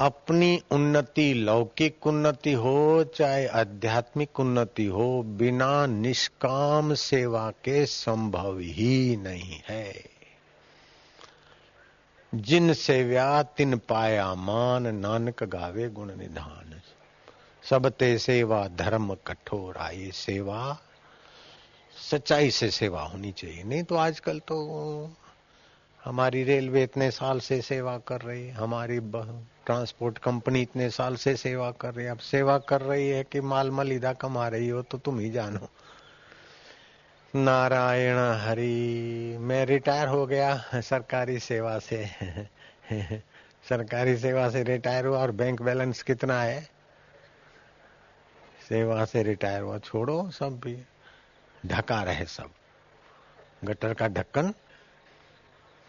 अपनी 0.00 0.62
उन्नति, 0.70 1.34
लौकिक 1.34 2.06
उन्नति 2.06 2.52
हो, 2.52 3.04
चाहे 3.14 3.46
आध्यात्मिक 3.46 4.40
उन्नति 4.40 4.86
हो, 4.86 5.22
बिना 5.22 5.86
निष्काम 5.86 6.94
सेवा 6.94 7.50
के 7.50 7.86
संभव 7.86 8.58
ही 8.58 9.16
नहीं 9.16 9.60
है। 9.68 10.04
जिन 12.34 12.72
सेव्या, 12.72 13.42
तिन 13.42 13.76
पाया 13.76 14.34
मान, 14.34 14.94
नानक 14.94 15.44
गावे 15.44 15.88
गुण 15.88 16.16
निधान। 16.16 16.80
सबते 17.70 18.18
सेवा, 18.18 18.68
धर्म 18.68 19.14
कठोर 19.26 19.76
आई 19.76 20.10
सेवा। 20.14 20.78
सच्चाई 22.10 22.50
से 22.50 22.70
सेवा 22.70 23.02
होनी 23.02 23.32
चाहिए, 23.32 23.64
नहीं 23.64 23.82
तो 23.82 23.94
आजकल 23.94 24.38
तो 24.38 24.56
हमारी 26.04 26.44
रेलवे 26.44 26.82
इतने 26.82 27.10
साल 27.10 27.40
से 27.40 27.62
सेवा 27.62 27.98
कर 27.98 28.20
रही 28.20 28.46
है, 28.46 28.52
हमारी 28.52 29.00
ट्रांसपोर्ट 29.66 30.18
कंपनी 30.18 30.62
इतने 30.62 30.90
साल 30.90 31.16
से 31.16 31.36
सेवा 31.36 31.70
कर 31.70 31.94
रही 31.94 32.06
है। 32.06 32.12
अब 32.12 32.18
सेवा 32.18 32.58
कर 32.58 32.80
रही 32.80 33.08
है 33.08 33.24
कि 33.24 33.40
माल 33.40 33.70
मलिदा 33.70 34.12
कमा 34.12 34.48
रही 34.48 34.68
हो 34.68 34.82
तो 34.82 34.98
तुम 34.98 35.18
ही 35.18 35.30
जानो। 35.30 35.68
नारायण 37.36 38.16
हरि, 38.40 39.36
मैं 39.40 39.66
रिटायर 39.66 40.08
हो 40.08 40.26
गया 40.26 40.64
सरकारी 40.74 41.38
सेवा 41.38 41.78
से। 41.78 42.08
सरकारी 43.68 44.16
सेवा 44.16 44.50
से 44.50 44.62
रिटायर 44.62 45.06
हुआ 45.06 45.18
और 45.18 45.30
बैंक 45.30 45.62
बैलेंस 45.62 46.02
कितना 46.02 46.42
है? 46.42 46.68
सेवा 48.68 49.04
से 49.04 49.22
रिटायर 49.22 49.62
हुआ, 49.62 49.78
छोड़ो, 49.78 50.30
सब 50.30 50.60
भी। 50.60 50.82
ढका 51.66 52.02
रहे 52.02 52.24
सब। 52.24 52.50
गटर 53.64 53.94
का 53.94 54.08
ढक्कन 54.08 54.54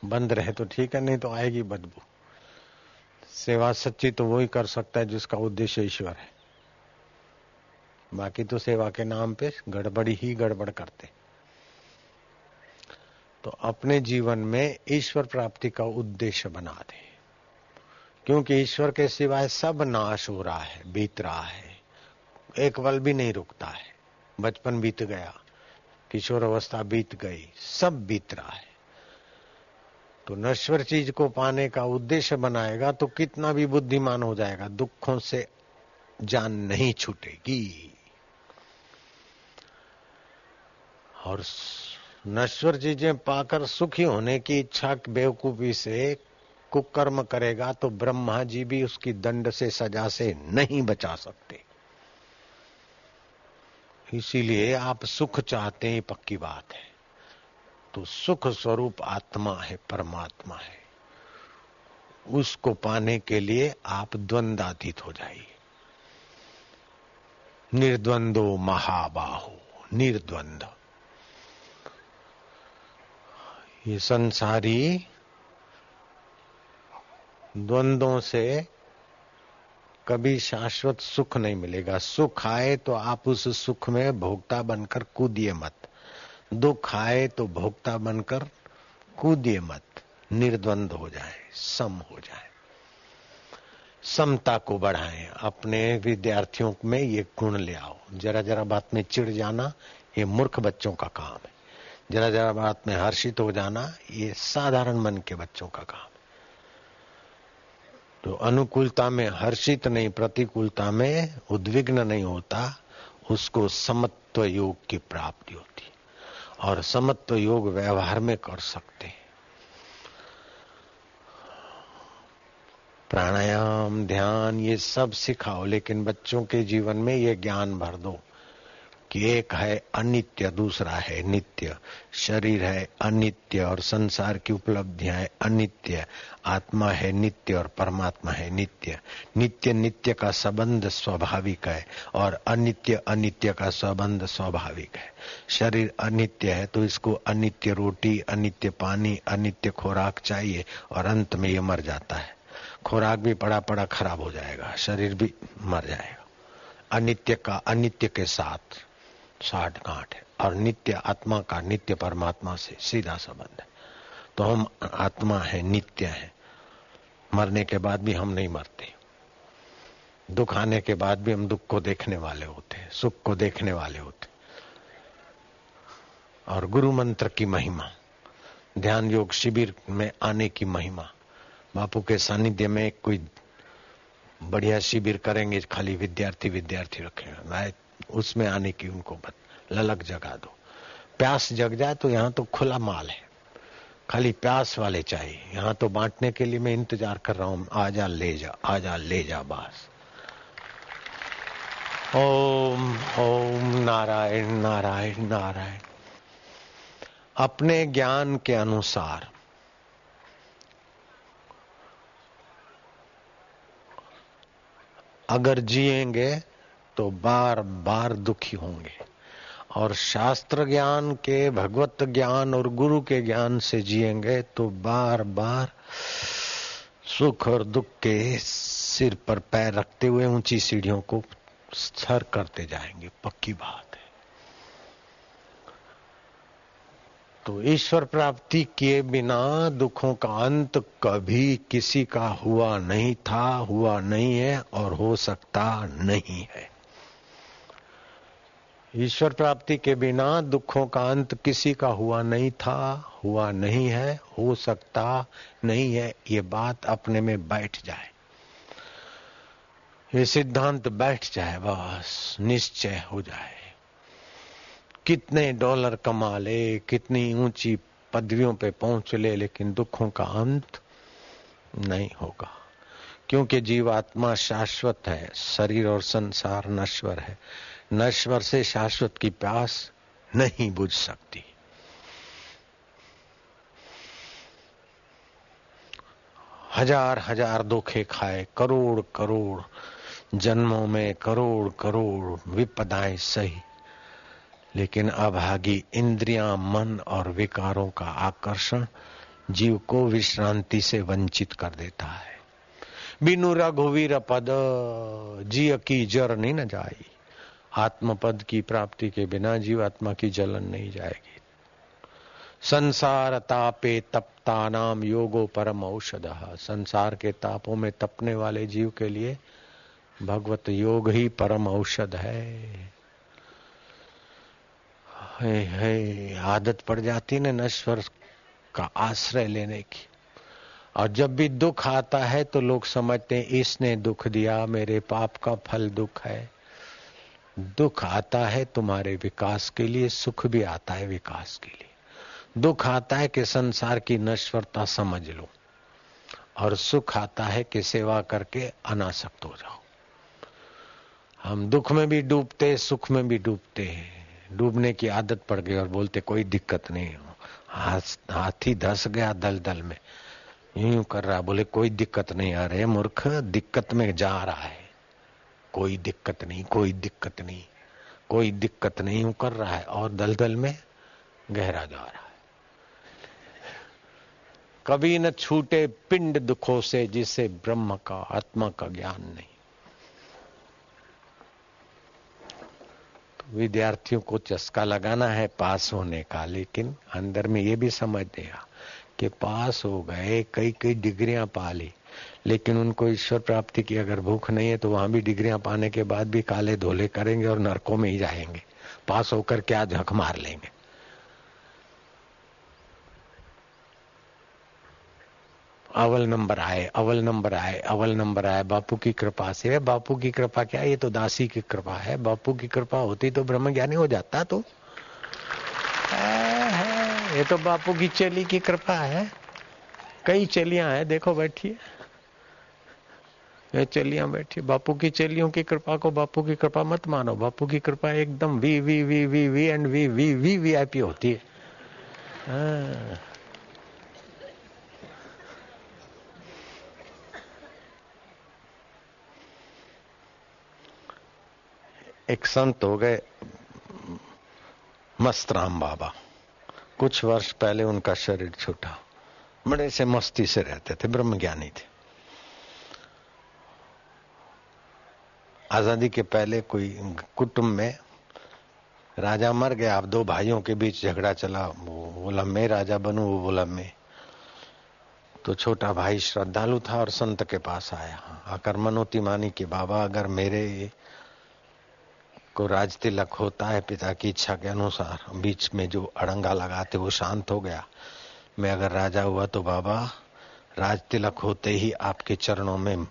बंद 0.05 0.33
रहे 0.33 0.51
तो 0.51 0.65
ठीक 0.65 0.95
है, 0.95 1.01
नहीं 1.01 1.17
तो 1.17 1.31
आएगी 1.31 1.63
बदबू। 1.63 2.01
सेवा 3.33 3.73
सच्ची 3.73 4.11
तो 4.11 4.25
वही 4.25 4.47
कर 4.47 4.65
सकता 4.65 4.99
है 4.99 5.05
जिसका 5.05 5.37
उद्देश्य 5.37 5.83
ईश्वर 5.83 6.13
है। 6.13 6.31
बाकी 8.13 8.43
तो 8.43 8.57
सेवा 8.57 8.89
के 8.89 9.03
नाम 9.03 9.33
पे 9.33 9.53
गड़बड़ी 9.69 10.13
ही 10.13 10.35
गड़बड़ 10.35 10.69
करते। 10.69 11.09
तो 13.43 13.49
अपने 13.49 13.99
जीवन 13.99 14.39
में 14.39 14.77
ईश्वर 14.89 15.25
प्राप्ति 15.25 15.69
का 15.69 15.83
उद्देश्य 15.83 16.49
बना 16.49 16.71
दे। 16.71 17.11
क्योंकि 18.25 18.55
ईश्वर 18.55 18.91
के 18.91 19.07
सिवाय 19.07 19.47
सब 19.47 19.81
नाश 19.81 20.29
हो 20.29 20.41
रहा 20.41 20.59
है, 20.59 20.93
बीत 20.93 21.21
रहा 21.21 21.41
है। 21.41 21.81
एक 22.59 22.79
पल 22.79 22.99
भी 22.99 23.13
नहीं 23.13 23.33
रुकता 23.33 23.67
है। 23.67 23.95
बचपन 24.41 24.81
बीत 24.81 25.03
गया 25.03 25.33
किशोर 26.11 26.43
अवस्था 26.43 26.83
बीत 26.83 27.15
गई, 27.15 27.51
सब 27.55 28.05
बीत 28.05 28.33
रहा 28.33 28.49
है। 28.49 28.70
तो 30.27 30.35
नश्वर 30.35 30.83
चीज़ 30.83 31.11
को 31.11 31.27
पाने 31.29 31.67
का 31.69 31.83
उद्देश्य 31.85 32.35
बनाएगा 32.35 32.91
तो 32.91 33.07
कितना 33.07 33.53
भी 33.53 33.65
बुद्धिमान 33.65 34.23
हो 34.23 34.33
जाएगा, 34.35 34.67
दुखों 34.67 35.17
से 35.19 35.47
जान 36.19 36.51
नहीं 36.51 36.93
छूटेगी। 36.93 37.93
और 41.25 41.43
नश्वर 42.27 42.77
चीज़ें 42.77 43.17
पाकर 43.17 43.65
सुखी 43.65 44.03
होने 44.03 44.39
की 44.39 44.59
इच्छा 44.59 44.95
बेवकूफ़ी 45.09 45.73
से 45.73 46.17
कुकर्म 46.71 47.21
करेगा 47.23 47.71
तो 47.73 47.89
ब्रह्मा 47.89 48.43
जी 48.43 48.63
भी 48.65 48.83
उसकी 48.83 49.13
दंड 49.13 49.49
से 49.49 49.69
सजा 49.69 50.07
से 50.09 50.33
नहीं 50.45 50.81
बचा 50.81 51.15
सकते। 51.15 51.63
इसीलिए 54.13 54.73
आप 54.73 55.05
सुख 55.05 55.39
चाहते 55.39 55.87
हैं 55.87 56.01
पक्की 56.01 56.37
बात 56.37 56.73
है। 56.73 56.90
तो 57.93 58.05
सुख 58.05 58.47
स्वरूप 58.47 59.01
आत्मा 59.01 59.55
है, 59.55 59.79
परमात्मा 59.89 60.55
है। 60.55 60.81
उसको 62.27 62.73
पाने 62.73 63.19
के 63.19 63.39
लिए 63.39 63.75
आप 63.85 64.15
द्वंद्वातीत 64.17 65.05
हो 65.05 65.13
जाइए। 65.13 65.55
निर्द्वंदो 67.73 68.57
महाबाहो, 68.57 69.57
निर्द्वंद। 69.93 70.67
ये 73.87 73.99
संसारी 73.99 75.07
द्वंद्वों 77.57 78.19
से 78.19 78.67
कभी 80.07 80.39
शाश्वत 80.39 80.99
सुख 80.99 81.37
नहीं 81.37 81.55
मिलेगा। 81.55 81.97
सुख 81.97 82.47
आए 82.47 82.77
तो 82.77 82.93
आप 82.93 83.27
उस 83.27 83.57
सुख 83.57 83.89
में 83.89 84.19
भोक्ता 84.19 84.61
बनकर 84.61 85.03
कूदिए 85.03 85.53
मत। 85.53 85.90
दुख 86.53 86.95
आए 86.95 87.27
तो 87.27 87.47
भोक्ता 87.47 87.97
बनकर 87.97 88.45
कूदिए 89.17 89.59
मत, 89.59 89.83
निर्द्वंद 90.31 90.91
हो 90.91 91.09
जाए, 91.09 91.33
सम 91.53 91.93
हो 92.11 92.19
जाए। 92.19 92.49
समता 94.03 94.57
को 94.57 94.79
बढ़ाएँ, 94.79 95.29
अपने 95.41 95.97
विद्यार्थियों 95.97 96.73
में 96.85 96.99
ये 96.99 97.25
गुण 97.39 97.57
ले 97.57 97.73
आओ। 97.73 97.97
जरा 98.13 98.41
जरा 98.41 98.63
बात 98.63 98.93
में 98.93 99.03
चिढ़ 99.03 99.29
जाना, 99.29 99.73
ये 100.17 100.25
मूर्ख 100.25 100.59
बच्चों 100.59 100.93
का 100.93 101.07
काम 101.07 101.33
है। 101.33 101.51
जरा 102.11 102.29
जरा 102.29 102.53
बात 102.53 102.87
में 102.87 102.95
हर्षित 102.95 103.39
हो 103.39 103.51
जाना, 103.51 103.93
ये 104.11 104.33
साधारण 104.33 104.97
मन 104.97 105.17
के 105.17 105.35
बच्चों 105.35 105.67
का 105.67 105.83
काम 105.83 105.99
है। 105.99 106.11
तो 108.23 108.33
अनुकूलता 108.33 109.09
में 109.09 109.29
हर्षित 109.29 109.87
नहीं, 109.87 110.09
प्रतिकूलता 110.09 110.91
में 110.91 111.33
उद्विग्न 111.51 112.07
नहीं 112.07 112.23
होता, 112.23 112.75
उसको 113.31 113.67
समत्व 113.67 114.43
योग 114.43 114.75
की 114.89 114.97
प्राप्ति 114.97 115.53
होती 115.53 115.83
और 116.61 116.81
समत्व 116.81 117.35
योग 117.35 117.67
व्यवहार 117.67 118.19
में 118.19 118.37
कर 118.37 118.59
सकते 118.59 119.05
हैं। 119.05 119.21
प्राणायाम, 123.09 124.05
ध्यान, 124.05 124.59
ये 124.59 124.77
सब 124.77 125.11
सिखाओ, 125.11 125.65
लेकिन 125.65 126.05
बच्चों 126.05 126.43
के 126.43 126.63
जीवन 126.63 126.97
में 126.97 127.15
ये 127.15 127.35
ज्ञान 127.35 127.79
भर 127.79 127.95
दो। 127.95 128.19
कि 129.11 129.31
एक 129.31 129.53
है, 129.53 129.83
अनित्य 129.95 130.49
दूसरा 130.49 130.91
है 130.91 131.21
नित्य। 131.23 131.75
शरीर 132.13 132.63
है 132.63 132.87
अनित्य 133.01 133.63
और 133.63 133.79
संसार 133.79 134.37
की 134.37 134.53
उपलब्धियाँ 134.53 135.15
है 135.15 135.29
अनित्य। 135.41 136.05
आत्मा 136.45 136.89
है 136.91 137.11
नित्य 137.11 137.53
और 137.53 137.67
परमात्मा 137.67 138.31
है 138.31 138.49
नित्य। 138.49 138.99
नित्य 139.37 139.73
नित्य 139.73 140.13
का 140.13 140.31
संबंध 140.31 140.87
स्वाभाविक 140.89 141.67
है 141.67 141.85
और 142.15 142.39
अनित्य 142.47 143.01
अनित्य 143.07 143.53
का 143.53 143.69
संबंध 143.69 144.25
स्वाभाविक 144.25 144.95
है। 144.95 145.13
शरीर 145.49 145.91
अनित्य 145.99 146.51
है 146.51 146.65
तो 146.65 146.83
इसको 146.83 147.13
अनित्य 147.13 147.73
रोटी, 147.73 148.19
अनित्य 148.19 148.69
पानी, 148.69 149.19
अनित्य 149.27 149.69
खुराक 149.69 150.19
चाहिए 150.19 150.65
और 150.91 151.05
अंत 151.05 151.35
में 151.35 151.49
ये 151.49 151.61
मर 151.61 151.81
जाता 151.81 152.15
है। 152.15 152.35
खुराक 152.85 153.19
भी 153.19 153.33
पड़ा 153.33 153.59
पड़ा 153.59 153.85
खराब 153.85 154.21
हो 154.21 154.31
जाएगा, 154.31 154.73
शरीर 154.77 155.15
भी 155.15 155.33
मर 155.61 155.85
जाएगा। 155.85 156.25
अनित्य 156.91 157.35
का 157.35 157.55
अनित्य 157.57 158.07
के 158.07 158.25
साथ। 158.25 158.79
साठ 159.41 159.77
गांठ 159.77 160.15
है। 160.15 160.23
और 160.41 160.55
नित्य 160.55 160.93
आत्मा 160.93 161.41
का 161.41 161.61
नित्य 161.61 161.95
परमात्मा 161.95 162.55
से 162.55 162.77
सीधा 162.79 163.17
संबंध 163.17 163.61
है। 163.61 163.67
तो 164.37 164.43
हम 164.43 164.67
आत्मा 164.93 165.39
है, 165.39 165.61
नित्य 165.61 166.05
है। 166.05 166.33
मरने 167.35 167.63
के 167.63 167.77
बाद 167.77 168.03
भी 168.03 168.13
हम 168.13 168.29
नहीं 168.29 168.47
मरते। 168.47 168.93
दुख 170.31 170.53
आने 170.53 170.81
के 170.81 170.93
बाद 170.93 171.19
भी 171.19 171.31
हम 171.31 171.47
दुख 171.47 171.59
को 171.69 171.79
देखने 171.79 172.17
वाले 172.17 172.45
होते 172.45 172.77
हैं, 172.77 172.91
सुख 172.91 173.13
को 173.25 173.35
देखने 173.35 173.73
वाले 173.73 173.99
होते 173.99 174.27
और 176.47 176.65
गुरु 176.65 176.91
मंत्र 176.91 177.27
की 177.27 177.45
महिमा, 177.45 177.91
ध्यान 178.77 179.11
योग 179.11 179.31
शिविर 179.31 179.75
में 179.89 180.11
आने 180.23 180.49
की 180.49 180.65
महिमा। 180.65 181.11
बापू 181.75 182.01
के 182.01 182.17
सानिध्य 182.17 182.67
में 182.67 182.91
कोई 183.03 183.27
बढ़िया 184.43 184.79
शिविर 184.79 185.17
करेंगे, 185.17 185.59
खाली 185.59 185.95
विद्यार्थी 185.95 186.49
विद्यार्थी 186.49 187.03
रखेंगे 187.03 187.49
उसमें 188.09 188.47
आने 188.47 188.71
की 188.71 188.87
उनको 188.87 189.17
ललक 189.71 190.03
जगा 190.03 190.35
दो। 190.35 190.55
प्यास 191.19 191.51
जग 191.53 191.73
जाए 191.75 191.95
तो 191.95 192.09
यहाँ 192.09 192.31
तो 192.31 192.43
खुला 192.53 192.77
माल 192.79 193.09
है। 193.09 193.29
खाली 194.09 194.31
प्यास 194.33 194.77
वाले 194.79 195.01
चाहिए। 195.03 195.41
यहाँ 195.53 195.73
तो 195.73 195.89
बांटने 195.89 196.31
के 196.31 196.45
लिए 196.45 196.59
मैं 196.59 196.73
इंतज़ार 196.73 197.17
कर 197.17 197.35
रहा 197.35 197.47
हूँ। 197.47 197.67
आजा 197.73 198.07
ले 198.07 198.35
जा 198.37 198.55
आजा 198.65 198.95
ले 198.97 199.23
जा, 199.23 199.41
बास। 199.43 199.87
ओम 202.15 202.91
ओम 203.19 203.77
नारायण 203.83 204.51
नारायण 204.53 205.27
नारायण। 205.27 205.79
अपने 207.37 207.85
ज्ञान 207.87 208.35
के 208.37 208.53
अनुसार 208.53 209.29
अगर 215.29 215.59
जिएँगे 215.61 216.31
तो 216.97 217.11
बार 217.11 217.61
बार 217.61 218.13
दुखी 218.13 218.57
होंगे। 218.57 219.11
और 219.75 219.93
शास्त्र 219.93 220.65
ज्ञान 220.65 221.13
के, 221.13 221.49
भगवत 221.49 221.97
ज्ञान 222.03 222.53
और 222.53 222.67
गुरु 222.67 223.01
के 223.01 223.21
ज्ञान 223.21 223.59
से 223.59 223.81
जिएँगे 223.81 224.41
तो 224.41 224.69
बार 224.69 225.23
बार 225.23 225.71
सुख 227.19 227.47
और 227.47 227.63
दुख 227.63 227.85
के 227.85 228.37
सिर 228.39 229.17
पर 229.27 229.39
पैर 229.39 229.73
रखते 229.73 230.07
हुए 230.07 230.25
ऊँची 230.25 230.59
सीढ़ियों 230.59 231.01
को 231.01 231.23
सर 231.73 232.23
करते 232.33 232.65
जाएँगे। 232.65 233.09
पक्की 233.23 233.53
बात 233.53 233.95
है। 233.95 234.01
तो 237.45 237.61
ईश्वर 237.61 238.05
प्राप्ति 238.05 238.67
किए 238.77 239.01
बिना 239.01 239.69
दुखों 239.69 240.13
का 240.13 240.29
अंत 240.29 240.77
कभी 241.03 241.59
किसी 241.71 242.05
का 242.05 242.27
हुआ 242.27 242.77
नहीं 242.77 243.15
था, 243.15 243.55
हुआ 243.55 243.99
नहीं 243.99 244.37
है 244.37 244.61
और 244.73 244.93
हो 244.93 245.15
सकता 245.15 245.85
नहीं 245.85 246.47
है। 246.51 246.70
ईश्वर 248.95 249.33
प्राप्ति 249.33 249.77
के 249.77 249.95
बिना 249.95 250.41
दुखों 250.41 250.87
का 250.87 251.11
अंत 251.11 251.41
किसी 251.41 251.73
का 251.73 251.87
हुआ 251.87 252.21
नहीं 252.21 252.51
था, 252.51 253.11
हुआ 253.23 253.51
नहीं 253.51 253.87
है, 253.87 254.19
हो 254.37 254.55
सकता 254.55 255.25
नहीं 255.65 255.95
है, 255.95 256.15
ये 256.31 256.41
बात 256.41 256.85
अपने 256.85 257.21
में 257.21 257.47
बैठ 257.47 257.85
जाए। 257.85 258.11
ये 260.15 260.25
सिद्धांत 260.25 260.87
बैठ 260.87 261.33
जाए, 261.33 261.57
बस 261.57 262.37
निश्चय 262.39 263.03
हो 263.11 263.21
जाए। 263.21 263.73
कितने 265.05 265.53
डॉलर 265.53 265.95
कमा 265.95 266.37
ले, 266.37 266.79
कितनी 266.79 267.33
ऊँची 267.33 267.79
पदवियों 268.13 268.53
पे 268.53 268.71
पहुँच 268.71 269.15
ले, 269.15 269.35
लेकिन 269.35 269.73
दुखों 269.73 270.09
का 270.09 270.23
अंत 270.23 270.79
नहीं 271.77 272.09
होगा। 272.21 272.57
क्योंकि 273.29 273.61
जीवात्मा 273.61 274.35
शाश्वत 274.35 274.99
है, 275.07 275.31
शरीर 275.35 275.87
और 275.87 276.01
संसार 276.01 276.69
नश्वर 276.69 277.19
है। 277.19 277.37
नश्वर 277.93 278.41
से 278.41 278.63
शाश्वत 278.63 279.17
की 279.17 279.29
प्यास 279.29 279.91
नहीं 280.35 280.69
बुझ 280.71 280.91
सकती। 280.91 281.43
हज़ार 286.75 287.19
हज़ार 287.19 287.63
धोखे 287.63 288.03
खाए, 288.03 288.45
करोड़ 288.57 289.01
करोड़, 289.15 289.61
जन्मों 290.35 290.85
में 290.87 291.13
करोड़ 291.15 291.69
करोड़ 291.79 292.49
विपदाएँ 292.49 293.17
सही, 293.17 293.57
लेकिन 294.75 295.09
अभागी 295.09 295.83
इंद्रियाँ, 295.93 296.55
मन 296.57 296.99
और 296.99 297.29
विकारों 297.29 297.89
का 297.89 298.05
आकर्षण 298.05 298.85
जीव 299.51 299.79
को 299.87 300.05
विश्रांति 300.07 300.81
से 300.81 301.01
वंचित 301.01 301.53
कर 301.53 301.69
देता 301.69 302.05
है। 302.05 302.39
बिनु 303.23 303.53
रघुवीर 303.53 304.19
पद 304.19 304.45
जी 305.47 305.71
की 305.87 306.05
जर 306.05 306.37
नहीं 306.37 306.53
न 306.53 306.67
जाई। 306.67 307.05
आत्मपद 307.77 308.43
की 308.43 308.61
प्राप्ति 308.61 309.09
के 309.09 309.25
बिना 309.25 309.57
जीवात्मा 309.57 310.13
की 310.13 310.29
जलन 310.29 310.63
नहीं 310.63 310.91
जाएगी। 310.91 311.39
संसार 312.61 313.39
तापे 313.39 314.03
तपता 314.13 314.69
नाम 314.69 315.03
योगो 315.03 315.47
परम 315.47 315.83
औषध। 315.83 316.55
संसार 316.55 317.15
के 317.15 317.31
तापों 317.31 317.75
में 317.75 317.91
तपने 317.91 318.35
वाले 318.35 318.67
जीव 318.67 318.89
के 318.89 319.09
लिए 319.09 319.37
भगवत 320.23 320.69
योग 320.69 321.09
ही 321.09 321.29
परम 321.29 321.67
औषध 321.67 322.15
है। 322.15 322.45
है, 325.41 325.65
है 325.65 326.37
आदत 326.37 326.81
पड़ 326.81 326.99
जाती 326.99 327.35
है 327.35 327.41
ना 327.41 327.51
नश्वर 327.51 328.03
का 328.75 328.83
आश्रय 328.83 329.47
लेने 329.47 329.81
की। 329.81 330.07
और 330.95 331.07
जब 331.07 331.35
भी 331.35 331.49
दुख 331.49 331.87
आता 331.87 332.19
है 332.19 332.43
तो 332.43 332.61
लोग 332.61 332.85
समझते 332.85 333.37
हैं 333.37 333.45
इसने 333.45 333.95
दुख 333.95 334.27
दिया 334.27 334.65
मेरे 334.65 334.99
पाप 334.99 335.37
का 335.37 335.55
फल 335.55 335.89
दुख 335.89 336.25
है। 336.25 336.50
दुख 337.59 338.03
आता 338.05 338.39
है 338.39 338.63
तुम्हारे 338.65 339.15
विकास 339.15 339.69
के 339.69 339.83
लिए, 339.83 340.09
सुख 340.09 340.45
भी 340.47 340.61
आता 340.63 340.93
है 340.93 341.07
विकास 341.07 341.59
के 341.63 341.69
लिए। 341.69 341.89
दुख 342.57 342.85
आता 342.87 343.15
है 343.15 343.27
कि 343.27 343.45
संसार 343.45 343.99
की 343.99 344.17
नश्वरता 344.17 344.85
समझ 344.85 345.29
लो, 345.29 345.49
और 346.57 346.75
सुख 346.75 347.17
आता 347.17 347.43
है 347.43 347.63
कि 347.63 347.81
सेवा 347.83 348.21
करके 348.21 348.71
अनासक्त 348.85 349.45
हो 349.45 349.53
जाओ। 349.59 349.79
हम 351.39 351.69
दुख 351.69 351.91
में 351.91 352.07
भी 352.09 352.21
डूबते, 352.21 352.75
सुख 352.77 353.11
में 353.11 353.27
भी 353.27 353.37
डूबते 353.37 353.83
हैं। 353.83 354.27
डूबने 354.51 354.93
की 354.93 355.07
आदत 355.07 355.41
पड़ 355.49 355.59
गई 355.59 355.75
और 355.75 355.87
बोलते, 355.87 356.21
कोई 356.21 356.43
दिक्कत 356.43 356.91
नहीं 356.91 357.15
हाथी 358.31 358.75
धस 358.75 359.07
गया 359.07 359.31
दल 359.33 359.59
दल 359.59 359.81
में। 359.81 359.97
यूँ 360.77 361.03
कर 361.03 361.23
रहा 361.23 361.41
बोले, 361.41 361.63
कोई 361.63 361.89
दिक्कत 361.89 362.31
नहीं 362.33 362.53
आ 362.53 362.65
रहे 362.65 362.85
मूर्ख, 362.85 363.27
दिक्कत 363.27 363.93
में 363.93 364.15
जा 364.15 364.43
रहा 364.43 364.55
है। 364.55 364.80
कोई 365.73 365.97
दिक्कत 365.97 366.43
नहीं, 366.43 366.63
कोई 366.63 366.93
दिक्कत 366.93 367.41
नहीं, 367.41 367.63
कोई 368.29 368.51
दिक्कत 368.51 369.01
नहीं 369.01 369.21
यूँ 369.21 369.33
कर 369.33 369.53
रहा 369.53 369.75
है 369.75 369.83
और 369.83 370.11
दलदल 370.11 370.55
में 370.55 370.75
गहरा 371.51 371.85
जा 371.85 371.97
रहा 371.97 372.05
है। 372.05 372.29
कभी 374.87 375.19
न 375.19 375.31
छूटे 375.31 375.87
पिंड 376.09 376.39
दुखों 376.39 376.81
से 376.81 377.07
जिसे 377.07 377.47
ब्रह्म 377.47 377.95
का, 377.95 378.15
आत्मा 378.15 378.69
का 378.69 378.87
ज्ञान 378.87 379.21
नहीं। 379.21 379.45
तो 383.39 383.57
विद्यार्थियों 383.57 384.21
को 384.21 384.37
चस्का 384.37 384.83
लगाना 384.83 385.27
है 385.27 385.47
पास 385.59 385.93
होने 385.93 386.23
का, 386.23 386.45
लेकिन 386.45 386.95
अंदर 387.13 387.47
में 387.47 387.61
ये 387.61 387.75
भी 387.75 387.89
समझ 387.89 388.25
देगा 388.25 388.67
कि 389.19 389.29
पास 389.29 389.85
हो 389.85 390.01
गए 390.01 390.45
कई 390.53 390.71
कई 390.71 390.93
डिग्रियाँ 390.95 391.47
पा 391.47 391.71
ली। 391.71 391.93
लेकिन 392.45 392.77
उनको 392.77 393.07
ईश्वर 393.07 393.39
प्राप्ति 393.39 393.83
की 393.83 393.97
अगर 393.97 394.19
भूख 394.19 394.49
नहीं 394.51 394.69
है 394.69 394.77
तो 394.77 394.89
वहाँ 394.89 395.09
भी 395.09 395.21
डिग्रियाँ 395.21 395.59
पाने 395.59 395.89
के 395.89 396.03
बाद 396.03 396.27
भी 396.27 396.41
काले 396.41 396.75
धोले 396.75 397.07
करेंगे 397.07 397.47
और 397.47 397.59
नरकों 397.59 397.97
में 397.97 398.09
ही 398.09 398.17
जाएँगे। 398.17 398.63
पास 399.07 399.33
होकर 399.33 399.61
क्या 399.61 399.85
झक 399.85 400.13
मार 400.13 400.35
लेंगे? 400.35 400.69
अवल 405.95 406.21
नंबर 406.21 406.59
आए, 406.59 406.85
अवल 406.85 407.17
नंबर 407.17 407.53
आए, 407.53 407.79
अवल 407.79 408.11
नंबर 408.11 408.45
आए। 408.45 408.63
बापू 408.63 408.95
की 408.95 409.11
कृपा 409.13 409.53
से। 409.53 409.79
बापू 409.79 410.15
की 410.15 410.31
कृपा 410.31 410.63
क्या? 410.63 410.83
ये 410.83 410.97
तो 410.97 411.09
दासी 411.09 411.47
की 411.47 411.61
कृपा 411.61 411.95
है। 411.95 412.17
बापू 412.17 412.53
की 412.53 412.67
कृपा 412.67 412.97
होती 412.97 413.31
तो 413.31 413.43
ब्रह्म 413.43 413.73
ज्ञानी 413.73 413.95
हो 413.95 414.07
जाता 414.07 414.43
तो। 414.43 414.63
ये 417.35 417.43
तो 417.43 417.57
बापू 417.57 417.93
की 417.93 418.07
चेली 418.07 418.43
की 418.45 418.59
कृपा 418.59 418.93
है। 418.93 419.31
कई 420.25 420.45
चेलियाँ 420.45 420.91
हैं, 420.91 421.07
देखो 421.07 421.33
बैठिए। 421.33 421.75
ये 423.75 423.85
चेलियाँ 423.85 424.29
बैठी। 424.31 424.61
बापू 424.61 424.93
की 424.93 425.09
चेलियों 425.09 425.49
की 425.49 425.63
कृपा 425.63 425.97
को 425.97 426.11
बापू 426.11 426.43
की 426.43 426.55
कृपा 426.55 426.83
मत 426.83 427.07
मानो। 427.07 427.35
बापू 427.35 427.67
की 427.67 427.79
कृपा 427.79 428.11
एकदम 428.11 428.59
V 428.59 428.79
V 428.79 429.03
V 429.03 429.25
V 429.25 429.47
V 429.47 429.65
and 429.65 429.87
V 429.87 430.07
V 430.07 430.33
V 430.35 430.57
V 430.57 430.73
I 430.73 430.85
P 430.85 430.99
होती 430.99 431.31
है। 431.31 431.41
हाँ। 432.47 433.19
एक 442.29 442.45
संत 442.45 442.83
हो 442.83 442.97
गए 442.97 443.21
मस्त 445.21 445.51
राम 445.51 445.79
बाबा। 445.79 446.13
कुछ 446.99 447.23
वर्ष 447.23 447.51
पहले 447.51 447.83
उनका 447.83 448.13
शरीर 448.13 448.49
छूटा। 448.49 448.97
बड़े 449.67 449.89
से 449.89 450.05
मस्ती 450.05 450.45
से 450.45 450.61
रहते 450.61 450.95
थे 450.95 451.07
ब्रह्म 451.07 451.37
ज्ञानी 451.37 451.69
थे। 451.69 451.90
आज़ादी 455.71 456.09
के 456.09 456.21
पहले 456.21 456.61
कोई 456.61 457.15
कुटुंब 457.37 457.65
में 457.65 457.97
राजा 459.19 459.53
मर 459.53 459.73
गया, 459.73 459.97
अब 459.97 460.05
दो 460.05 460.23
भाइयों 460.23 460.61
के 460.61 460.75
बीच 460.75 461.03
झगड़ा 461.03 461.33
चला, 461.33 461.67
वो 461.67 462.11
बोला, 462.11 462.43
मैं 462.43 462.67
राजा 462.67 462.97
बनू, 462.97 463.21
वो 463.21 463.39
बोला, 463.39 463.65
मैं. 463.65 463.93
तो 465.45 465.53
छोटा 465.53 465.93
भाई 465.93 466.19
श्रद्धालु 466.19 466.79
था 466.79 466.99
और 466.99 467.09
संत 467.09 467.43
के 467.43 467.57
पास 467.57 467.93
आया। 467.93 468.43
आकर 468.47 468.77
मनोती 468.77 469.19
मानी 469.19 469.49
कि, 469.49 469.65
बाबा, 469.65 470.03
अगर 470.03 470.27
मेरे 470.27 470.91
को 472.55 472.67
राज 472.67 472.97
तिलक 472.97 473.33
होता 473.33 473.65
है, 473.65 473.81
पिता 473.81 474.13
की 474.13 474.29
इच्छा 474.29 474.55
के 474.55 474.67
अनुसार, 474.67 475.37
बीच 475.37 475.73
में 475.73 475.89
जो 475.89 476.13
अड़ंगा 476.17 476.53
लगाते, 476.53 476.97
वो 476.97 477.09
शांत 477.09 477.51
हो 477.51 477.59
गया। 477.59 477.87
मैं 478.59 478.71
अगर 478.71 478.91
राजा 478.91 479.21
हुआ 479.21 479.45
तो 479.45 479.63
बाबा, 479.63 480.09
राज 480.79 480.99
तिलक 480.99 481.39
होते 481.39 481.69
ही 481.69 481.91
आपके 481.91 482.35
चरणों 482.35 482.77
में 482.77 483.03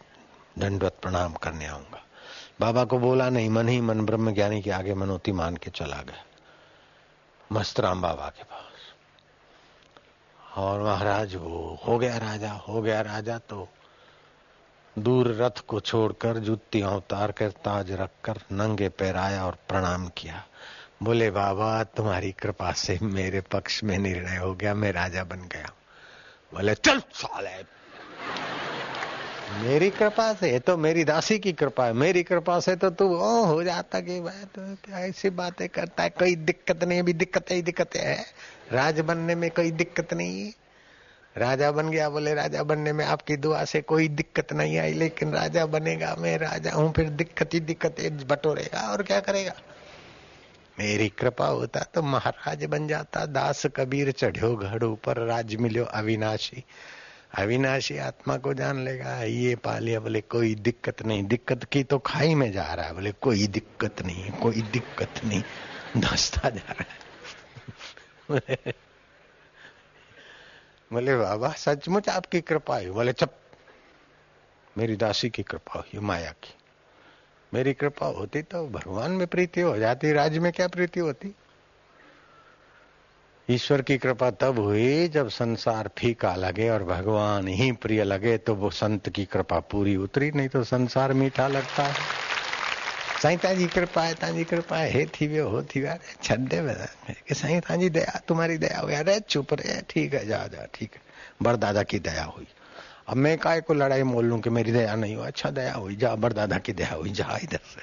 दंडवत 0.59 0.97
प्रणाम 1.03 1.33
करने 1.33 1.67
आऊँगा। 1.67 2.05
बाबा 2.61 2.85
को 2.85 2.99
बोला, 2.99 3.31
नहीं, 3.31 3.51
मन 3.51 3.69
ही 3.69 3.81
मन 3.81 4.07
ब्रह्म 4.07 4.35
ज्ञानी 4.35 4.63
के 4.63 4.71
आगे 4.71 4.95
मनोती 4.95 5.33
मान 5.33 5.57
के 5.57 5.71
चला 5.71 5.97
गया। 5.97 6.25
मस्तराम 7.53 8.03
बाबा 8.03 8.29
के 8.29 8.43
पास। 8.43 8.95
और 10.57 10.83
महाराज, 10.83 11.35
वो 11.35 11.81
हो 11.87 11.99
गया 11.99 12.17
राजा, 12.17 12.53
हो 12.53 12.83
गया 12.83 13.01
राजा 13.01 13.39
तो 13.39 13.69
दूर 14.99 15.29
रथ 15.29 15.61
को 15.69 15.81
छोड़कर 15.81 16.39
जुतियाँ 16.39 16.91
उतार 16.91 17.33
कर 17.33 17.51
ताज 17.51 17.93
रखकर 17.93 18.41
नंगे 18.53 18.89
पैर 18.89 19.17
आया 19.17 19.47
और 19.47 19.57
प्रणाम 19.69 20.09
किया। 20.09 20.45
बोले, 21.03 21.31
बाबा, 21.31 21.85
तुम्हारी 21.85 22.33
कृपा 22.33 22.73
से 22.73 22.99
मेरे 23.03 23.41
पक्ष 23.41 23.85
में 23.85 23.99
निर्णय 23.99 24.37
हो 24.37 24.55
गया, 24.55 24.75
मैं 24.75 24.93
राजा 24.93 25.25
बन 25.25 25.41
गया 25.41 25.73
बोले, 26.55 26.75
चल 26.75 27.01
साले 27.01 27.80
मेरी 29.51 29.89
कृपा 29.91 30.33
से 30.33 30.59
तो 30.59 30.77
मेरी 30.77 31.05
दासी 31.05 31.39
की 31.39 31.53
कृपा 31.53 31.87
है। 31.87 31.93
मेरी 31.93 32.23
कृपा 32.23 32.59
से 32.61 32.75
तो 32.77 32.91
तू 32.91 33.07
ओ 33.17 33.45
हो 33.45 33.63
जाता 33.63 34.01
कि 34.01 34.21
भाई 34.21 34.45
तो 34.55 34.63
क्या 34.85 34.99
ऐसी 34.99 35.31
बातें 35.31 35.69
करता 35.69 36.03
है? 36.03 36.11
कोई 36.11 36.35
दिक्कत 36.37 36.85
नहीं, 36.85 37.01
अभी 37.01 37.13
दिक्कत 37.13 37.51
ही 37.51 37.63
दिक्कत 37.63 37.97
है। 37.97 38.25
राज 38.73 39.01
बनने 39.01 39.35
में 39.35 39.51
कोई 39.51 39.71
दिक्कत 39.71 40.15
नहीं 40.15 40.53
राजा 41.37 41.71
बन 41.73 41.91
गया, 41.91 42.09
बोले, 42.09 42.35
राजा 42.35 42.63
बनने 42.63 42.93
में 42.93 43.05
आपकी 43.05 43.37
दुआ 43.37 43.65
से 43.65 43.81
कोई 43.81 44.09
दिक्कत 44.09 44.53
नहीं 44.53 44.79
आई, 44.79 44.93
लेकिन 44.93 45.33
राजा 45.33 45.67
बनेगा, 45.67 46.15
मैं 46.19 46.37
राजा 46.39 46.71
हूँ, 46.71 46.93
फिर 46.93 47.09
दिक्कत 47.09 47.55
ही 47.55 47.61
दिक्कत 47.61 48.01
बटोरेगा 48.31 48.81
और 48.93 49.03
क्या 49.03 49.21
करेगा? 49.21 49.53
मेरी 50.79 51.09
कृपा 51.09 51.47
होता 51.47 51.81
तो 51.95 52.03
महाराज 52.03 52.65
बन 52.65 52.89
जाता, 52.89 53.27
दास 53.27 53.67
कबीर 53.67 54.11
चढ़ो 54.13 54.55
घड़ 54.57 54.83
ऊपर 54.85 55.27
राज 55.27 55.55
मिलो 55.55 55.85
अविनाशी। 55.85 56.65
अविनाशी 57.35 57.97
आत्मा 57.99 58.37
को 58.37 58.55
जान 58.55 58.85
लेगा, 58.85 59.23
ये 59.23 59.55
पा 59.57 59.79
लिया 59.79 60.01
बोले, 60.01 60.21
कोई 60.21 60.55
दिक्कत 60.55 61.03
नहीं, 61.03 61.23
दिक्कत 61.25 61.65
की 61.65 61.83
तो 61.85 61.99
खाई 61.99 62.35
में 62.35 62.53
जा 62.53 62.75
रहा 62.75 62.87
है। 62.87 62.95
बोले, 62.95 63.13
कोई 63.13 63.47
दिक्कत 63.47 64.03
नहीं, 64.03 64.31
कोई 64.31 64.63
दिक्कत 64.63 65.25
नहीं 65.25 65.43
धसता 65.97 66.51
जा 66.51 66.73
रहा 66.73 66.85
है। 68.35 68.75
बोले 70.93 71.17
बाबा, 71.17 71.53
सचमुच 71.53 72.09
आपकी 72.09 72.41
कृपा 72.41 72.77
हुई 72.77 72.91
बोले, 72.91 73.13
चप, 73.13 73.37
मेरी 74.79 74.97
दासी 74.97 75.31
की 75.31 75.43
कृपा 75.43 75.81
हुई, 75.81 76.01
माया 76.01 76.31
की। 76.31 76.55
मेरी 77.55 77.73
कृपा 77.75 78.07
होती 78.07 78.43
तो 78.43 78.67
भगवान 78.69 79.11
में 79.11 79.27
प्रीति 79.27 79.61
हो 79.61 79.77
जाती, 79.79 80.13
राज्य 80.13 80.41
में 80.41 80.53
क्या 80.53 80.69
प्रीति 80.69 81.01
होती? 81.01 81.35
ईश्वर 83.51 83.83
की 83.83 83.99
कृपा 83.99 84.31
तब 84.31 84.59
हुई 84.59 85.09
जब 85.09 85.29
संसार 85.29 85.91
फीका 85.99 86.35
लगे 86.35 86.69
और 86.69 86.85
भगवान 86.85 87.49
ही 87.49 87.73
प्रिय 87.73 88.05
लगे 88.05 88.39
तो 88.39 88.55
वो 88.55 88.71
संत 88.71 89.09
की 89.09 89.25
कृपा 89.25 89.61
पूरी 89.61 89.97
उतरी, 89.97 90.31
नहीं 90.31 90.49
तो 90.49 90.65
संसार 90.65 91.13
मीठा 91.13 91.49
लगता। 91.49 91.83
है 91.83 91.95
साईं, 93.23 93.39
ताजी 93.39 93.67
कृपा 93.67 94.03
है, 94.03 94.15
ताजी 94.15 94.45
कृपा 94.45 94.77
है। 94.77 94.91
हे 94.91 95.07
थी 95.07 95.27
वियो, 95.27 95.49
हो 95.49 95.63
थी 95.63 95.83
अरे 95.83 95.99
छे 96.23 96.37
कि 97.29 97.35
साईं, 97.35 97.61
ताजी 97.61 97.91
दया, 97.91 98.21
तुम्हारी 98.29 98.59
दया 98.59 98.81
हुई। 98.81 98.95
अरे 98.95 99.21
चुप 99.21 99.55
रहे, 99.55 99.81
ठीक 99.89 100.15
है, 100.15 100.27
जा 100.27 100.47
जा, 100.47 100.67
ठीक 100.75 100.91
है। 100.95 101.01
बड़दादा 101.43 101.83
की 101.83 101.99
दया 101.99 102.25
हुई। 102.25 102.47
अब 103.09 103.17
मैं 103.17 103.39
काय 103.39 103.61
को 103.61 103.75
लड़ाई 103.75 104.03
मोल 104.03 104.25
लू 104.25 104.39
कि 104.39 104.51
मेरी 104.51 104.73
दया 104.73 104.95
नहीं 104.95 105.17
हुई? 105.17 105.27
अच्छा 105.27 105.51
दया 105.51 105.75
हुई, 105.75 105.97
जा 105.97 106.15
बड़दादा 106.15 106.59
की 106.59 106.73
दया 106.73 106.95
हुई, 106.95 107.11
जा 107.11 107.39
इधर 107.43 107.61
से। 107.75 107.83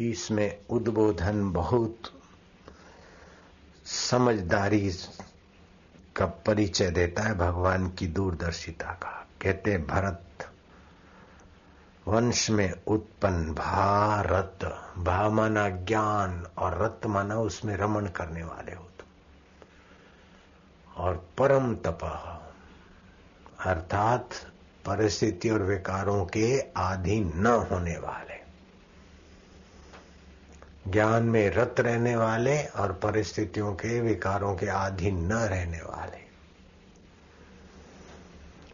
इसमें 0.00 0.56
उद्बोधन 0.70 1.52
बहुत 1.52 1.94
समझदारी 3.88 4.92
का 6.16 6.26
परिचय 6.26 6.90
देता 6.90 7.22
है 7.22 7.34
भगवान 7.34 7.90
की 7.90 8.06
दूरदर्शिता 8.06 8.86
का। 8.86 9.26
कहते 9.42 9.78
भरत, 9.78 10.50
वंश 12.08 12.50
में 12.50 12.74
उत्पन्न 12.86 13.54
भारत 13.54 14.58
भा 14.98 15.28
माना 15.28 15.68
ज्ञान 15.68 16.46
और 16.58 16.82
रत 16.82 17.06
माना 17.06 17.36
उसमें 17.36 17.76
रमण 17.76 18.06
करने 18.06 18.42
वाले 18.42 18.72
हो 18.72 18.84
तुम। 18.84 19.06
और 21.04 21.28
परम 21.38 21.74
तप, 21.74 21.98
अर्थात 23.60 24.30
परिस्थिति 24.86 25.50
और 25.50 25.62
विकारों 25.62 26.26
के 26.26 26.60
आधीन 26.76 27.32
न 27.34 27.46
होने 27.46 27.98
वाले। 27.98 28.37
ज्ञान 30.90 31.22
में 31.22 31.50
रत 31.50 31.74
रहने 31.80 32.16
वाले 32.16 32.62
और 32.62 32.92
परिस्थितियों 32.92 33.72
के 33.72 34.00
विकारों 34.00 34.54
के 34.54 34.66
अधीन 34.66 35.26
न 35.26 35.32
रहने 35.32 35.78
वाले। 35.78 36.28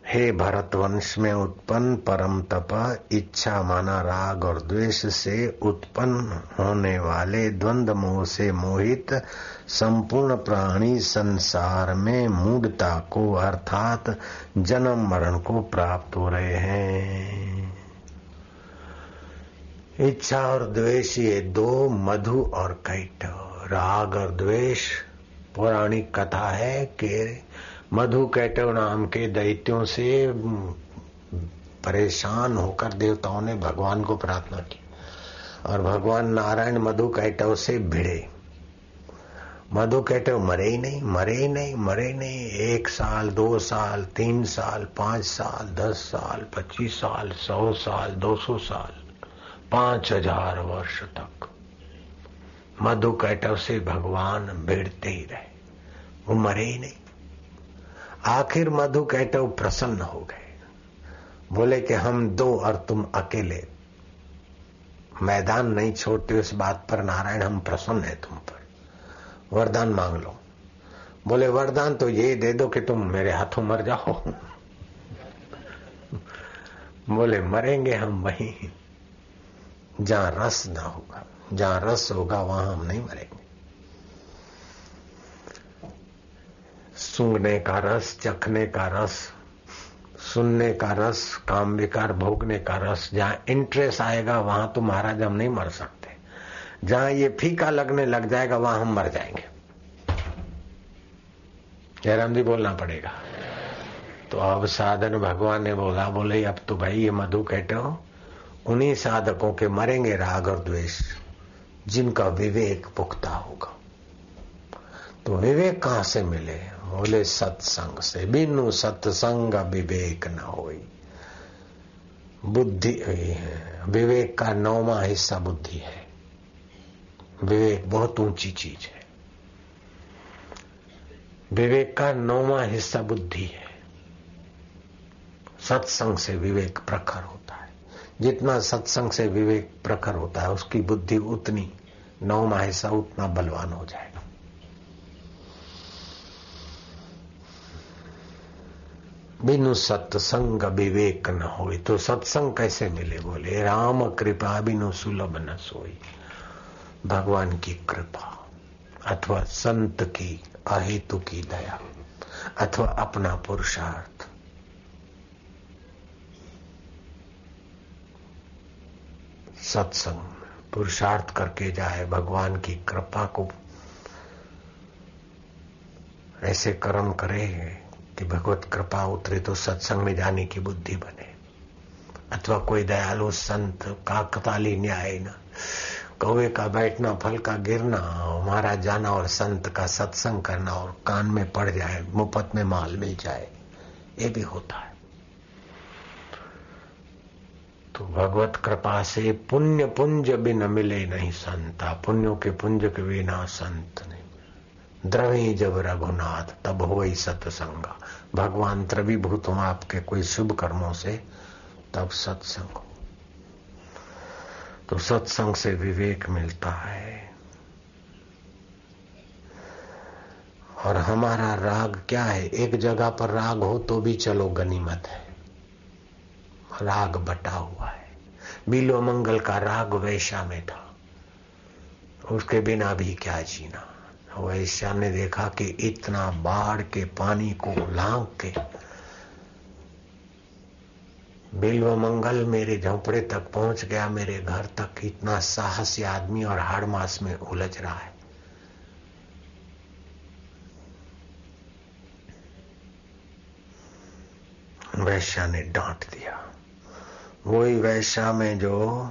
हे 0.06 0.32
भरत 0.32 0.74
वंश 0.74 1.18
में 1.18 1.32
उत्पन्न 1.32 1.96
परम 1.96 2.42
तप, 2.42 2.98
इच्छा 3.12 3.62
माना 3.62 4.00
राग 4.00 4.44
और 4.44 4.62
द्वेष 4.62 5.06
से 5.06 5.58
उत्पन्न 5.62 6.42
होने 6.58 6.98
वाले 6.98 7.50
द्वंद 7.50 7.90
मोह 7.90 8.24
से 8.24 8.52
मोहित, 8.52 9.22
संपूर्ण 9.68 10.34
प्राणी 10.34 10.98
संसार 10.98 11.94
में 11.94 12.28
मूढ़ता 12.28 12.98
को 12.98 13.32
अर्थात 13.32 14.18
जन्म 14.58 15.08
मरण 15.08 15.38
को 15.38 15.60
प्राप्त 15.60 16.16
हो 16.16 16.28
रहे 16.28 16.54
हैं। 16.54 17.53
इच्छा 20.00 20.46
और 20.46 20.70
द्वेष, 20.70 21.18
ये 21.18 21.40
दो 21.40 21.88
मधु 21.88 22.50
और 22.54 22.72
कैट। 22.72 23.24
राग 23.72 24.14
और 24.14 24.30
द्वेष, 24.30 24.88
पौराणिक 25.56 26.18
कथा 26.18 26.50
है 26.50 26.86
कि 26.86 27.42
मधु 27.92 28.26
कैटव 28.26 28.72
नाम 28.72 29.06
के 29.06 29.28
दैत्यों 29.28 29.84
से 29.84 30.32
परेशान 31.84 32.56
होकर 32.56 32.92
देवताओं 32.92 33.40
ने 33.40 33.54
भगवान 33.54 34.02
को 34.02 34.16
प्रार्थना 34.16 34.58
की। 34.58 34.80
और 35.66 35.82
भगवान 35.82 36.26
नारायण 36.26 36.78
मधु 36.78 37.08
कैटव 37.08 37.54
से 37.54 37.78
भिड़े। 37.78 38.28
मधु 39.72 40.02
कैटव 40.02 40.38
मरे 40.38 40.68
ही 40.68 40.78
नहीं, 40.78 41.02
मरे 41.02 41.36
ही 41.36 41.48
नहीं, 41.48 41.74
मरे 41.74 42.06
ही 42.06 42.14
नहीं। 42.14 42.46
एक 42.46 42.88
साल, 42.88 43.28
दो 43.28 43.58
साल, 43.58 44.04
तीन 44.04 44.44
साल, 44.44 44.86
पाँच 44.96 45.24
साल, 45.24 45.74
दस 45.74 45.96
साल, 45.96 46.46
पच्चीस 46.56 47.00
साल, 47.00 47.30
सौ 47.30 47.72
साल, 47.72 48.10
दो 48.10 48.36
सौ 48.36 48.58
साल। 48.58 49.03
पाँच 49.74 50.12
हज़ार 50.12 50.58
वर्ष 50.58 51.02
तक। 51.02 51.50
मधु 52.82 53.12
कैटव 53.12 53.56
से 53.56 53.80
भगवान 53.80 54.46
भिड़ते 54.46 55.08
ही 55.08 55.24
रहे। 55.24 55.58
वो 56.28 56.34
मरे 56.34 56.64
ही 56.64 56.78
नहीं। 56.78 56.92
आखिर 58.26 58.70
मधु 58.70 59.04
कैटव 59.04 59.46
प्रसन्न 59.46 60.00
हो 60.00 60.20
गए। 60.20 60.60
बोले 61.52 61.80
कि 61.80 61.94
हम 61.94 62.30
दो 62.30 62.58
और 62.58 62.76
तुम 62.76 63.06
अकेले। 63.14 63.66
मैदान 65.22 65.66
नहीं 65.66 65.92
छोड़ते 65.92 66.40
उस 66.40 66.54
बात 66.54 66.86
पर 66.90 67.02
नारायण, 67.02 67.42
हम 67.42 67.60
प्रसन्न 67.60 68.00
है 68.00 68.14
तुम 68.14 68.38
पर। 68.38 68.66
वरदान 69.52 69.88
मांग 69.88 70.16
लो। 70.16 70.36
बोले, 71.28 71.48
वरदान 71.48 71.94
तो 71.94 72.08
ये 72.08 72.34
दे 72.34 72.52
दो 72.52 72.68
कि 72.68 72.80
तुम 72.80 73.06
मेरे 73.06 73.32
हाथों 73.32 73.62
मर 73.62 73.82
जाओ। 73.82 74.22
बोले, 77.10 77.40
मरेंगे 77.40 77.94
हम 77.94 78.22
वहीं। 78.22 78.72
जहाँ 80.00 80.34
रस 80.38 80.66
ना 80.66 80.82
होगा, 80.82 81.26
जहाँ 81.52 81.80
रस 81.84 82.12
होगा 82.12 82.42
वहाँ 82.42 82.76
हम 82.76 82.86
नहीं 82.86 83.00
मरेंगे। 83.00 83.44
सूंघने 86.96 87.58
का 87.60 87.78
रस, 87.78 88.18
चखने 88.20 88.66
का 88.66 88.86
रस, 88.86 89.32
सुनने 90.34 90.72
का 90.74 90.92
रस 90.92 91.36
काम 91.48 91.74
विकार 91.74 92.12
भोगने 92.12 92.58
का 92.58 92.76
रस, 92.76 93.10
जहाँ 93.14 93.44
इंटरेस्ट 93.48 94.00
आएगा 94.00 94.40
वहाँ 94.40 94.72
तो 94.74 94.80
महाराज 94.80 95.22
हम 95.22 95.32
नहीं 95.32 95.48
मर 95.48 95.68
सकते। 95.68 96.08
जहाँ 96.84 97.10
ये 97.10 97.36
फीका 97.40 97.70
लगने 97.70 98.06
लग 98.06 98.28
जाएगा 98.28 98.56
वहाँ 98.56 98.80
हम 98.80 98.92
मर 98.92 99.08
जाएँगे। 99.08 99.44
जयराम 102.02 102.34
जी 102.34 102.42
बोलना 102.42 102.74
पड़ेगा। 102.74 103.12
तो 104.30 104.38
अब 104.38 104.66
साधन 104.66 105.18
भगवान 105.18 105.62
ने 105.62 105.74
बोला, 105.74 106.08
बोले, 106.08 106.44
अब 106.44 106.56
तो 106.68 106.76
भाई 106.76 106.98
ये 106.98 107.10
मधु 107.10 107.42
कहते 107.42 107.74
हो 107.74 108.04
उन्हीं 108.66 108.94
साधकों 108.94 109.54
के 109.54 109.68
मरेंगे 109.68 110.16
राग 110.16 110.46
और 110.46 110.64
द्वेष, 110.64 111.00
जिनका 111.88 112.28
विवेक 112.28 112.86
पुख्ता 112.96 113.30
होगा। 113.30 113.76
तो 115.26 115.36
विवेक 115.36 115.82
कहाँ 115.82 116.02
से 116.02 116.22
मिले? 116.22 116.54
बोले, 116.54 117.24
सत्संग 117.24 117.98
से। 117.98 118.26
बिनु 118.26 118.70
सत्संग 118.70 119.54
विवेक 119.54 120.28
न 120.28 120.38
हो 120.38 120.74
बुद्धि 122.44 123.02
है। 123.06 123.82
विवेक 123.88 124.38
का 124.38 124.52
नौवा 124.52 125.02
हिस्सा 125.02 125.38
बुद्धि 125.38 125.78
है। 125.78 126.06
विवेक 127.44 127.90
बहुत 127.90 128.20
ऊँची 128.20 128.50
चीज़ 128.50 128.86
है। 128.86 129.06
विवेक 131.52 131.96
का 131.96 132.12
नौवा 132.12 132.62
हिस्सा 132.62 133.02
बुद्धि 133.02 133.44
है। 133.44 133.64
सत्संग 135.60 136.18
से 136.18 136.36
विवेक 136.36 136.78
प्रखर 136.78 137.22
होता 137.22 137.43
जितना 138.20 138.60
सत्संग 138.60 139.10
से 139.10 139.26
विवेक 139.26 139.74
प्रखर 139.84 140.14
होता 140.14 140.40
है, 140.40 140.50
उसकी 140.50 140.80
बुद्धि 140.80 141.16
उतनी 141.16 141.72
नौ 142.22 142.46
माहसा 142.46 142.90
उतना 142.90 143.26
बलवान 143.26 143.72
हो 143.72 143.86
जाएगा। 143.86 144.22
बिनु 149.44 149.74
सत्संग 149.74 150.62
विवेक 150.62 151.30
न 151.30 151.42
हो 151.42 151.74
तो 151.76 151.98
सत्संग 151.98 152.52
कैसे 152.52 152.88
मिले? 152.88 153.18
बोले, 153.18 153.62
राम 153.62 154.10
कृपा 154.10 154.60
बिनु 154.60 154.92
सुलभ 154.92 155.50
न 155.50 155.56
सोई। 155.56 155.98
भगवान 157.06 157.58
की 157.58 157.74
कृपा 157.74 158.48
अथवा 159.06 159.44
संत 159.44 160.02
की 160.02 160.42
अहेतु 160.70 161.18
की 161.18 161.42
दया 161.42 161.80
अथवा 162.58 162.86
अपना 162.86 163.36
पुरुषार्थ। 163.36 164.28
सत्संग, 169.64 170.20
पुरुषार्थ 170.72 171.30
करके 171.30 171.70
जाए 171.72 172.04
भगवान 172.06 172.56
की 172.56 172.74
कृपा 172.88 173.24
को। 173.26 173.48
ऐसे 176.42 176.72
कर्म 176.72 177.12
करे 177.12 177.46
कि 178.18 178.24
भगवत 178.24 178.68
कृपा 178.72 179.04
उतरे 179.04 179.40
तो 179.40 179.54
सत्संग 179.54 180.02
में 180.02 180.14
जाने 180.16 180.44
की 180.46 180.60
बुद्धि 180.60 180.96
बने। 180.96 181.32
अथवा 182.32 182.58
कोई 182.58 182.84
दयालु 182.84 183.30
संत 183.30 183.84
काकताली 184.08 184.76
न्याय 184.76 185.18
न 185.18 185.34
कौवे 186.20 186.48
का 186.48 186.66
बैठना, 186.68 187.14
फल 187.14 187.38
का 187.38 187.56
गिरना 187.56 187.98
हमारा 187.98 188.74
जाना 188.74 189.12
और 189.12 189.26
संत 189.26 189.68
का 189.68 189.86
सत्संग 189.86 190.42
करना 190.42 190.72
और 190.72 190.90
कान 191.06 191.26
में 191.26 191.50
पड़ 191.52 191.70
जाए, 191.70 192.00
मुफ़्त 192.08 192.54
में 192.54 192.64
माल 192.64 192.96
मिल 192.96 193.16
जाए, 193.16 193.48
ये 194.18 194.28
भी 194.28 194.40
होता 194.40 194.76
है। 194.76 194.93
तो 197.98 198.04
भगवत 198.04 198.56
कृपा 198.56 199.02
से 199.02 199.32
पुण्य 199.32 199.86
पुंज 199.86 200.30
बिन 200.30 200.62
मिले 200.62 201.06
नहीं 201.06 201.30
संता, 201.30 201.92
पुण्यों 201.92 202.36
के 202.36 202.50
पुंज 202.50 202.84
के 202.84 203.02
बिना 203.02 203.44
संत 203.44 204.02
नहीं 204.08 204.20
द्रवी 205.10 205.54
जब 205.54 205.78
रघुनाथ, 205.78 206.64
तब 206.64 206.82
हो 206.82 207.14
सत्संगा। 207.14 207.96
भगवान 208.34 208.86
त्रिभूत 208.86 209.48
हो 209.48 209.52
आपके 209.52 210.00
कोई 210.00 210.22
शुभ 210.22 210.52
कर्मों 210.52 210.92
से, 210.92 211.24
तब 211.94 212.10
सत्संग। 212.10 212.74
हो 212.74 212.84
तो 214.88 214.98
सत्संग 214.98 215.54
से 215.54 215.74
विवेक 215.74 216.28
मिलता 216.30 216.70
है। 216.70 217.30
और 220.84 220.96
हमारा 220.96 221.54
राग 221.54 222.02
क्या 222.08 222.24
है? 222.24 222.46
एक 222.48 222.76
जगह 222.76 223.10
पर 223.10 223.30
राग 223.30 223.58
हो 223.58 223.78
तो 223.78 224.00
भी 224.00 224.14
चलो 224.14 224.48
गनीमत 224.48 225.02
है। 225.06 225.23
राग 226.82 227.16
बटा 227.16 227.50
हुआ 227.50 227.86
है। 227.86 228.16
बिलो 228.68 229.00
मंगल 229.00 229.40
का 229.40 229.58
राग 229.58 229.94
वैशा 229.94 230.44
में 230.44 230.66
था। 230.66 230.96
उसके 232.30 232.60
बिना 232.60 232.94
भी 232.94 233.14
क्या 233.14 233.42
जीना। 233.42 233.90
वैश्या 234.38 234.92
ने 234.92 235.10
देखा 235.10 235.48
कि 235.48 235.64
इतना 235.64 236.30
बाढ़ 236.30 236.82
के 236.82 237.04
पानी 237.04 237.50
को 237.50 237.74
लांग 237.92 238.26
के 238.26 238.84
बिल्व 241.58 241.96
मंगल 241.96 242.44
मेरे 242.44 242.78
झोंपड़े 242.78 243.20
तक 243.20 243.38
पहुँच 243.38 243.84
गया। 243.84 244.08
मेरे 244.08 244.38
घर 244.38 244.66
तक 244.66 244.90
इतना 245.04 245.40
साहसी 245.40 246.02
आदमी 246.02 246.44
और 246.44 246.58
हाड़ 246.58 246.84
मास 246.84 247.22
में 247.22 247.34
उलझ 247.34 247.78
रहा 247.78 247.94
है। 247.94 248.14
वैश्या 254.96 255.46
ने 255.46 255.62
डांट 255.62 256.10
दिया। 256.10 256.43
वही 257.46 257.80
वैश्या 257.80 258.32
में 258.32 258.58
जो 258.58 259.02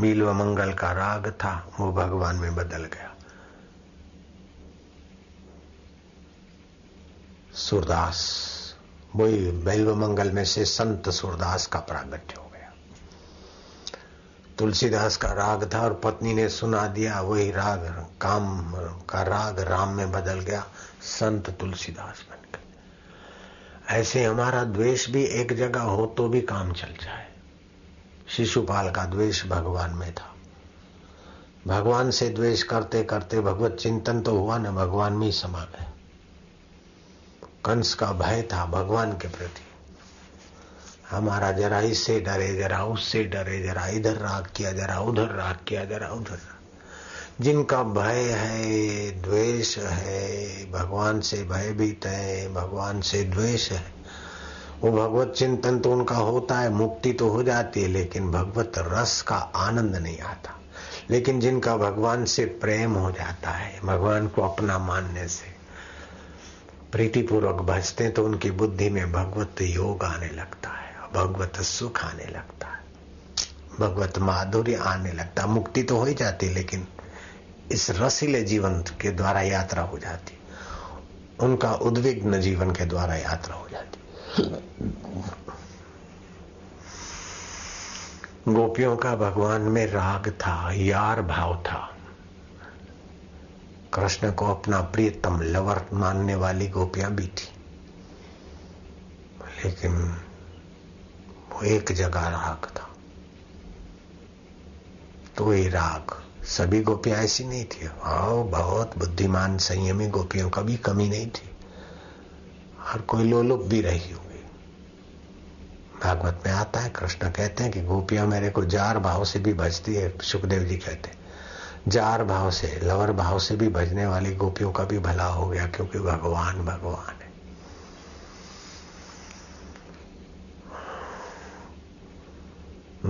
बिल्व 0.00 0.32
मंगल 0.32 0.72
का 0.72 0.92
राग 0.92 1.30
था, 1.30 1.72
वो 1.80 1.92
भगवान 1.92 2.36
में 2.36 2.54
बदल 2.54 2.84
गया। 2.84 3.14
सूरदास, 7.54 8.46
वही 9.16 9.50
बैल्व 9.50 9.94
मंगल 9.94 10.30
में 10.30 10.44
से 10.44 10.64
संत 10.64 11.08
सूरदास 11.08 11.66
का 11.66 11.78
प्रागट्य 11.78 12.34
हो 12.38 12.50
गया। 12.52 12.72
तुलसीदास 14.58 15.16
का 15.16 15.32
राग 15.32 15.74
था 15.74 15.80
और 15.80 16.00
पत्नी 16.04 16.34
ने 16.34 16.48
सुना 16.48 16.86
दिया, 16.86 17.20
वही 17.20 17.50
राग, 17.50 18.06
काम 18.20 18.72
का 19.10 19.22
राग 19.22 19.60
राम 19.60 19.88
में 19.88 20.12
बदल 20.12 20.40
गया, 20.40 20.66
संत 21.02 21.50
तुलसीदास 21.50 22.24
बन 22.30 22.36
गए। 22.36 23.98
ऐसे 24.00 24.24
हमारा 24.24 24.64
द्वेष 24.64 25.10
भी 25.10 25.24
एक 25.24 25.52
जगह 25.52 25.80
हो 25.80 26.06
तो 26.06 26.28
भी 26.28 26.40
काम 26.40 26.72
चल 26.72 26.94
जाए। 27.04 27.29
शिशुपाल 28.36 28.90
का 28.90 29.04
द्वेष 29.04 29.46
भगवान 29.46 29.90
में 29.90 30.14
था। 30.14 30.34
भगवान 31.66 32.10
से 32.10 32.28
द्वेष 32.28 32.62
करते 32.62 33.02
करते 33.04 33.40
भगवत 33.40 33.76
चिंतन 33.80 34.20
तो 34.20 34.38
हुआ 34.38 34.58
ना, 34.58 34.70
भगवान 34.70 35.12
में 35.12 35.26
ही 35.26 35.32
समा 35.32 35.64
गया 35.64 35.92
कंस 37.64 37.94
का 37.94 38.12
भय 38.12 38.42
था 38.42 38.66
भगवान 38.66 39.12
के 39.12 39.28
प्रति। 39.28 39.62
हमारा 41.10 41.52
जरा 41.52 41.80
इससे 41.80 42.20
डरे, 42.20 42.54
जरा 42.56 42.84
उससे 42.84 43.24
डरे, 43.24 43.62
जरा 43.62 43.86
इधर 43.86 44.16
राग 44.16 44.48
किया, 44.56 44.72
जरा 44.72 44.98
उधर 45.00 45.28
राग 45.28 45.58
किया, 45.68 45.84
जरा 45.84 46.08
उधर 46.08 46.38
जिनका 47.40 47.82
भय 47.82 48.30
है, 48.30 49.10
द्वेष 49.22 49.78
है, 49.78 50.70
भगवान 50.70 51.20
से 51.20 51.42
भयभीत 51.44 52.06
है, 52.06 52.54
भगवान 52.54 53.00
से 53.00 53.24
द्वेष 53.24 53.72
है 53.72 53.99
वो 54.80 54.92
भगवत 54.92 55.34
चिंतन 55.36 55.78
तो 55.78 55.92
उनका 55.92 56.16
होता 56.16 56.58
है, 56.58 56.70
मुक्ति 56.70 57.12
तो 57.12 57.28
हो 57.28 57.42
जाती 57.42 57.82
है, 57.82 57.88
लेकिन 57.88 58.30
भगवत 58.30 58.72
रस 58.78 59.22
का 59.22 59.36
आनंद 59.36 59.96
नहीं 59.96 60.18
आता। 60.18 60.60
लेकिन 61.10 61.40
जिनका 61.40 61.76
भगवान 61.76 62.24
से 62.24 62.44
प्रेम 62.44 62.92
हो 62.92 63.10
जाता 63.10 63.50
है, 63.50 63.80
भगवान 63.80 64.28
को 64.28 64.42
अपना 64.42 64.78
मानने 64.78 65.28
से 65.28 65.54
प्रीतिपूर्वक 66.92 67.60
भजते 67.62 68.08
तो 68.08 68.24
उनकी 68.24 68.50
बुद्धि 68.50 68.90
में 68.90 69.12
भगवत 69.12 69.60
योग 69.60 70.04
आने 70.04 70.28
लगता 70.28 70.70
है 70.70 70.90
भगवत 71.14 71.56
सुख 71.56 72.04
आने 72.04 72.24
लगता 72.24 72.66
है। 72.66 72.80
भगवत 73.80 74.18
माधुर्य 74.18 74.74
आने 74.74 75.12
लगता 75.12 75.42
है। 75.42 75.48
मुक्ति 75.48 75.82
तो 75.82 75.96
हो 75.96 76.04
ही 76.04 76.14
जाती 76.14 76.48
लेकिन 76.48 76.86
इस 77.72 77.90
रसीले 77.90 78.42
जीवन 78.42 78.80
के 79.00 79.10
द्वारा 79.10 79.40
यात्रा 79.40 79.82
हो 79.82 79.98
जाती 79.98 80.38
उनका 81.40 81.72
उद्विग्न 81.72 82.40
जीवन 82.40 82.70
के 82.70 82.84
द्वारा 82.84 83.14
यात्रा 83.14 83.54
हो 83.54 83.68
जाती 83.72 83.99
गोपियों 88.48 88.96
का 88.96 89.16
भगवान 89.16 89.60
में 89.60 89.86
राग 89.86 90.30
था, 90.30 90.72
यार 90.72 91.22
भाव 91.22 91.64
था। 91.66 91.96
कृष्ण 93.94 94.32
को 94.32 94.46
अपना 94.46 94.80
प्रियतम 94.80 95.40
लवर 95.40 95.86
मानने 95.92 96.34
वाली 96.34 96.68
गोपियाँ 96.68 97.10
भी 97.10 97.26
थी। 97.26 97.52
लेकिन 99.64 100.20
वो 101.52 101.62
एक 101.62 101.92
जगह 101.92 102.28
राग 102.28 102.70
था। 102.76 102.90
तो 105.36 105.54
ये 105.54 105.68
राग 105.68 106.22
सभी 106.44 106.82
गोपियाँ 106.82 107.18
ऐसी 107.18 107.44
नहीं 107.44 107.64
थी। 107.64 107.86
हाँ 107.86 108.44
बहुत 108.44 108.98
बुद्धिमान 108.98 109.58
संयमी 109.58 110.08
गोपियों 110.08 110.50
का 110.50 110.62
भी 110.62 110.76
कमी 110.76 111.08
नहीं 111.08 111.30
थी। 111.30 111.49
हर 112.90 113.00
कोई 113.00 113.24
लोलुप 113.24 113.60
भी 113.60 113.80
रही 113.80 114.12
होगी। 114.12 114.44
भागवत 116.02 116.42
में 116.46 116.52
आता 116.52 116.80
है, 116.80 116.90
कृष्ण 116.90 117.30
कहते 117.30 117.62
हैं 117.62 117.72
कि 117.72 117.80
गोपियाँ 117.80 118.26
मेरे 118.26 118.50
को 118.50 118.64
जार 118.64 118.98
भाव 118.98 119.24
से 119.24 119.38
भी 119.38 119.54
भजती 119.54 119.94
है, 119.94 120.18
सुखदेव 120.22 120.62
जी 120.64 120.76
कहते 120.76 121.08
हैं। 121.08 121.18
जार 121.88 122.24
भाव 122.24 122.50
से, 122.50 122.80
लवर 122.82 123.12
भाव 123.12 123.38
से 123.38 123.56
भी 123.56 123.68
भजने 123.68 124.06
वाली 124.06 124.34
गोपियों 124.34 124.72
का 124.72 124.84
भी 124.84 124.98
भला 124.98 125.24
हो 125.24 125.48
गया, 125.48 125.66
क्योंकि 125.66 125.98
भगवान 125.98 126.56
भगवान 126.64 127.14
है। 127.22 127.30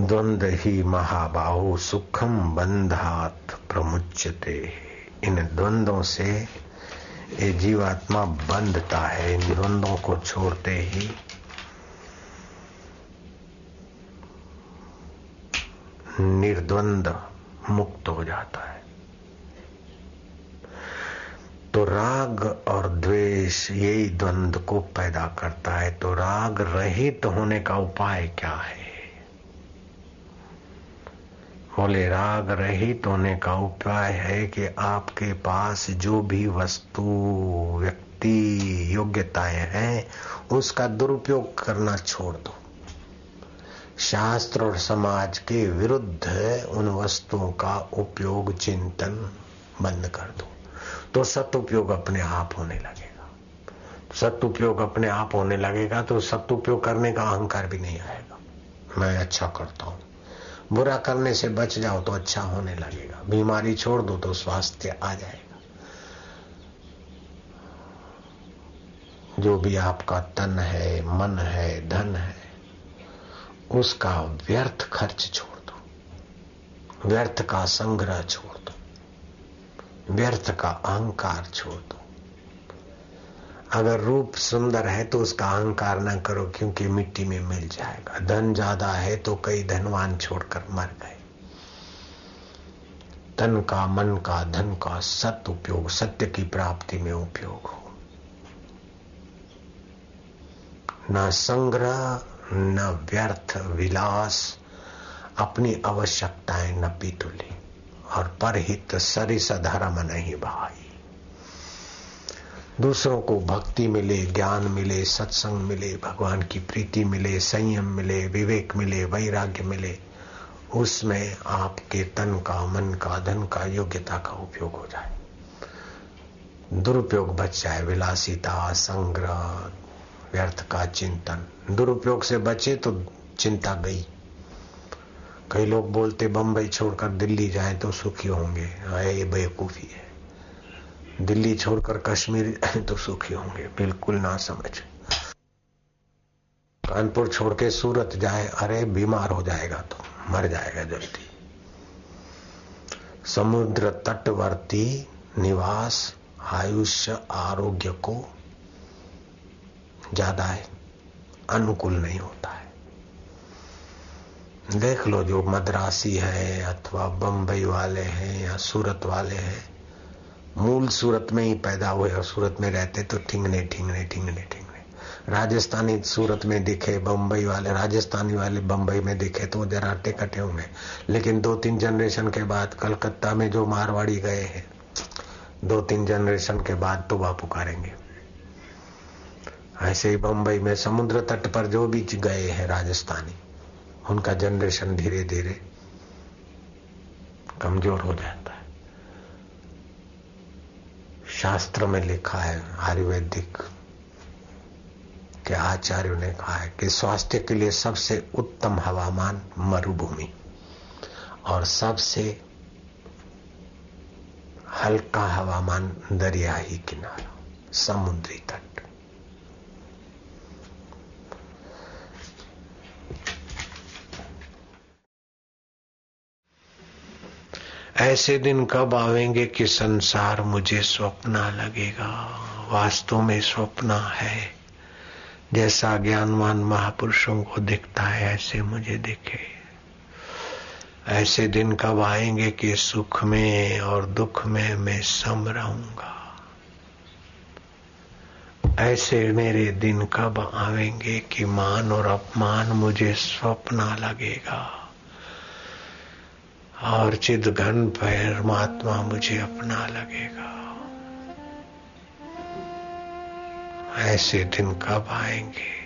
द्वंद 0.06 0.44
ही 0.44 0.82
महाबाहु 0.82 1.76
सुखम 1.76 2.54
बंधात 2.54 3.58
प्रमुचते 3.70 4.72
इन 5.24 5.34
द्वंद्वों 5.34 6.02
से 6.02 6.48
ये 7.38 7.52
जीवात्मा 7.52 8.24
बंधता 8.24 8.98
है, 8.98 9.34
इन 9.34 9.54
द्वंद्वों 9.54 9.96
को 9.96 10.18
छोड़ते 10.18 10.70
ही। 10.70 11.10
निर्द्वंद 16.20 17.28
मुक्त 17.70 18.08
हो 18.08 18.24
जाता 18.24 18.70
है। 18.70 18.82
तो 21.74 21.84
राग 21.84 22.64
और 22.68 22.88
द्वेष, 22.88 23.70
यही 23.70 24.08
द्वंद 24.08 24.58
को 24.58 24.80
पैदा 24.80 25.26
करता 25.26 25.76
है। 25.76 25.90
तो 25.90 26.14
राग 26.14 26.60
रहित 26.60 27.22
तो 27.22 27.30
होने 27.30 27.60
का 27.60 27.76
उपाय 27.76 28.28
क्या 28.38 28.54
है? 28.54 28.79
बोले 31.76 32.08
राग 32.08 32.50
रहित 32.50 33.02
होने 33.06 33.36
का 33.36 33.54
उपाय 33.54 34.12
है 34.12 34.46
कि 34.46 34.66
आपके 34.78 35.32
पास 35.32 35.90
जो 35.90 36.20
भी 36.20 36.46
वस्तु, 36.46 37.02
व्यक्ति, 37.80 38.86
योग्यताएँ 38.94 39.56
हैं, 39.56 40.08
उसका 40.52 40.86
दुरुपयोग 40.86 41.64
करना 41.64 41.96
छोड़ 41.96 42.36
दो। 42.36 42.54
शास्त्र 43.98 44.64
और 44.64 44.78
समाज 44.78 45.38
के 45.38 45.70
विरुद्ध 45.70 46.28
उन 46.70 46.88
वस्तुओं 46.88 47.52
का 47.52 47.88
उपयोग, 47.92 48.58
चिंतन 48.58 49.30
बंद 49.82 50.06
कर 50.06 50.34
दो। 50.38 50.48
तो 51.14 51.24
सदुपयोग 51.24 51.90
अपने 51.90 52.20
आप 52.20 52.50
होने 52.58 52.74
लगेगा। 52.74 53.30
सदुपयोग 54.14 54.80
अपने 54.80 55.08
आप 55.08 55.34
होने 55.34 55.56
लगेगा 55.56 56.02
तो 56.02 56.20
सदुपयोग 56.20 56.84
करने 56.84 57.12
का 57.12 57.22
अहंकार 57.22 57.66
भी 57.66 57.78
नहीं 57.78 58.00
आएगा। 58.00 58.38
मैं 58.98 59.16
अच्छा 59.16 59.46
करता 59.46 59.84
हूँ। 59.84 60.09
बुरा 60.72 60.96
करने 60.96 61.34
से 61.34 61.48
बच 61.48 61.78
जाओ 61.78 62.02
तो 62.02 62.12
अच्छा 62.12 62.42
होने 62.42 62.74
लगेगा। 62.74 63.22
बीमारी 63.28 63.74
छोड़ 63.74 64.02
दो 64.02 64.16
तो 64.16 64.34
स्वास्थ्य 64.34 64.98
आ 65.02 65.14
जाएगा। 65.14 65.60
जो 69.38 69.58
भी 69.58 69.76
आपका 69.76 70.20
तन 70.20 70.58
है, 70.58 71.02
मन 71.02 71.38
है, 71.38 71.88
धन 71.88 72.16
है, 72.16 72.36
उसका 73.70 74.20
व्यर्थ 74.20 74.88
खर्च 74.92 75.30
छोड़ 75.34 75.58
दो। 75.58 75.80
व्यर्थ 77.08 77.42
का 77.42 77.64
संग्रह 77.64 78.22
छोड़ 78.22 78.58
दो। 78.58 78.72
व्यर्थ 80.14 80.60
का 80.60 80.68
अहंकार 80.68 81.46
छोड़ 81.54 81.74
दो। 81.74 81.99
अगर 83.72 84.00
रूप 84.00 84.34
सुंदर 84.34 84.86
है 84.86 85.04
तो 85.04 85.18
उसका 85.18 85.50
अहंकार 85.50 86.00
न 86.00 86.20
करो, 86.20 86.44
क्योंकि 86.44 86.86
मिट्टी 86.86 87.24
में 87.24 87.40
मिल 87.40 87.68
जाएगा। 87.68 88.18
धन 88.18 88.54
ज़्यादा 88.54 88.92
है 88.92 89.16
तो 89.16 89.34
कई 89.44 89.62
धनवान 89.64 90.16
छोड़कर 90.16 90.64
मर 90.70 90.86
गए। 91.02 91.16
तन 93.38 93.60
का 93.60 93.86
मन 93.86 94.16
का, 94.16 94.44
धन 94.44 94.74
का 94.74 95.00
सत्य 95.00 95.52
उपयोग, 95.52 95.90
सत्य 95.90 96.26
की 96.26 96.42
प्राप्ति 96.42 96.98
में 96.98 97.12
उपयोग 97.12 97.70
हो। 97.70 97.90
न 101.10 101.30
संग्रह, 101.30 102.20
न 102.52 103.06
व्यर्थ 103.12 103.56
विलास, 103.56 104.58
अपनी 105.38 105.82
आवश्यकताएँ 105.86 106.76
न 106.76 106.88
पीतुली। 106.88 107.56
और 108.16 108.38
परहित 108.42 108.94
सरिस 108.94 109.52
धर्म 109.52 110.00
नहीं 110.00 110.34
भाई। 110.34 110.79
दूसरों 112.80 113.20
को 113.20 113.40
भक्ति 113.40 113.88
मिले, 113.88 114.26
ज्ञान 114.26 114.62
मिले, 114.62 115.04
सत्संग 115.04 115.52
मिले, 115.52 115.96
भगवान 115.96 116.42
की 116.42 116.58
प्रीति 116.58 117.04
मिले, 117.04 117.40
संयम 117.40 117.84
मिले, 117.84 118.26
विवेक 118.26 118.76
मिले, 118.76 119.04
वैराग्य 119.04 119.62
मिले, 119.62 119.98
उसमें 120.74 121.36
आपके 121.46 122.04
तन 122.04 122.38
का, 122.38 122.66
मन 122.66 122.94
का, 122.94 123.18
धन 123.18 123.42
का, 123.42 123.64
योग्यता 123.64 124.18
का 124.18 124.30
उपयोग 124.30 124.72
हो 124.72 124.86
जाए। 124.90 125.18
दुरुपयोग 126.72 127.36
बच 127.36 127.62
जाए, 127.62 127.82
विलासिता, 127.82 128.72
संग्रह, 128.72 129.70
व्यर्थ 130.32 130.68
का 130.68 130.86
चिंतन। 130.86 131.46
दुरुपयोग 131.70 132.22
से 132.22 132.38
बचे 132.38 132.76
तो 132.76 133.04
चिंता 133.38 133.74
गई। 133.74 134.06
कई 135.52 135.66
लोग 135.66 135.92
बोलते, 135.92 136.26
बंबई 136.26 136.68
छोड़कर 136.68 137.08
दिल्ली 137.08 137.48
जाए 137.48 137.74
तो 137.74 137.92
सुखी 137.92 138.28
होंगे। 138.28 138.66
ये 139.16 139.24
बेवकूफ़ी 139.24 139.88
है। 139.92 140.09
दिल्ली 141.20 141.54
छोड़कर 141.54 141.98
कश्मीर 141.98 142.60
तो 142.88 142.96
सुखी 142.96 143.34
होंगे। 143.34 143.68
बिल्कुल 143.68 144.14
ना 144.14 144.36
समझ। 144.36 144.78
कानपुर 146.88 147.28
छोड़ 147.28 147.54
के 147.54 147.70
सूरत 147.70 148.10
जाए, 148.16 148.46
अरे 148.46 148.84
बीमार 148.84 149.30
हो 149.30 149.42
जाएगा 149.42 149.76
तो 149.76 149.96
मर 150.30 150.46
जाएगा 150.46 150.84
जल्दी। 150.84 151.30
समुद्र 153.26 153.90
तटवर्ती 153.90 155.08
निवास, 155.38 156.14
आयुष्य, 156.40 157.18
आरोग्य 157.30 157.90
को 157.90 158.28
ज़्यादा 160.14 160.44
है, 160.44 160.68
अनुकूल 161.50 161.92
नहीं 161.92 162.18
होता 162.18 162.50
है। 162.50 162.72
देख 164.80 165.06
लो 165.06 165.24
जो 165.24 165.42
मद्रासी 165.42 166.16
है, 166.16 166.62
अथवा 166.62 167.06
बंबई 167.06 167.64
वाले 167.64 168.02
हैं, 168.02 168.44
या 168.44 168.56
सूरत 168.56 169.00
वाले 169.04 169.34
हैं 169.34 169.69
मूल 170.58 170.88
सूरत 170.88 171.26
में 171.32 171.42
ही 171.44 171.54
पैदा 171.60 171.88
हुए 171.90 172.10
और 172.10 172.24
सूरत 172.24 172.56
में 172.60 172.70
रहते 172.70 173.02
तो 173.02 173.18
ठिंगने 173.28 173.60
ठिंगने 173.62 174.04
ठिंगने 174.04 174.42
ठिंगने। 174.42 174.68
राजस्थानी 175.28 176.00
सूरत 176.02 176.44
में 176.46 176.62
दिखे 176.64 176.98
बंबई 176.98 177.44
वाले, 177.44 177.72
राजस्थानी 177.72 178.34
वाले 178.34 178.60
बंबई 178.62 179.00
में 179.00 179.16
दिखे 179.18 179.46
तो 179.46 179.64
जरा 179.66 179.94
कटे 179.94 180.40
होंगे। 180.40 180.64
लेकिन 181.08 181.40
दो 181.40 181.54
तीन 181.56 181.78
जनरेशन 181.78 182.28
के 182.28 182.42
बाद 182.44 182.74
कलकत्ता 182.74 183.34
में 183.34 183.50
जो 183.50 183.64
मारवाड़ी 183.66 184.16
गए 184.16 184.42
हैं 184.44 184.64
दो 185.64 185.80
तीन 185.80 186.06
जनरेशन 186.06 186.60
के 186.60 186.74
बाद 186.76 187.06
तो 187.10 187.16
वह 187.16 187.32
पुकारेंगे। 187.32 187.92
ऐसे 189.82 190.10
ही 190.10 190.16
बंबई 190.18 190.58
में 190.58 190.74
समुद्र 190.76 191.20
तट 191.20 191.46
पर 191.46 191.66
जो 191.66 191.86
भी 191.88 192.00
गए 192.14 192.48
हैं 192.50 192.66
राजस्थानी, 192.66 193.34
उनका 194.10 194.32
जनरेशन 194.34 194.96
धीरे 194.96 195.22
धीरे 195.24 195.60
कमज़ोर 197.62 198.00
हो 198.00 198.14
जाता 198.14 198.52
है। 198.52 198.59
शास्त्र 201.30 201.86
में 201.86 202.04
लिखा 202.04 202.38
है, 202.38 202.76
आयुर्वेदिक, 202.78 203.58
के 205.46 205.54
आचार्यों 205.54 206.16
ने 206.16 206.30
कहा 206.30 206.54
है 206.54 206.74
कि 206.80 206.88
स्वास्थ्य 206.88 207.38
के 207.38 207.54
लिए 207.54 207.70
सबसे 207.70 208.30
उत्तम 208.34 208.80
हवामान 208.80 209.42
मरुभूमि 209.58 210.32
और 211.46 211.64
सबसे 211.64 212.42
हल्का 214.84 215.26
हवामान 215.26 215.96
दरिया 216.12 216.54
ही 216.54 216.78
किनारा, 216.78 217.30
समुद्री 217.72 218.38
तट। 218.38 218.69
ऐसे 228.00 228.38
दिन 228.38 228.64
कब 228.64 228.94
आवेंगे 228.94 229.46
कि 229.46 229.66
संसार 229.66 230.42
मुझे 230.42 230.82
स्वप्न 230.82 231.36
लगेगा? 231.36 232.40
वास्तव 232.70 233.22
में 233.22 233.40
स्वप्न 233.40 233.90
है। 233.90 234.54
जैसा 235.54 235.96
ज्ञानवान 235.96 236.56
महापुरुषों 236.56 237.42
को 237.42 237.60
दिखता 237.60 238.02
है, 238.02 238.34
ऐसे 238.34 238.62
मुझे 238.62 238.96
दिखे। 238.96 239.40
ऐसे 241.08 241.48
दिन 241.48 241.72
कब 241.72 242.00
आएँगे 242.00 242.50
कि 242.50 242.76
सुख 242.76 243.24
में 243.24 243.80
और 243.80 244.06
दुख 244.06 244.46
में 244.46 244.74
मैं 244.74 245.00
सम 245.00 245.48
रहूँगा? 245.48 246.36
ऐसे 248.78 249.32
मेरे 249.32 249.66
दिन 249.66 250.04
कब 250.04 250.50
आवेंगे 250.54 251.18
कि 251.18 251.44
मान 251.44 251.92
और 251.92 252.06
अपमान 252.06 252.66
मुझे 252.66 253.14
स्वप्न 253.14 253.76
लगेगा? 253.76 254.89
और 256.82 257.16
चिद 257.16 257.46
घन 257.46 257.86
परमात्मा 257.86 259.02
मुझे 259.02 259.38
अपना 259.38 259.86
लगेगा। 259.86 260.50
ऐसे 264.02 264.44
दिन 264.44 264.72
कब 264.72 265.06
आएँगे? 265.10 265.80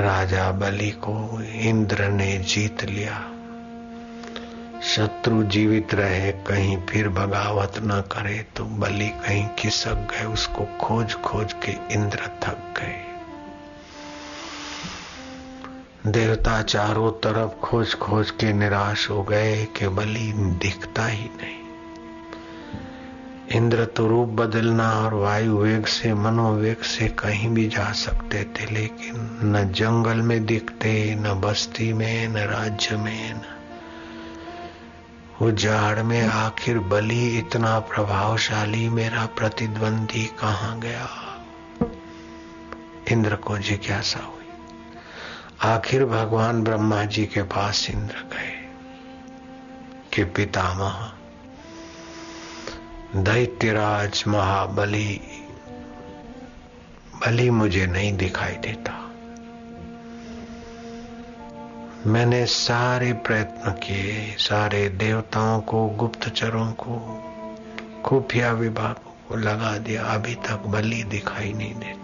राजा 0.00 0.52
बलि 0.52 0.90
को 0.90 1.42
इंद्र 1.42 2.08
ने 2.08 2.38
जीत 2.38 2.84
लिया। 2.84 3.32
शत्रु 4.80 5.42
जीवित 5.42 5.94
रहे, 5.94 6.32
कहीं 6.32 6.78
फिर 6.86 7.08
बगावत 7.08 7.72
न 7.78 8.00
करे 8.00 8.46
तो 8.56 8.64
बलि 8.64 9.08
कहीं 9.08 9.48
खिसक 9.58 9.94
गए, 9.94 10.24
उसको 10.24 10.64
खोज 10.64 11.14
खोज 11.14 11.52
के 11.52 11.94
इंद्र 11.94 12.18
थक 12.18 12.74
गए। 12.78 13.09
देवता 16.06 16.62
चारों 16.62 17.10
तरफ़ 17.10 17.60
खोज 17.60 17.94
खोज 17.94 18.30
के 18.30 18.52
निराश 18.52 19.10
हो 19.10 19.22
गए 19.22 19.64
कि 19.64 19.88
बलि 19.88 20.32
दिखता 20.36 21.06
ही 21.06 21.24
नहीं। 21.24 21.60
इंद्र 23.52 23.84
तो 23.84 24.08
रूप 24.08 24.28
बदलना 24.28 24.90
और 24.90 25.14
वायु 25.14 25.58
वेग 25.58 25.86
से, 25.86 26.14
मनोवेग 26.14 26.76
से 26.76 27.08
कहीं 27.08 27.48
भी 27.48 27.68
जा 27.68 27.92
सकते 27.92 28.44
थे, 28.44 28.70
लेकिन 28.70 29.40
न 29.42 29.72
जंगल 29.72 30.16
में 30.16 30.46
दिखते, 30.46 31.14
न 31.14 31.34
बस्ती 31.34 31.92
में, 31.92 32.28
न 32.28 32.36
राज्य 32.36 32.96
में, 32.96 33.34
न। 33.34 33.42
उजाड़ 35.42 36.02
में 36.02 36.28
आखिर 36.28 36.78
बलि 36.78 37.38
इतना 37.38 37.78
प्रभावशाली 37.78 38.88
मेरा 38.88 39.26
प्रतिद्वंदी 39.26 40.26
कहाँ 40.26 40.80
गया? 40.80 41.08
इंद्र 43.12 43.36
को 43.36 43.58
जिज्ञासा 43.58 44.20
हुई। 44.20 44.39
आखिर 45.62 46.04
भगवान 46.04 46.64
ब्रह्मा 46.64 47.04
जी 47.04 47.26
के 47.26 47.42
पास 47.42 47.90
इंद्र 47.90 48.14
गए 48.14 48.68
कि 50.14 50.24
पितामह, 50.24 51.12
दैत्यराज 53.16 54.24
महाबली, 54.28 55.20
बलि 57.14 57.50
मुझे 57.50 57.86
नहीं 57.86 58.16
दिखाई 58.16 58.52
देता। 58.52 59.06
मैंने 62.06 62.46
सारे 62.46 63.12
प्रयत्न 63.12 63.70
किए, 63.70 64.36
सारे 64.38 64.88
देवताओं 64.88 65.60
को, 65.60 65.86
गुप्तचरों 65.86 66.72
को, 66.72 67.24
खुफिया 68.04 68.52
विभागों 68.52 69.12
को 69.28 69.36
लगा 69.36 69.78
दिया। 69.78 70.04
अभी 70.04 70.34
तक 70.34 70.62
बलि 70.66 71.04
दिखाई 71.04 71.52
नहीं 71.52 71.74
देते। 71.74 71.99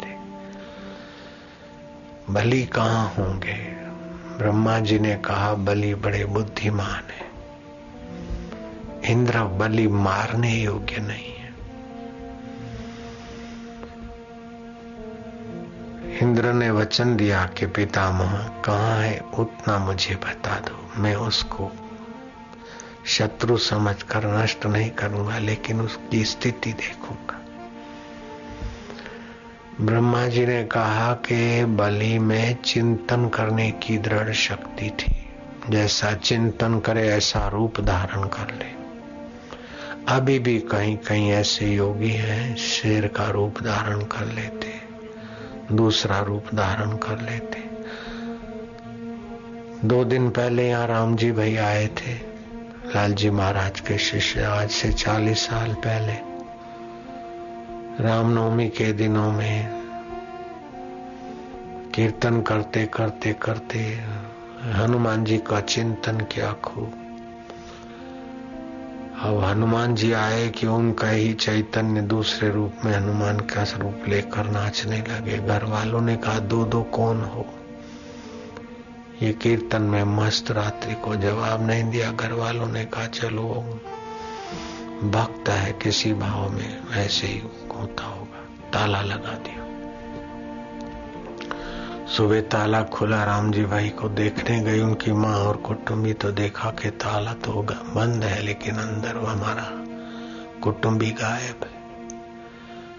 बलि 2.30 2.66
कहाँ 2.66 3.14
होंगे? 3.18 3.54
ब्रह्मा 4.38 4.80
जी 4.80 4.98
ने 4.98 5.16
कहा, 5.16 5.54
बलि 5.54 5.94
बड़े 5.94 6.24
बुद्धिमान 6.24 7.02
है। 7.10 7.26
इंद्र 9.12 9.44
बलि 9.44 9.88
मारने 9.88 10.54
योग्य 10.54 10.96
नहीं 10.96 11.34
है। 11.34 11.54
इंद्र 16.18 16.52
ने 16.52 16.70
वचन 16.70 17.16
दिया 17.16 17.46
कि, 17.46 17.66
पितामह, 17.66 18.48
कहाँ 18.64 18.96
है? 18.96 19.20
उतना 19.20 19.78
मुझे 19.78 20.14
बता 20.14 20.60
दो। 20.60 21.00
मैं 21.00 21.14
उसको 21.14 21.72
शत्रु 23.06 23.56
समझकर 23.56 24.42
नष्ट 24.42 24.66
नहीं 24.66 24.90
करूँगा, 24.90 25.38
लेकिन 25.38 25.80
उसकी 25.80 26.24
स्थिति 26.24 26.72
देखूँगा। 26.72 27.35
ब्रह्मा 29.80 30.26
जी 30.26 30.46
ने 30.46 30.64
कहा 30.64 31.12
कि 31.12 31.64
बलि 31.64 32.18
में 32.18 32.56
चिंतन 32.64 33.28
करने 33.28 33.70
की 33.70 33.98
दृढ़ 33.98 34.32
शक्ति 34.32 34.90
थी। 34.90 35.28
जैसा 35.70 36.12
चिंतन 36.12 36.80
करे, 36.80 37.08
ऐसा 37.08 37.48
रूप 37.48 37.80
धारण 37.80 38.22
कर 38.22 38.54
ले। 38.54 38.76
अभी 40.08 40.38
भी 40.38 40.58
कहीं 40.58 40.96
कहीं 40.96 41.30
ऐसे 41.30 41.66
योगी 41.66 42.10
हैं, 42.10 42.56
शेर 42.56 43.06
का 43.06 43.30
रूप 43.30 43.62
धारण 43.62 44.00
कर 44.00 44.32
लेते, 44.34 44.72
दूसरा 45.74 46.20
रूप 46.20 46.44
धारण 46.54 46.90
कर 46.90 47.20
लेते। 47.30 47.64
दो 49.88 50.04
दिन 50.04 50.30
पहले 50.30 50.68
यहाँ 50.68 50.86
राम 50.86 51.16
जी 51.16 51.32
भाई 51.32 51.56
आए 51.56 51.86
थे। 51.86 52.14
लालजी 52.94 53.30
महाराज 53.30 53.80
के 53.80 53.98
शिष्य 53.98 54.42
आज 54.42 54.70
से 54.70 54.92
चालीस 54.92 55.38
साल 55.38 55.74
पहले। 55.74 56.35
रामनवमी 58.00 58.68
के 58.68 58.92
दिनों 58.92 59.32
में 59.32 59.70
कीर्तन 61.94 62.42
करते 62.42 62.86
करते 62.86 63.32
करते 63.32 63.78
हनुमान 64.62 65.24
जी 65.24 65.38
का 65.38 65.60
चिंतन 65.60 66.18
किया 66.18 66.52
खूब। 66.52 66.92
अब 69.20 69.44
हनुमान 69.44 69.94
जी 69.94 70.12
आए 70.12 70.48
कि 70.48 70.66
उनका 70.66 71.08
ही 71.08 71.34
चैतन्य 71.34 72.00
दूसरे 72.00 72.50
रूप 72.50 72.72
में 72.84 72.92
हनुमान 72.92 73.40
का 73.40 73.64
स्वरूप 73.64 74.02
लेकर 74.08 74.44
नाचने 74.44 74.98
लगे। 74.98 75.38
घर 75.38 75.64
वालों 75.64 76.00
ने 76.00 76.16
कहा, 76.16 76.38
दो 76.38 76.64
दो, 76.64 76.82
कौन 76.82 77.20
हो? 77.20 77.46
ये 79.22 79.32
कीर्तन 79.32 79.82
में 79.82 80.04
मस्त 80.04 80.50
रात्रि 80.50 80.94
को 80.94 81.16
जवाब 81.16 81.66
नहीं 81.66 81.90
दिया। 81.90 82.12
घर 82.12 82.32
वालों 82.32 82.68
ने 82.68 82.84
कहा, 82.84 83.06
चलो, 83.06 83.80
भक्त 85.04 85.48
है 85.48 85.72
किसी 85.72 86.14
भाव 86.14 86.50
में, 86.50 86.82
ऐसे 86.90 87.26
ही 87.26 87.42
होता 87.76 88.04
होगा, 88.04 88.70
ताला 88.72 89.02
लगा 89.02 89.32
दिया। 89.38 89.64
सुबह 92.06 92.40
ताला 92.40 92.82
खुला 92.82 93.24
राम 93.24 93.52
जी 93.52 93.64
भाई 93.64 93.88
को 93.88 94.08
देखने 94.08 94.60
गई 94.60 94.80
उनकी 94.80 95.12
माँ 95.12 95.34
और 95.34 95.56
कुटुंबी 95.56 96.12
तो 96.12 96.30
देखा 96.32 96.70
कि 96.70 96.90
ताला 96.90 97.32
तो 97.34 97.62
बंद 97.96 98.24
है, 98.24 98.42
लेकिन 98.42 98.76
अंदर 98.76 99.16
वो 99.16 99.26
हमारा 99.26 99.68
कुटुंबी 100.60 101.10
गायब 101.10 101.64
है। 101.64 101.74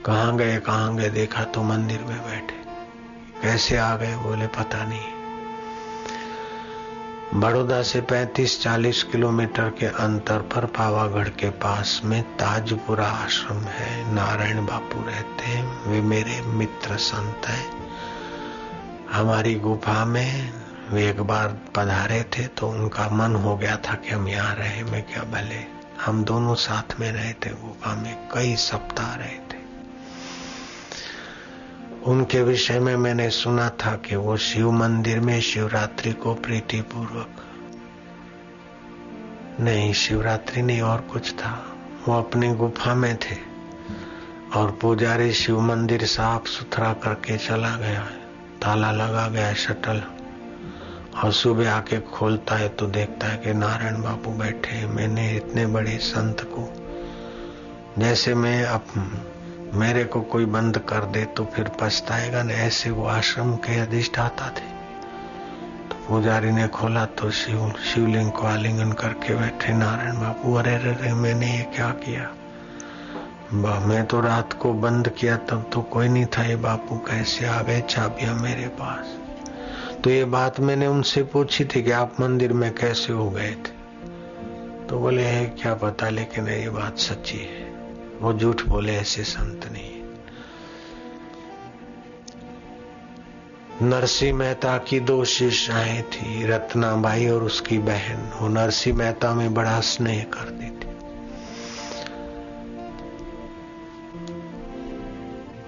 कहा 0.06 0.32
गए 0.32 0.58
कहा 0.58 0.88
गए, 0.88 1.10
देखा 1.10 1.44
तो 1.44 1.64
मंदिर 1.64 2.04
में 2.04 2.20
बैठे। 2.20 2.58
कैसे 3.42 3.78
आ 3.78 3.96
गए, 3.96 4.16
बोले, 4.16 4.48
पता 4.48 4.84
नहीं। 4.84 5.17
बड़ौदा 7.34 7.82
से 7.82 8.02
35-40 8.02 9.02
किलोमीटर 9.04 9.70
के 9.70 9.86
अंतर 9.86 10.40
पर 10.42 10.66
पावागढ़ 10.66 11.30
के 11.30 11.50
पास 11.50 12.02
में 12.04 12.22
ताजपुरा 12.24 13.08
आश्रम 13.08 13.58
है। 13.58 14.14
नारायण 14.14 14.66
बापू 14.66 15.00
रहते 15.06 15.44
हैं, 15.44 15.86
वे 15.88 16.02
मेरे 16.02 16.42
मित्र 16.42 16.96
संत 16.96 17.48
हैं। 17.48 17.66
हमारी 19.12 19.56
गुफा 19.56 20.06
में 20.06 20.54
वे 20.92 21.10
एक 21.10 21.22
बार 21.22 21.58
पधारे 21.76 22.24
थे 22.24 22.48
तो 22.48 22.68
उनका 22.68 23.10
मन 23.10 23.36
हो 23.36 23.58
गया 23.58 23.76
था 23.78 23.94
कि 23.94 24.10
हम 24.10 24.28
यहाँ 24.28 24.56
रहे, 24.56 24.84
मैं 24.84 25.04
क्या 25.04 25.24
भले। 25.24 25.64
हम 26.06 26.24
दोनों 26.24 26.56
साथ 26.56 27.00
में 27.00 27.12
रहे 27.12 27.34
थे, 27.34 27.50
गुफा 27.50 27.96
में 27.96 28.28
कई 28.34 28.56
सप्ताह 28.56 29.16
रहे 29.16 29.38
थे। 29.50 29.57
उनके 32.08 32.42
विषय 32.42 32.80
में 32.80 32.96
मैंने 32.96 33.30
सुना 33.30 33.70
था 33.70 33.96
कि 34.06 34.16
वो 34.16 34.36
शिव 34.38 34.72
मंदिर 34.72 35.20
में 35.20 35.40
शिवरात्रि 35.42 36.14
को 36.14 36.34
प्रीति 36.36 36.82
पूर्वक 36.82 37.44
नहीं, 39.60 39.94
शिवरात्रि 39.94 40.62
नहीं, 40.62 40.82
और 40.82 41.02
कुछ 41.12 41.32
था। 41.34 41.52
वो 42.08 42.18
अपनी 42.18 42.54
गुफा 42.56 42.94
में 42.96 43.16
थे 43.16 43.36
और 44.56 44.72
पुजारी 44.72 45.32
शिव 45.34 45.60
मंदिर 45.62 46.06
साफ़ 46.06 46.48
सुथरा 46.48 46.94
करके 46.94 47.38
चला 47.38 47.76
गया 47.78 48.04
ताला 48.62 48.92
लगा 48.92 49.28
गया 49.28 49.54
शटल। 49.54 50.02
और 51.18 51.32
सुबह 51.34 51.72
आके 51.72 52.00
खोलता 52.10 52.56
है 52.56 52.70
तो 52.70 52.88
देखता 52.88 53.28
है 53.28 53.38
कि 53.38 53.54
नारायण 53.54 54.02
बापू 54.02 54.32
बैठे 54.32 54.86
मैंने 54.88 55.32
इतने 55.36 55.66
बड़े 55.66 55.98
संत 56.04 56.42
को, 56.54 56.70
जैसे 58.00 58.34
मैं 58.36 58.64
अब 58.66 58.86
मेरे 59.74 60.04
को 60.04 60.22
कोई 60.22 60.46
बंद 60.46 60.78
कर 60.78 61.06
दे 61.06 61.26
तो 61.26 61.46
फिर 61.46 61.72
पछताएगा 61.82 62.44
न। 62.44 62.52
ऐसे 62.52 62.90
वो 62.90 63.06
आश्रम 63.06 63.56
के 63.56 63.80
अधिष्ठाता 63.80 64.50
थे। 64.50 64.78
तो 65.90 65.96
पुजारी 66.08 66.52
ने 66.52 66.68
खोला 66.68 67.06
तो 67.06 67.32
शिव 67.32 67.74
शिवलिंग 67.94 68.32
को 68.32 68.42
आलिंगन 68.48 68.92
करके 68.92 69.36
बैठे। 69.36 69.74
नारायण 69.74 70.16
बापू 70.16 70.54
अरे 70.54 70.76
अरे, 70.76 71.14
मैंने 71.14 71.58
ये 71.58 71.64
क्या 71.64 71.90
किया? 71.90 72.32
बा, 73.54 73.80
मैं 73.80 74.06
तो 74.06 74.22
रात 74.22 74.54
को 74.54 74.74
बंद 74.74 75.10
किया, 75.10 75.38
तब 75.38 75.70
तो 75.74 75.82
कोई 75.82 76.08
नहीं 76.08 76.26
था। 76.26 76.44
ये 76.44 76.56
बापू 76.56 76.96
कैसे 76.98 77.46
आ 77.48 77.62
गए 77.62 77.82
चाबियाँ 77.82 78.36
मेरे 78.36 78.68
पास? 78.68 79.18
तो 80.04 80.10
ये 80.10 80.26
बात 80.26 80.60
मैंने 80.60 80.88
उनसे 80.88 81.24
पूछी 81.24 81.66
थी 81.66 81.84
कि 81.84 81.92
आप 81.92 82.16
मंदिर 82.20 82.54
में 82.54 82.76
कैसे 82.76 83.14
हो 83.14 83.30
गए 83.30 83.52
थे? 83.52 83.78
तो 84.88 85.00
बोले, 85.00 85.24
है, 85.24 85.46
क्या 85.46 85.74
पता, 85.74 86.10
लेकिन 86.10 86.48
ये 86.48 86.70
बात 86.70 86.98
सच्ची 86.98 87.38
है। 87.38 87.57
वो 88.22 88.34
झूठ 88.34 88.62
बोले 88.64 88.96
ऐसे 88.96 89.24
संत 89.24 89.66
नहीं। 89.72 89.98
नरसिंह 93.82 94.38
मेहता 94.38 94.78
की 94.78 95.00
दो 95.00 95.26
शिष्याएँ 95.26 96.02
थी 96.02 96.46
रत्नाबाई 96.48 97.28
और 97.28 97.44
उसकी 97.44 97.78
बहन। 97.78 98.40
वो 98.42 98.48
नरसिंह 98.48 98.98
मेहता 98.98 99.34
में 99.34 99.54
बड़ा 99.54 99.80
स्नेह 99.80 100.24
करती 100.24 100.66
थी। 100.66 100.78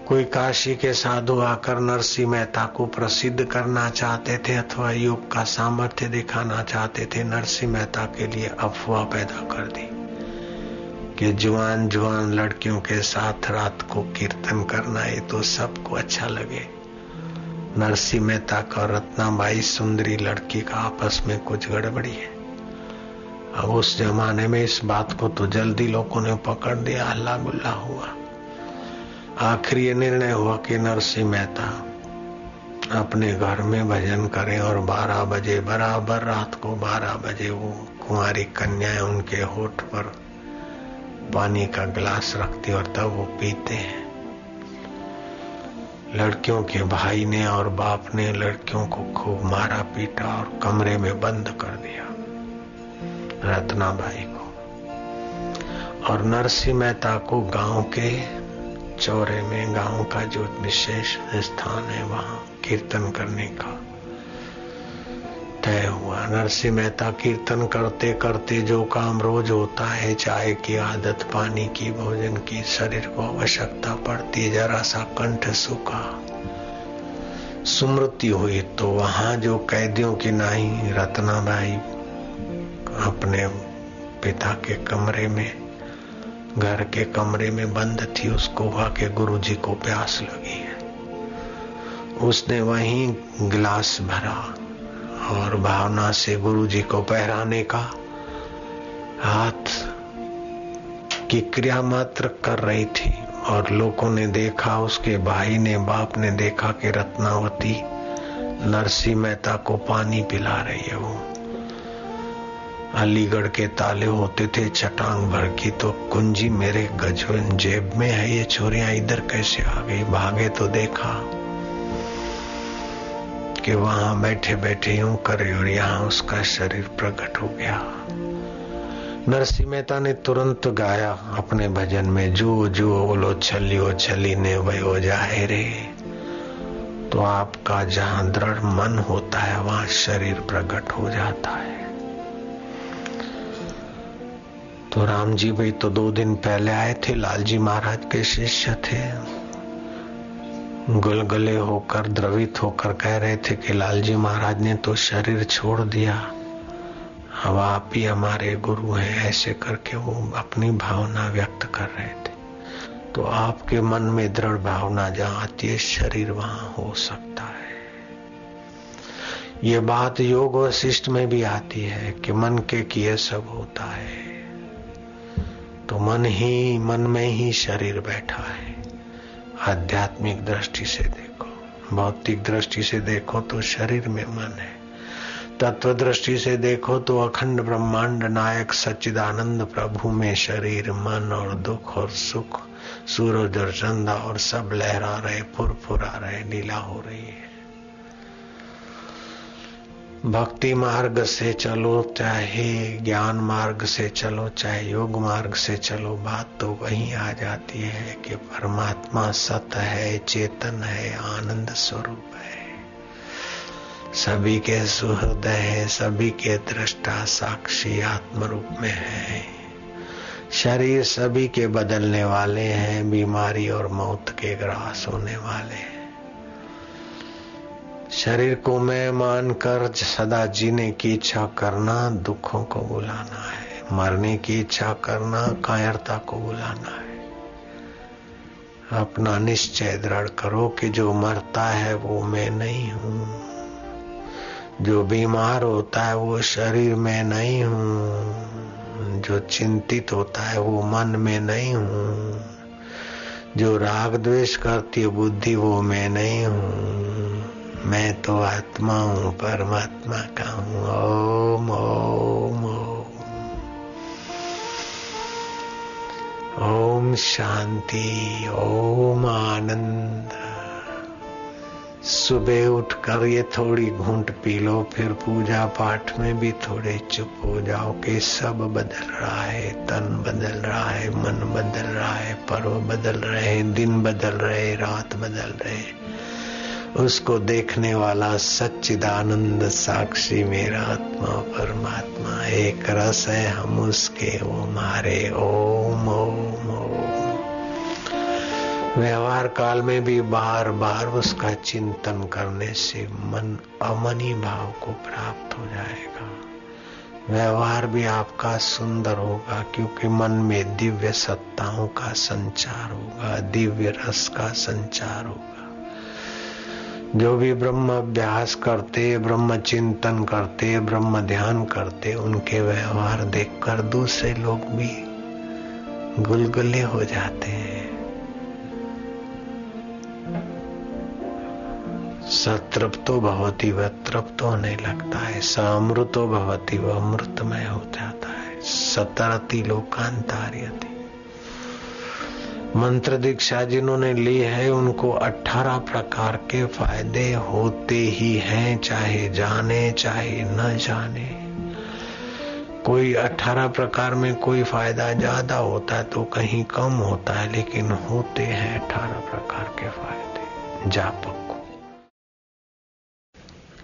कोई 0.08 0.24
काशी 0.24 0.76
के 0.76 0.94
साधु 0.94 1.40
आकर 1.40 1.80
नरसिंह 1.80 2.30
मेहता 2.30 2.66
को 2.66 2.86
प्रसिद्ध 2.86 3.46
करना 3.46 3.90
चाहते 3.90 4.38
थे 4.38 4.56
अथवा 4.56 4.92
योग 4.92 5.32
का 5.32 5.44
सामर्थ्य 5.44 6.08
दिखाना 6.08 6.64
चाहते 6.64 7.06
थे 7.06 7.24
नरसिंह 7.24 7.72
मेहता 7.72 8.06
के 8.06 8.28
लिए 8.28 8.48
अफवाह 8.48 9.04
पैदा 9.04 9.42
कर 9.42 9.68
दी। 9.68 9.99
कि 11.20 11.32
जुआन 11.34 11.88
जुआन 11.88 12.34
लड़कियों 12.34 12.80
के 12.80 13.02
साथ 13.02 13.50
रात 13.52 13.82
को 13.82 14.02
कीर्तन 14.02 14.64
करना 14.64 15.06
ये 15.06 15.20
तो 15.20 15.42
सबको 15.42 15.96
अच्छा 15.96 16.28
लगे। 16.28 16.68
नरसिंह 17.78 18.26
मेहता 18.26 18.62
का 18.62 18.86
रत्नाबाई 18.86 19.62
सुंदरी 19.62 20.18
लड़की 20.18 20.62
का 20.62 20.76
आपस 20.76 21.24
में 21.28 21.40
कुछ 21.40 21.70
गड़बड़ी 21.70 22.12
है। 22.12 22.30
अब 23.56 23.70
उस 23.70 23.98
जमाने 24.00 24.48
में 24.48 24.64
इस 24.64 24.80
बात 24.86 25.14
को 25.14 25.30
तो 25.30 25.48
जल्दी 25.48 25.88
लोगों 25.88 26.22
ने 26.22 26.36
पकड़ 26.36 26.76
दिया 26.76 27.06
हल्ला 27.06 27.38
गुल्ला 27.38 27.72
हुआ। 27.72 28.08
आखिर 29.42 29.80
ये 29.80 29.94
निर्णय 29.94 30.32
हुआ 30.32 30.56
कि 30.58 30.78
नरसिंह 30.78 31.30
मेहता 31.30 31.68
अपने 33.00 33.34
घर 33.34 33.62
में 33.62 33.90
भजन 33.90 34.28
करें 34.28 34.60
और 34.60 34.80
12 34.80 35.24
बजे, 35.24 35.60
बराबर 35.60 36.24
रात 36.24 36.56
को 36.56 36.76
12 36.76 37.14
बजे 37.16 37.50
वो 37.50 37.88
कुंवारी 38.08 38.44
कन्याएँ 38.44 39.00
उनके 39.00 39.42
होठ 39.42 39.82
पर 39.82 40.29
पानी 41.32 41.66
का 41.68 41.86
गिलास 41.86 42.34
रखती 42.38 42.72
और 42.72 42.94
तब 42.98 43.16
वो 43.16 43.24
पीते 43.24 43.74
हैं। 43.74 44.08
लड़कियों 46.16 46.64
के 46.64 46.84
भाई 46.84 47.26
ने 47.26 47.46
और 47.48 47.70
बाप 47.70 48.16
ने 48.16 48.32
लड़कियों 48.34 48.88
को 48.88 49.04
खूब 49.14 49.44
मारा 49.44 49.82
पीटा 49.96 50.26
और 50.26 50.60
कमरे 50.64 50.98
में 50.98 51.20
बंद 51.22 51.50
कर 51.62 51.68
दिया, 51.68 52.06
रत्ना 53.52 53.92
भाई 53.92 54.24
को। 54.28 54.46
और 56.06 56.24
नरसिंह 56.26 56.78
मेहता 56.78 57.18
को 57.18 57.42
गाँव 57.42 57.82
के 57.98 58.10
चौरे 58.98 59.42
में, 59.42 59.76
गाँव 59.76 60.04
का 60.04 60.24
जो 60.24 60.58
विशेष 60.62 61.18
स्थान 61.36 61.84
है, 61.84 62.04
वहाँ 62.04 62.46
कीर्तन 62.64 63.12
करने 63.12 63.48
का 63.48 63.79
तय 65.64 65.86
हुआ। 65.86 66.26
नरसिंह 66.26 66.76
मेहता 66.76 67.12
कीर्तन 67.12 67.68
करते 67.68 68.14
करते 68.14 68.62
जो 68.62 68.84
काम 68.84 69.22
रोज 69.22 69.52
होता 69.52 69.86
है, 69.86 70.16
चाय 70.16 70.54
की 70.54 70.76
आदत, 70.76 71.24
पानी 71.34 71.66
की, 71.66 71.92
भोजन 71.92 72.38
की, 72.38 72.64
शरीर 72.64 73.08
को 73.08 73.22
आवश्यकता 73.22 73.96
पड़ती, 73.96 74.52
जरा 74.52 74.82
सा 74.82 75.00
कंठ 75.00 75.50
सूखा। 75.50 76.22
सुमृति 77.64 78.28
हुई 78.28 78.62
तो 78.62 78.88
वहाँ 78.88 79.36
जो 79.36 79.58
कैदियों 79.58 80.14
की 80.14 80.32
नाई, 80.32 80.82
रत्नाबाई 80.84 81.72
अपने 83.06 83.48
पिता 84.24 84.52
के 84.52 84.74
कमरे 84.74 85.28
में, 85.28 85.70
घर 86.58 86.84
के 86.84 87.06
कमरे 87.06 87.52
में 87.52 87.74
बंद 87.74 88.16
थी, 88.16 88.30
उसको 88.30 88.64
हुआ 88.64 88.88
के 88.88 89.10
गुरु 89.10 89.40
जी 89.40 89.56
को 89.56 89.72
प्यास 89.72 90.20
लगी 90.22 90.60
है। 90.60 90.80
उसने 92.18 92.62
वहीं 92.62 93.16
गिलास 93.42 94.02
भरा। 94.02 94.56
और 95.20 95.56
भावना 95.56 96.12
से 96.12 96.36
गुरु 96.36 96.68
जी 96.68 96.82
को 96.82 97.02
पहराने 97.02 97.64
का 97.64 97.92
हाथ 99.22 99.90
की 101.30 101.42
क्रिया 101.42 101.82
मात्र 101.82 102.28
कर 102.28 102.60
रही 102.60 102.86
थी 102.86 103.14
और 103.50 103.70
लोगों 103.72 104.10
ने 104.10 104.28
देखा, 104.28 104.80
उसके 104.80 105.18
भाई 105.18 105.58
ने, 105.58 105.78
बाप 105.78 106.18
ने 106.18 106.32
देखा 106.32 106.68
कि 106.68 106.90
रत्नावती 106.90 107.82
नरसी 108.70 109.16
मेहता 109.16 109.56
को 109.56 109.78
पानी 109.78 110.22
पिला 110.22 110.62
रही 110.62 110.82
है 110.82 110.98
वो। 110.98 111.26
अलीगढ़ 112.96 113.48
के 113.48 113.68
ताले 113.68 114.06
होते 114.06 114.48
थे 114.48 114.70
चटांग 114.70 115.32
भर 115.32 115.48
की 115.48 115.72
तो 115.72 115.92
कुंजी 115.92 116.50
मेरे 116.50 116.90
गजवन 116.96 117.58
जेब 117.58 117.92
में 117.96 118.12
है, 118.12 118.38
ये 118.38 118.44
छोरियाँ 118.44 118.92
इधर 118.92 119.20
कैसे 119.20 119.64
आ 119.64 119.82
गई? 119.82 120.04
भागे 120.04 120.50
तो 120.50 120.68
देखा। 120.68 121.39
कि 123.70 123.76
वहाँ 123.76 124.22
बैठे 124.22 124.56
बैठे 124.56 124.94
यूँ 124.94 125.16
करे 125.16 125.54
और 125.54 125.68
यहाँ 125.68 126.00
उसका 126.00 126.44
शरीर 126.44 126.84
प्रकट 126.84 127.38
हो 127.38 127.48
गया। 127.48 127.82
नरसिंह 129.28 129.70
मेहता 129.70 130.00
ने 130.00 130.14
तुरंत 130.14 130.68
गाया 130.68 131.12
अपने 131.38 131.70
भजन 131.70 132.06
में, 132.06 132.34
जो 132.34 132.68
जो, 132.68 133.06
बोलो 133.06 133.34
छलियो 133.34 133.94
छली 133.94 134.36
ने 134.36 134.58
वयो 134.58 135.00
जाए 135.00 135.46
रे। 135.46 135.90
तो 137.12 137.20
आपका 137.20 137.84
जहाँ 137.84 138.32
दृढ़ 138.32 138.60
मन 138.60 139.06
होता 139.10 139.40
है, 139.40 139.62
वहाँ 139.62 139.88
शरीर 139.88 140.34
प्रकट 140.34 140.92
हो 140.92 141.10
जाता 141.10 141.50
है। 141.50 141.88
तो 144.94 145.06
राम 145.06 145.36
जी 145.36 145.52
भाई 145.52 145.72
तो 145.72 145.90
दो 145.90 146.12
दिन 146.12 146.36
पहले 146.36 146.72
आए 146.72 146.94
थे, 146.94 147.16
लालजी 147.16 147.58
महाराज 147.58 148.00
के 148.12 148.24
शिष्य 148.24 148.74
थे। 148.74 149.39
गुलगले 150.90 151.56
होकर, 151.56 152.08
द्रवित 152.08 152.64
होकर 152.64 152.94
कह 152.94 153.18
रहे 153.18 153.38
थे 153.38 153.56
कि 153.56 153.74
लालजी 153.74 154.16
महाराज 154.16 154.62
ने 154.62 154.76
तो 154.76 154.96
शरीर 154.96 155.44
छोड़ 155.44 155.82
दिया। 155.82 156.32
अब 157.46 157.58
आप 157.58 157.92
ही 157.96 158.04
हमारे 158.04 158.56
गुरु 158.56 158.92
हैं, 158.92 159.26
ऐसे 159.26 159.54
करके 159.54 159.98
वो 159.98 160.34
अपनी 160.38 160.72
भावना 160.72 161.28
व्यक्त 161.28 161.72
कर 161.76 161.84
रहे 161.84 162.08
थे। 162.08 162.32
तो 163.16 163.24
आपके 163.24 163.82
मन 163.82 164.02
में 164.02 164.34
दृढ़ 164.34 164.58
भावना 164.58 165.10
जहाँ 165.10 165.42
आती 165.42 165.68
है, 165.68 165.78
शरीर 165.78 166.32
वहाँ 166.32 166.74
हो 166.78 166.94
सकता 166.94 167.44
है। 167.44 167.60
ये 169.64 169.80
बात 169.80 170.20
योग 170.20 170.56
वशिष्ठ 170.56 171.10
में 171.10 171.30
भी 171.30 171.44
आती 171.44 171.82
है 171.82 172.12
कि 172.12 172.34
मन 172.34 172.58
के 172.58 172.82
किए 172.82 173.18
सब 173.18 173.48
होता 173.50 173.84
है। 173.84 174.30
तो 175.90 176.00
मन 176.00 176.26
ही, 176.26 176.78
मन 176.78 177.02
में 177.02 177.28
ही 177.28 177.54
शरीर 177.54 178.00
बैठा 178.00 178.44
है। 178.44 178.79
आध्यात्मिक 179.68 180.46
दृष्टि 180.46 180.86
से 180.86 181.04
देखो। 181.04 181.46
भौतिक 181.96 182.44
दृष्टि 182.44 182.84
से 182.84 183.00
देखो 183.00 183.42
तो 183.42 183.62
शरीर 183.62 184.08
में 184.08 184.26
मन 184.26 184.58
है। 184.60 184.80
तत्व 185.60 185.94
दृष्टि 185.94 186.38
से 186.38 186.58
देखो 186.58 187.00
तो 187.00 187.20
अखंड 187.20 187.62
ब्रह्मांड 187.62 188.24
नायक 188.24 188.74
सच्चिदानंद 188.74 189.62
प्रभु 189.62 190.10
में 190.10 190.36
शरीर, 190.36 190.92
मन 190.92 191.34
और 191.34 191.56
दुख 191.56 191.98
और 191.98 192.10
सुख, 192.10 192.62
सूरज 193.08 193.58
और 193.58 193.72
चंदा 193.72 194.14
और 194.14 194.38
सब 194.38 194.70
लहरा 194.74 195.18
रहे 195.18 195.42
फुर 195.42 195.68
फुरफुरा 195.68 196.18
रहे 196.18 196.44
लीला 196.44 196.76
हो 196.76 197.04
रही 197.08 197.26
है। 197.26 197.49
भक्ति 200.26 200.74
मार्ग 200.74 201.24
से 201.24 201.54
चलो, 201.54 202.14
चाहे 202.18 202.98
ज्ञान 202.98 203.36
मार्ग 203.36 203.86
से 203.86 204.10
चलो, 204.10 204.50
चाहे 204.50 204.90
योग 204.90 205.20
मार्ग 205.22 205.54
से 205.54 205.78
चलो, 205.78 206.16
बात 206.16 206.50
तो 206.60 206.80
वही 206.82 207.14
आ 207.14 207.32
जाती 207.32 207.80
है 207.80 208.14
कि 208.14 208.36
परमात्मा 208.36 209.32
सत 209.32 209.70
है, 209.76 210.18
चेतन 210.18 210.84
है, 210.84 211.18
आनंद 211.18 211.70
स्वरूप 211.70 212.32
है। 212.36 212.60
सभी 214.14 214.60
के 214.60 214.86
सुहृदय 214.86 215.50
है, 215.50 215.88
सभी 215.88 216.30
के 216.30 216.58
दृष्टा 216.58 217.26
साक्षी 217.26 218.02
आत्म 218.02 218.44
रूप 218.44 218.68
में 218.82 218.94
है। 218.94 219.44
शरीर 220.52 221.04
सभी 221.04 221.48
के 221.48 221.68
बदलने 221.68 222.24
वाले 222.24 222.62
हैं, 222.62 223.12
बीमारी 223.12 223.70
और 223.70 223.88
मौत 223.88 224.30
के 224.30 224.56
ग्रास 224.56 225.06
होने 225.14 225.38
वाले 225.38 225.76
हैं। 225.76 225.99
शरीर 228.12 228.56
को 228.56 228.80
मैं 228.80 229.12
मानकर 229.12 229.92
सदा 229.96 230.46
जीने 230.46 230.92
की 230.92 231.14
इच्छा 231.14 231.46
करना, 231.46 232.10
दुखों 232.10 232.64
को 232.64 232.80
बुलाना 232.80 233.52
है, 233.52 233.84
मरने 233.94 234.38
की 234.38 234.60
इच्छा 234.60 234.94
करना, 234.94 235.48
कायरता 235.48 236.18
को 236.18 236.38
बुलाना 236.38 236.96
है। 236.96 237.10
अपना 239.02 239.38
निश्चय 239.38 239.98
दृढ़ 239.98 240.28
करो 240.28 240.70
कि 240.70 240.90
जो 240.90 241.14
मरता 241.14 241.64
है 241.64 241.96
वो 241.96 242.22
मैं 242.22 242.50
नहीं 242.50 242.92
हूँ। 242.92 243.42
जो 244.82 245.04
बीमार 245.04 245.64
होता 245.64 246.04
है 246.04 246.16
वो 246.16 246.42
शरीर 246.42 246.96
में 246.96 247.24
नहीं 247.24 247.64
हूँ। 247.64 248.50
जो 249.22 249.40
चिंतित 249.40 250.14
होता 250.14 250.42
है 250.42 250.60
वो 250.60 250.82
मन 250.84 251.08
में 251.08 251.40
नहीं 251.40 251.76
हूँ। 251.76 252.42
जो 253.58 253.78
राग 253.78 254.16
द्वेष 254.16 254.56
करती 254.56 255.02
है 255.02 255.08
बुद्धि 255.08 255.56
वो 255.56 255.82
मैं 255.82 256.10
नहीं 256.10 256.46
हूँ। 256.46 257.20
मैं 257.86 258.22
तो 258.22 258.42
आत्मा 258.42 258.94
हूँ, 258.94 259.34
परमात्मा 259.34 260.18
का 260.18 260.50
हूँ। 260.50 260.84
ओम 260.84 261.72
ओम 261.72 262.66
ओम। 262.66 263.10
ओम 266.62 267.16
शांति, 267.16 268.48
ओम 268.54 269.26
आनंद। 269.26 270.30
सुबह 272.04 272.68
उठकर 272.68 273.26
ये 273.26 273.44
थोड़ी 273.44 273.86
घूंट 273.86 274.32
पी 274.32 274.60
लो, 274.60 274.90
फिर 274.94 275.08
पूजा 275.08 275.66
पाठ 275.66 276.20
में 276.20 276.40
भी 276.40 276.52
थोड़े 276.52 277.02
चुप 277.12 277.34
हो 277.46 277.62
जाओ 277.62 277.92
कि 277.92 278.20
सब 278.20 278.58
बदल 278.58 279.22
रहा 279.22 279.42
है, 279.42 279.88
तन 279.88 280.24
बदल 280.28 280.70
रहा 280.70 280.90
है, 280.90 281.10
मन 281.10 281.54
बदल 281.54 281.88
रहा 281.88 282.14
है, 282.14 282.34
पर्व 282.34 282.70
बदल 282.70 283.20
रहे 283.20 283.64
दिन 283.64 284.04
बदल 284.04 284.30
रहे 284.30 284.76
रात 284.76 285.16
बदल 285.16 285.66
रहे 285.66 286.00
उसको 286.96 287.40
देखने 287.40 287.96
वाला 287.96 288.38
सच्चिदानंद 288.38 289.70
साक्षी 289.70 290.44
मेरा 290.44 290.82
आत्मा 290.82 291.28
परमात्मा, 291.28 292.46
एक 292.46 292.90
रस 292.90 293.28
है 293.28 293.50
हम 293.50 293.80
उसके, 293.80 294.40
वो 294.44 294.66
मारे 294.66 295.32
ओम 295.36 296.10
ओम 296.10 296.70
ओम। 296.70 296.90
व्यवहार 299.02 299.48
काल 299.48 299.82
में 299.82 300.04
भी 300.04 300.22
बार 300.22 300.72
बार 300.72 301.08
उसका 301.08 301.54
चिंतन 301.54 302.24
करने 302.34 302.74
से 302.74 303.08
मन 303.12 303.58
अमनी 303.82 304.34
भाव 304.34 304.86
को 304.86 304.92
प्राप्त 304.92 305.58
हो 305.58 305.66
जाएगा। 305.66 306.32
व्यवहार 307.30 307.88
भी 307.88 308.06
आपका 308.06 308.58
सुंदर 308.58 309.18
होगा, 309.18 309.66
क्योंकि 309.76 310.08
मन 310.08 310.32
में 310.32 310.78
दिव्य 310.78 311.12
सत्ताओं 311.12 311.88
का 311.88 312.14
संचार 312.14 312.92
होगा, 312.92 313.40
दिव्य 313.40 313.90
रस 313.90 314.28
का 314.28 314.48
संचार 314.48 315.26
होगा। 315.26 315.59
जो 317.16 317.38
भी 317.38 317.54
ब्रह्म 317.54 317.98
अभ्यास 317.98 318.56
करते, 318.56 319.18
ब्रह्म 319.18 319.58
चिंतन 319.58 320.24
करते, 320.24 320.80
ब्रह्म 320.80 321.22
ध्यान 321.22 321.66
करते, 321.66 322.14
उनके 322.14 322.62
व्यवहार 322.62 323.24
देखकर 323.24 323.82
दूसरे 323.82 324.34
लोग 324.34 324.60
भी 324.60 325.06
गुलगुले 326.24 326.82
हो 326.82 327.04
जाते 327.04 327.48
हैं। 327.48 327.90
सतृप्तो 332.30 333.20
भवती 333.20 333.72
वह 333.72 333.88
तृप्त 333.88 334.42
होने 334.42 334.76
लगता 334.76 335.20
है, 335.20 335.42
समृतो 335.42 336.28
भवती 336.28 336.78
वह 336.78 336.96
अमृतमय 336.96 337.66
हो 337.66 337.82
जाता 337.86 338.30
है। 338.30 338.62
सतरती 338.62 339.64
लोकांतार्यति। 339.64 340.89
मंत्र 342.76 343.18
दीक्षा 343.18 343.64
जिन्होंने 343.64 344.14
ली 344.14 344.38
है, 344.38 344.70
उनको 344.70 345.12
अठारह 345.12 345.78
प्रकार 345.78 346.38
के 346.38 346.66
फ़ायदे 346.66 347.34
होते 347.34 347.96
ही 347.96 348.38
हैं, 348.38 348.78
चाहे 348.78 349.30
जाने, 349.30 349.92
चाहे 349.92 350.44
न 350.44 350.78
जाने। 350.78 351.50
कोई 352.86 353.14
अठारह 353.14 353.68
प्रकार 353.68 354.16
में 354.16 354.36
कोई 354.36 354.64
फ़ायदा 354.64 355.14
ज़्यादा 355.14 355.56
होता 355.56 355.96
है 355.96 356.04
तो 356.04 356.24
कहीं 356.24 356.64
कम 356.64 356.92
होता 356.92 357.34
है, 357.34 357.52
लेकिन 357.52 357.92
होते 357.92 358.44
हैं 358.44 358.82
अठारह 358.82 359.20
प्रकार 359.20 359.64
के 359.64 359.90
फ़ायदे। 359.90 360.90
जापक। 360.90 361.36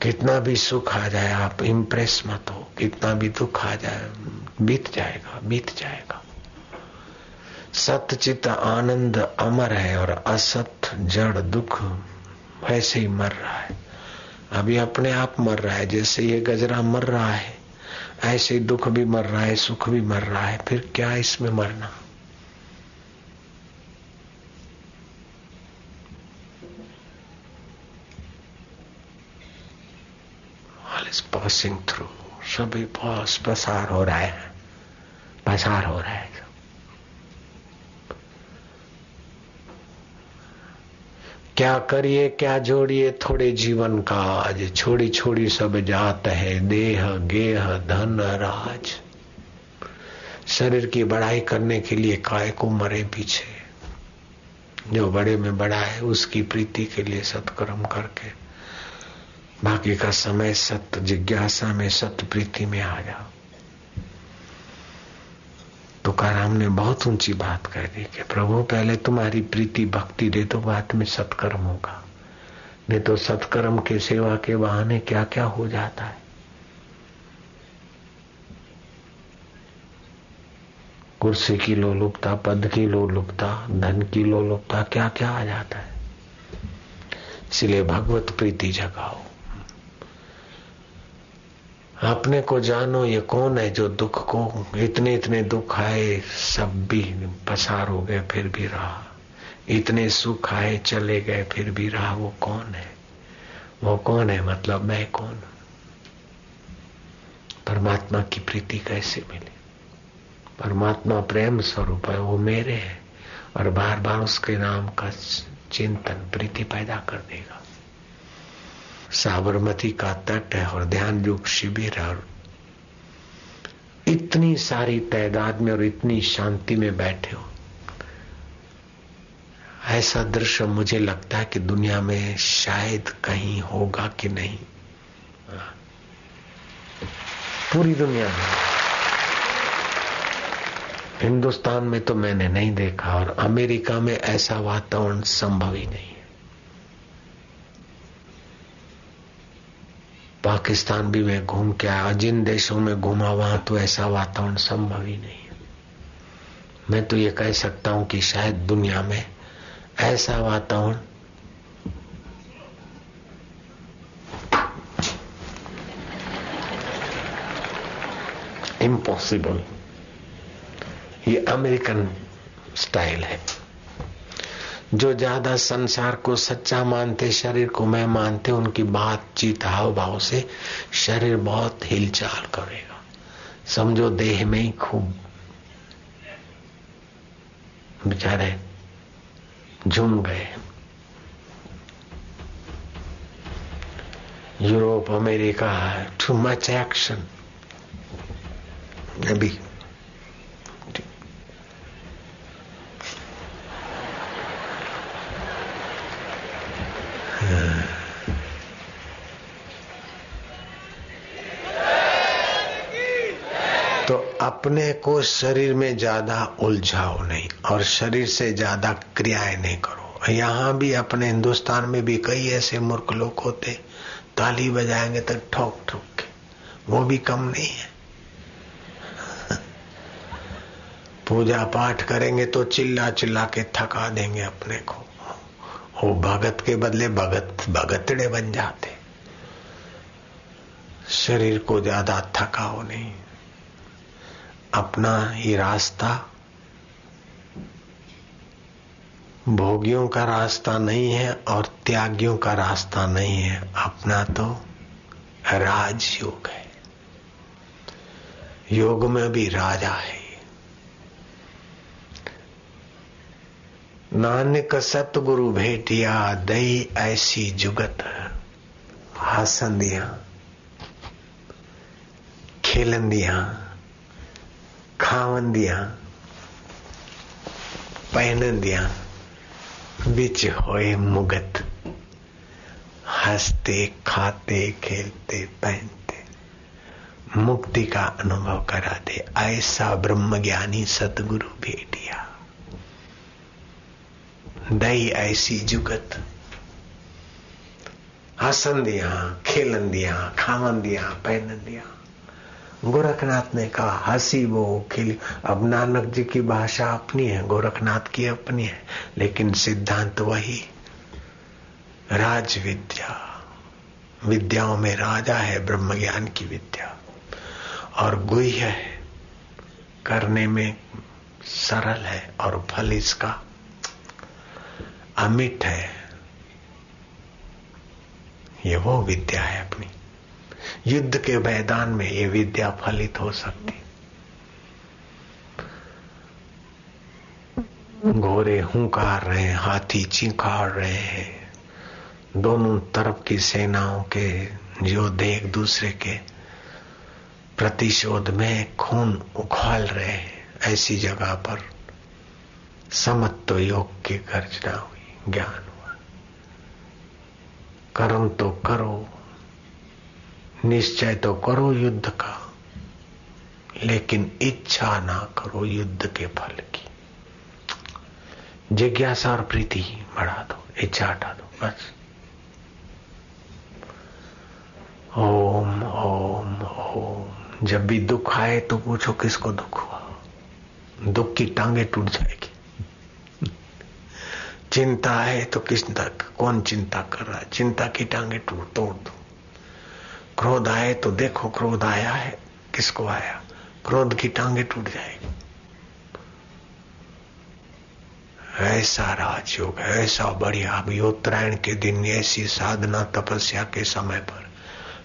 कितना 0.01 0.39
भी 0.39 0.55
सुख 0.55 0.95
आ 0.95 1.07
जाए, 1.07 1.31
आप 1.33 1.63
इम्प्रेस 1.63 2.23
मत 2.27 2.51
हो। 2.51 2.67
कितना 2.77 3.13
भी 3.13 3.29
दुख 3.29 3.65
आ 3.65 3.75
जाए, 3.75 4.11
बीत 4.61 4.95
जाएगा 4.95 5.39
बीत 5.43 5.77
जाएगा। 5.77 6.21
सत 7.75 8.07
चित 8.13 8.47
आनंद 8.47 9.17
अमर 9.39 9.73
है 9.73 9.97
और 9.97 10.09
असत 10.09 10.81
जड़ 10.95 11.37
दुख 11.37 11.99
ऐसे 12.63 12.99
ही 12.99 13.07
मर 13.07 13.31
रहा 13.31 13.57
है। 13.59 13.77
अभी 14.51 14.77
अपने 14.77 15.11
आप 15.11 15.39
मर 15.39 15.59
रहा 15.59 15.75
है, 15.75 15.85
जैसे 15.85 16.23
ये 16.23 16.39
गजरा 16.39 16.81
मर 16.81 17.03
रहा 17.03 17.33
है, 17.33 17.57
ऐसे 18.23 18.53
ही 18.53 18.59
दुख 18.59 18.87
भी 18.87 19.05
मर 19.05 19.25
रहा 19.25 19.41
है, 19.41 19.55
सुख 19.55 19.89
भी 19.89 20.01
मर 20.01 20.23
रहा 20.23 20.47
है, 20.47 20.57
फिर 20.57 20.91
क्या 20.95 21.15
इसमें 21.15 21.49
मरना? 21.49 21.91
पासिंग 31.33 31.77
थ्रू 31.89 32.05
सभी 32.43 32.83
पास 32.83 33.37
पसार 33.37 33.89
हो 33.89 34.03
रहा 34.03 34.17
है, 34.17 34.51
पसार 35.45 35.85
हो 35.85 35.99
रहा 35.99 36.11
है। 36.11 36.34
क्या 41.57 41.79
करिए, 41.79 42.29
क्या 42.29 42.59
जोड़िए, 42.59 43.11
थोड़े 43.11 43.51
जीवन 43.51 44.01
का 44.01 44.15
आज 44.15 44.75
छोड़ी 44.75 45.09
छोड़ी 45.09 45.49
सब 45.49 45.79
जात 45.79 46.23
है, 46.27 46.59
देह, 46.59 47.09
गेह, 47.09 47.65
धन, 47.65 48.19
राज। 48.21 48.93
शरीर 50.47 50.85
की 50.85 51.03
बड़ाई 51.03 51.39
करने 51.39 51.79
के 51.79 51.95
लिए 51.95 52.15
काय 52.15 52.51
को 52.51 52.69
मरे 52.69 53.03
पीछे? 53.03 53.65
जो 54.93 55.11
बड़े 55.11 55.37
में 55.37 55.57
बड़ा 55.57 55.77
है, 55.77 56.01
उसकी 56.01 56.41
प्रीति 56.41 56.85
के 56.85 57.03
लिए 57.03 57.21
सत्कर्म 57.21 57.83
करके। 57.83 58.27
बाकी 59.63 59.95
का 59.95 60.11
समय 60.11 60.53
सत्य 60.53 61.01
जिज्ञासा 61.01 61.73
में 61.73 61.89
सत्य 61.89 62.27
प्रीति 62.31 62.65
में 62.65 62.81
आ 62.81 63.01
जाओ। 63.01 63.34
तुकाराम 66.05 66.51
ने 66.51 66.69
बहुत 66.69 67.07
ऊँची 67.07 67.33
बात 67.33 67.67
कह 67.67 67.83
दी 67.83 68.03
कि 68.03 68.23
प्रभु, 68.23 68.63
पहले 68.63 68.95
तुम्हारी 68.95 69.41
प्रीति 69.41 69.85
भक्ति 69.85 70.29
दे 70.29 70.45
तो 70.45 70.59
बाद 70.59 70.87
में 70.95 71.05
सत्कर्म 71.05 71.57
होगा। 71.57 72.03
नहीं 72.89 72.99
तो 72.99 73.15
सत्कर्म 73.15 73.79
के 73.79 73.99
सेवा 73.99 74.35
के 74.35 74.55
बहाने 74.55 74.99
क्या 74.99 75.23
क्या 75.23 75.43
हो 75.43 75.67
जाता 75.67 76.05
है? 76.05 76.17
कुर्सी 81.19 81.57
की 81.57 81.75
लोलुपता 81.75 82.35
पद 82.35 82.71
की 82.73 82.85
लोलुपता 82.85 83.67
धन 83.71 84.01
की 84.01 84.23
लोलुपता 84.23 84.83
क्या 84.83 85.09
क्या 85.09 85.29
आ 85.29 85.45
जाता 85.45 85.77
है? 85.77 85.93
इसलिए 87.51 87.83
भगवत 87.83 88.35
प्रीति 88.37 88.71
जगाओ। 88.71 89.21
अपने 92.05 92.41
को 92.41 92.59
जानो 92.59 93.05
ये 93.05 93.21
कौन 93.21 93.57
है 93.57 93.69
जो 93.69 93.87
दुख 93.87 94.25
को 94.25 94.67
इतने 94.77 95.15
इतने 95.15 95.43
दुख 95.43 95.79
आए, 95.79 96.19
सब 96.21 96.87
भी 96.87 97.01
पसार 97.47 97.87
हो 97.87 98.01
गए, 98.01 98.19
फिर 98.31 98.47
भी 98.47 98.67
रहा। 98.67 99.03
इतने 99.69 100.09
सुख 100.09 100.53
आए, 100.53 100.77
चले 100.77 101.21
गए, 101.21 101.43
फिर 101.43 101.71
भी 101.71 101.89
रहा। 101.89 102.13
वो 102.13 102.33
कौन 102.41 102.65
है? 102.65 102.95
वो 103.83 103.97
कौन 103.97 104.29
है? 104.29 104.41
मतलब 104.41 104.83
मैं 104.83 105.11
कौन? 105.11 105.39
परमात्मा 107.67 108.21
की 108.21 108.39
प्रीति 108.39 108.79
कैसे 108.79 109.25
मिले? 109.29 109.55
परमात्मा 110.63 111.21
प्रेम 111.21 111.61
स्वरूप 111.61 112.05
है, 112.05 112.19
वो 112.19 112.37
मेरे 112.37 112.73
है। 112.73 113.01
और 113.57 113.69
बार 113.69 113.99
बार 113.99 114.19
उसके 114.19 114.57
नाम 114.57 114.87
का 114.87 115.11
चिंतन, 115.71 116.13
प्रीति 116.13 116.63
पैदा 116.63 116.95
कर 116.95 117.17
देगा। 117.17 117.61
साबरमती 119.15 119.91
का 119.91 120.13
तट 120.13 120.55
है 120.55 120.67
और 120.67 120.85
ध्यान 120.85 121.25
योग 121.25 121.47
शिविर 121.47 121.93
है 121.93 122.07
और 122.07 122.27
इतनी 124.07 124.55
सारी 124.55 124.99
तादाद 124.99 125.61
में 125.61 125.71
और 125.71 125.83
इतनी 125.83 126.21
शांति 126.21 126.75
में 126.75 126.97
बैठे 126.97 127.35
हो। 127.35 127.45
ऐसा 129.85 130.23
दृश्य 130.23 130.65
मुझे 130.65 130.99
लगता 130.99 131.37
है 131.37 131.45
कि 131.45 131.59
दुनिया 131.59 132.01
में 132.01 132.37
शायद 132.37 133.09
कहीं 133.09 133.61
होगा 133.61 134.07
कि 134.07 134.29
नहीं। 134.29 134.57
पूरी 137.73 137.95
दुनिया 137.95 138.27
में। 138.27 138.45
हिंदुस्तान 141.21 141.83
में 141.83 142.01
तो 142.01 142.15
मैंने 142.15 142.47
नहीं 142.47 142.75
देखा 142.75 143.15
और 143.15 143.35
अमेरिका 143.39 143.99
में 143.99 144.17
ऐसा 144.17 144.59
वातावरण 144.59 145.21
संभव 145.21 145.73
ही 145.73 145.85
नहीं। 145.85 146.14
पाकिस्तान 150.45 151.11
भी 151.11 151.23
मैं 151.23 151.45
घूम 151.45 151.71
के 151.71 151.87
आया, 151.87 152.11
जिन 152.11 152.43
देशों 152.43 152.79
में 152.79 153.01
घूमा, 153.01 153.31
वहाँ 153.31 153.57
तो 153.67 153.77
ऐसा 153.79 154.07
वातावरण 154.07 154.55
संभव 154.55 155.01
ही 155.01 155.17
नहीं 155.17 155.43
मैं 156.89 157.05
तो 157.07 157.17
ये 157.17 157.31
कह 157.31 157.51
सकता 157.51 157.91
हूँ 157.91 158.05
कि 158.07 158.21
शायद 158.21 158.55
दुनिया 158.67 159.01
में 159.01 159.25
ऐसा 159.99 160.37
वातावरण 160.37 160.99
इम्पॉसिबल 168.81 169.63
ये 171.27 171.45
अमेरिकन 171.49 172.07
स्टाइल 172.75 173.23
है। 173.23 173.64
जो 174.93 175.13
ज़्यादा 175.13 175.55
संसार 175.57 176.15
को 176.15 176.35
सच्चा 176.35 176.83
मानते, 176.83 177.31
शरीर 177.31 177.67
को 177.67 177.85
मैं 177.85 178.05
मानते, 178.07 178.51
उनकी 178.51 178.83
बातचीत 178.83 179.65
हाव 179.65 179.93
भाव 179.95 180.19
से 180.19 180.47
शरीर 180.93 181.35
बहुत 181.37 181.91
हिलचाल 181.91 182.45
करेगा। 182.55 183.01
समझो 183.67 184.09
देह 184.09 184.45
में 184.45 184.59
ही 184.59 184.71
खूब 184.71 185.13
बेचारे 188.07 188.55
झूम 189.87 190.21
गए। 190.23 190.47
Europe, 194.61 195.11
America 195.11 195.71
too 196.19 196.33
much 196.33 196.69
action 196.69 197.27
अभी 199.29 199.57
तो 214.07 214.15
अपने 214.65 214.93
को 214.93 215.21
शरीर 215.21 215.73
में 215.73 215.97
ज़्यादा 215.97 216.55
उलझाओ 216.59 217.21
नहीं 217.23 217.49
और 217.71 217.83
शरीर 217.83 218.27
से 218.27 218.53
ज़्यादा 218.53 218.91
क्रियाएँ 218.93 219.57
नहीं 219.57 219.77
करो। 219.77 220.31
यहाँ 220.31 220.77
भी 220.77 220.93
अपने 220.93 221.27
हिंदुस्तान 221.27 221.85
में 221.85 222.05
भी 222.05 222.17
कई 222.17 222.47
ऐसे 222.49 222.79
मूर्ख 222.79 223.11
लोग 223.13 223.39
होते, 223.39 223.71
ताली 224.37 224.69
बजाएँगे 224.69 225.21
तो 225.21 225.33
ठोक 225.53 225.81
ठोक 225.89 226.01
के। 226.19 226.25
वो 226.89 227.03
भी 227.05 227.17
कम 227.17 227.43
नहीं 227.43 227.67
है। 227.67 227.89
पूजा 231.27 231.63
पाठ 231.63 232.01
करेंगे 232.01 232.45
तो 232.45 232.63
चिल्ला 232.63 233.09
चिल्ला 233.09 233.43
के 233.45 233.63
थका 233.63 234.09
देंगे 234.09 234.41
अपने 234.41 234.77
को। 234.77 235.05
वो 236.03 236.13
भगत 236.21 236.63
के 236.65 236.75
बदले 236.75 237.09
भगत, 237.09 237.65
भगतड़े 237.69 238.27
बन 238.27 238.51
जाते। 238.51 238.95
शरीर 241.09 241.59
को 241.59 241.79
ज़्यादा 241.81 242.19
थकाओ 242.35 242.81
नहीं। 242.81 243.13
अपना 244.75 245.29
ही 245.29 245.55
रास्ता। 245.55 246.31
भोगियों 249.49 250.07
का 250.07 250.23
रास्ता 250.23 250.77
नहीं 250.77 251.11
है 251.11 251.33
और 251.33 251.65
त्यागियों 251.85 252.37
का 252.37 252.53
रास्ता 252.53 253.07
नहीं 253.07 253.41
है। 253.41 253.73
अपना 253.77 254.23
तो 254.23 254.65
राजयोग 255.53 256.47
है। 256.47 256.71
योग 258.71 259.09
में 259.09 259.31
भी 259.31 259.49
राजा 259.49 259.91
है। 259.91 260.25
नानक 264.13 264.75
सतगुरु 264.75 265.51
भेटिया, 265.51 266.33
दई 266.33 266.89
ऐसी 266.97 267.51
जुगत। 267.51 267.97
खावन 275.01 275.51
दिया 275.51 275.95
पहन 278.13 278.59
दिया, 278.59 278.91
बिच 280.07 280.45
होए 280.45 280.95
मुगत, 280.95 281.53
हँसते, 283.07 283.93
खाते, 284.07 284.71
खेलते, 284.83 285.45
पहनते, 285.45 286.23
मुक्ति 287.37 287.85
का 287.85 288.03
अनुभव 288.03 288.63
करा 288.63 288.99
दे। 289.07 289.25
ऐसा 289.37 289.95
ब्रह्मज्ञानी 289.95 290.85
सतगुरु 290.85 291.49
भेटिया। 291.61 292.39
दई 294.71 295.07
ऐसी 295.07 295.59
जुगत, 295.59 296.23
हसन 298.41 298.83
दिया, 298.83 299.37
खेलन 299.45 299.91
दिया, 299.91 300.33
खावन 300.39 300.81
दिया 300.81 301.03
पहन 301.03 301.47
दिया। 301.47 302.04
गोरखनाथ 302.85 303.55
ने 303.55 303.67
कहा, 303.67 303.91
हँसी 303.91 304.45
वो 304.45 304.87
खिल, 304.91 305.17
अब 305.45 305.67
नानक 305.67 306.05
जी 306.05 306.23
की 306.23 306.41
भाषा 306.41 306.91
अपनी 306.91 307.27
है, 307.27 307.47
गोरखनाथ 307.47 307.99
की 307.99 308.25
अपनी 308.25 308.65
है, 308.65 308.83
लेकिन 309.17 309.53
सिद्धांत 309.53 310.21
वही। 310.21 310.69
राज 312.11 312.57
विद्या 312.63 313.31
विद्याओं 314.25 314.77
में 314.77 314.95
राजा 314.95 315.35
है 315.35 315.65
ब्रह्म 315.65 315.95
ज्ञान 315.95 316.27
की 316.27 316.45
विद्या, 316.45 316.97
और 317.97 318.23
गुह्य 318.23 318.49
है, 318.49 318.99
करने 320.05 320.47
में 320.47 320.77
सरल 321.43 322.01
है, 322.01 322.33
और 322.39 322.67
फल 322.71 322.93
इसका 322.93 323.41
अमिट 325.17 325.65
है। 325.65 325.89
ये 328.65 328.75
वो 328.75 329.01
विद्या 329.03 329.43
है 329.43 329.69
अपनी। 329.69 329.87
युद्ध 330.87 331.17
के 331.17 331.37
मैदान 331.37 331.89
में 331.89 332.11
ये 332.11 332.27
विद्या 332.27 332.71
फलित 332.71 333.19
हो 333.21 333.31
सकती। 333.31 333.73
घोड़े 338.11 338.59
हुंकार 338.59 339.23
रहे 339.23 339.43
हैं, 339.43 339.55
हाथी 339.55 340.03
चिंकार 340.03 340.71
रहे 340.71 340.93
हैं। 340.93 341.53
दोनों 342.37 342.79
तरफ़ 342.79 343.23
की 343.23 343.39
सेनाओं 343.39 344.03
के 344.03 344.43
योद्धे 344.83 345.35
एक 345.35 345.51
दूसरे 345.51 345.91
के 345.91 346.17
प्रतिशोध 347.57 348.29
में 348.29 348.75
खून 348.75 349.23
उखाल 349.35 349.81
रहे 349.81 350.05
हैं, 350.05 350.47
ऐसी 350.61 350.97
जगह 350.97 351.33
पर 351.33 351.61
समत्व 352.91 353.57
योग 353.57 354.01
की 354.05 354.17
गर्जना 354.17 354.77
हुई, 354.77 355.33
ज्ञान 355.33 355.65
हुआ। 355.65 355.95
कर्म 357.95 358.29
तो 358.29 358.49
करो 358.51 359.09
निश्चय 360.65 361.15
तो 361.15 361.33
करो 361.33 361.73
युद्ध 361.73 362.09
का, 362.09 362.53
लेकिन 363.83 364.31
इच्छा 364.41 364.99
ना 364.99 365.19
करो 365.37 365.65
युद्ध 365.65 366.07
के 366.07 366.27
फल 366.27 366.55
की। 366.75 366.85
जिज्ञासा 368.71 369.31
और 369.31 369.41
प्रीति 369.41 370.05
बढ़ा 370.15 370.45
दो, 370.49 370.67
इच्छा 370.77 371.07
हटा 371.07 371.33
दो, 371.33 371.67
बस। 371.67 371.91
ओम 375.17 375.83
ओम 375.83 376.61
ओम। 376.61 377.67
जब 377.67 377.87
भी 377.87 377.99
दुख 377.99 378.37
आए 378.37 378.59
तो 378.59 378.77
पूछो 378.77 379.13
किसको 379.13 379.51
दुख 379.51 379.79
हुआ। 379.79 380.01
दुख 381.07 381.35
की 381.35 381.45
टांगे 381.45 381.83
टूट 381.83 382.09
जाएगी। 382.09 382.51
चिंता 384.71 385.13
है 385.13 385.45
तो 385.45 385.59
किस 385.59 385.87
तक 385.87 386.21
कौन 386.37 386.61
चिंता 386.61 387.01
कर 387.01 387.25
रहा 387.25 387.39
है? 387.39 387.45
चिंता 387.53 387.87
की 387.87 388.05
टांगे 388.05 388.37
टूट, 388.37 388.73
तोड़ 388.73 388.93
दो। 388.93 389.11
क्रोध 390.39 390.67
आए 390.67 390.93
तो 390.93 391.11
देखो 391.11 391.49
क्रोध 391.49 391.83
आया 391.83 392.11
है। 392.11 392.39
किसको 392.75 393.07
आया? 393.07 393.41
क्रोध 393.85 394.15
की 394.15 394.27
टांगे 394.27 394.63
टूट 394.63 394.89
जाएगी। 394.89 395.27
ऐसा 398.57 399.13
राजयोग, 399.13 399.79
ऐसा 399.79 400.25
बढ़िया 400.25 400.73
अभी 400.73 400.99
उत्तरायण 400.99 401.55
के 401.55 401.73
दिन, 401.73 402.05
ऐसी 402.05 402.47
साधना 402.47 403.03
तपस्या 403.03 403.63
के 403.63 403.83
समय 403.83 404.17
पर। 404.17 404.49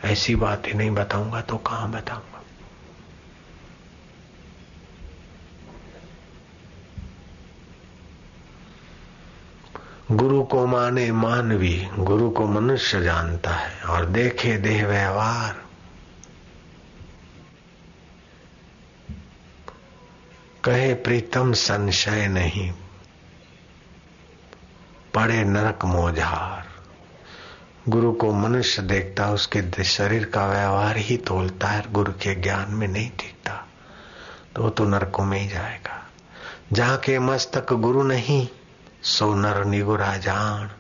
ऐसी 0.05 0.37
बातें 0.37 0.75
नहीं 0.75 0.91
बताऊँगा 0.91 1.41
तो 1.41 1.57
कहाँ 1.57 1.91
बताऊँगा? 1.91 2.40
गुरु 10.11 10.43
को 10.43 10.67
माने 10.67 11.13
मानवी, 11.13 11.89
गुरु 11.99 12.31
को 12.31 12.47
मनुष्य 12.47 13.03
जानता 13.03 13.51
है 13.51 13.83
और 13.83 14.07
देखे 14.07 14.57
देह 14.57 14.87
व्यवहार। 14.87 15.63
कहे 20.65 20.95
प्रीतम, 20.95 21.53
संशय 21.53 22.29
नहीं। 22.29 22.73
पड़े 25.15 25.45
नरक 25.45 25.85
मोझार। 25.85 26.69
गुरु 27.89 28.13
को 28.13 28.33
मनुष्य 28.33 28.83
देखता, 28.83 29.31
उसके 29.31 29.85
शरीर 29.85 30.25
का 30.25 30.47
व्यवहार 30.47 30.97
ही 30.97 31.17
तोलता 31.17 31.69
है 31.69 31.93
गुरु 31.93 32.13
के 32.13 32.35
ज्ञान 32.35 32.71
में 32.71 32.89
नहीं 32.89 33.11
दिखता 33.11 33.69
तो 34.57 34.63
वो 34.63 34.71
तो 34.71 34.85
नरकों 34.85 35.25
में 35.25 35.39
ही 35.39 35.49
जाएगा। 35.49 36.07
जहाँ 36.73 36.99
के 36.99 37.19
मस्तक 37.19 37.73
गुरु 37.73 38.03
नहीं। 38.03 38.49
सोनर 39.03 39.65
निगुरा 39.65 40.17
जान। 40.17 40.71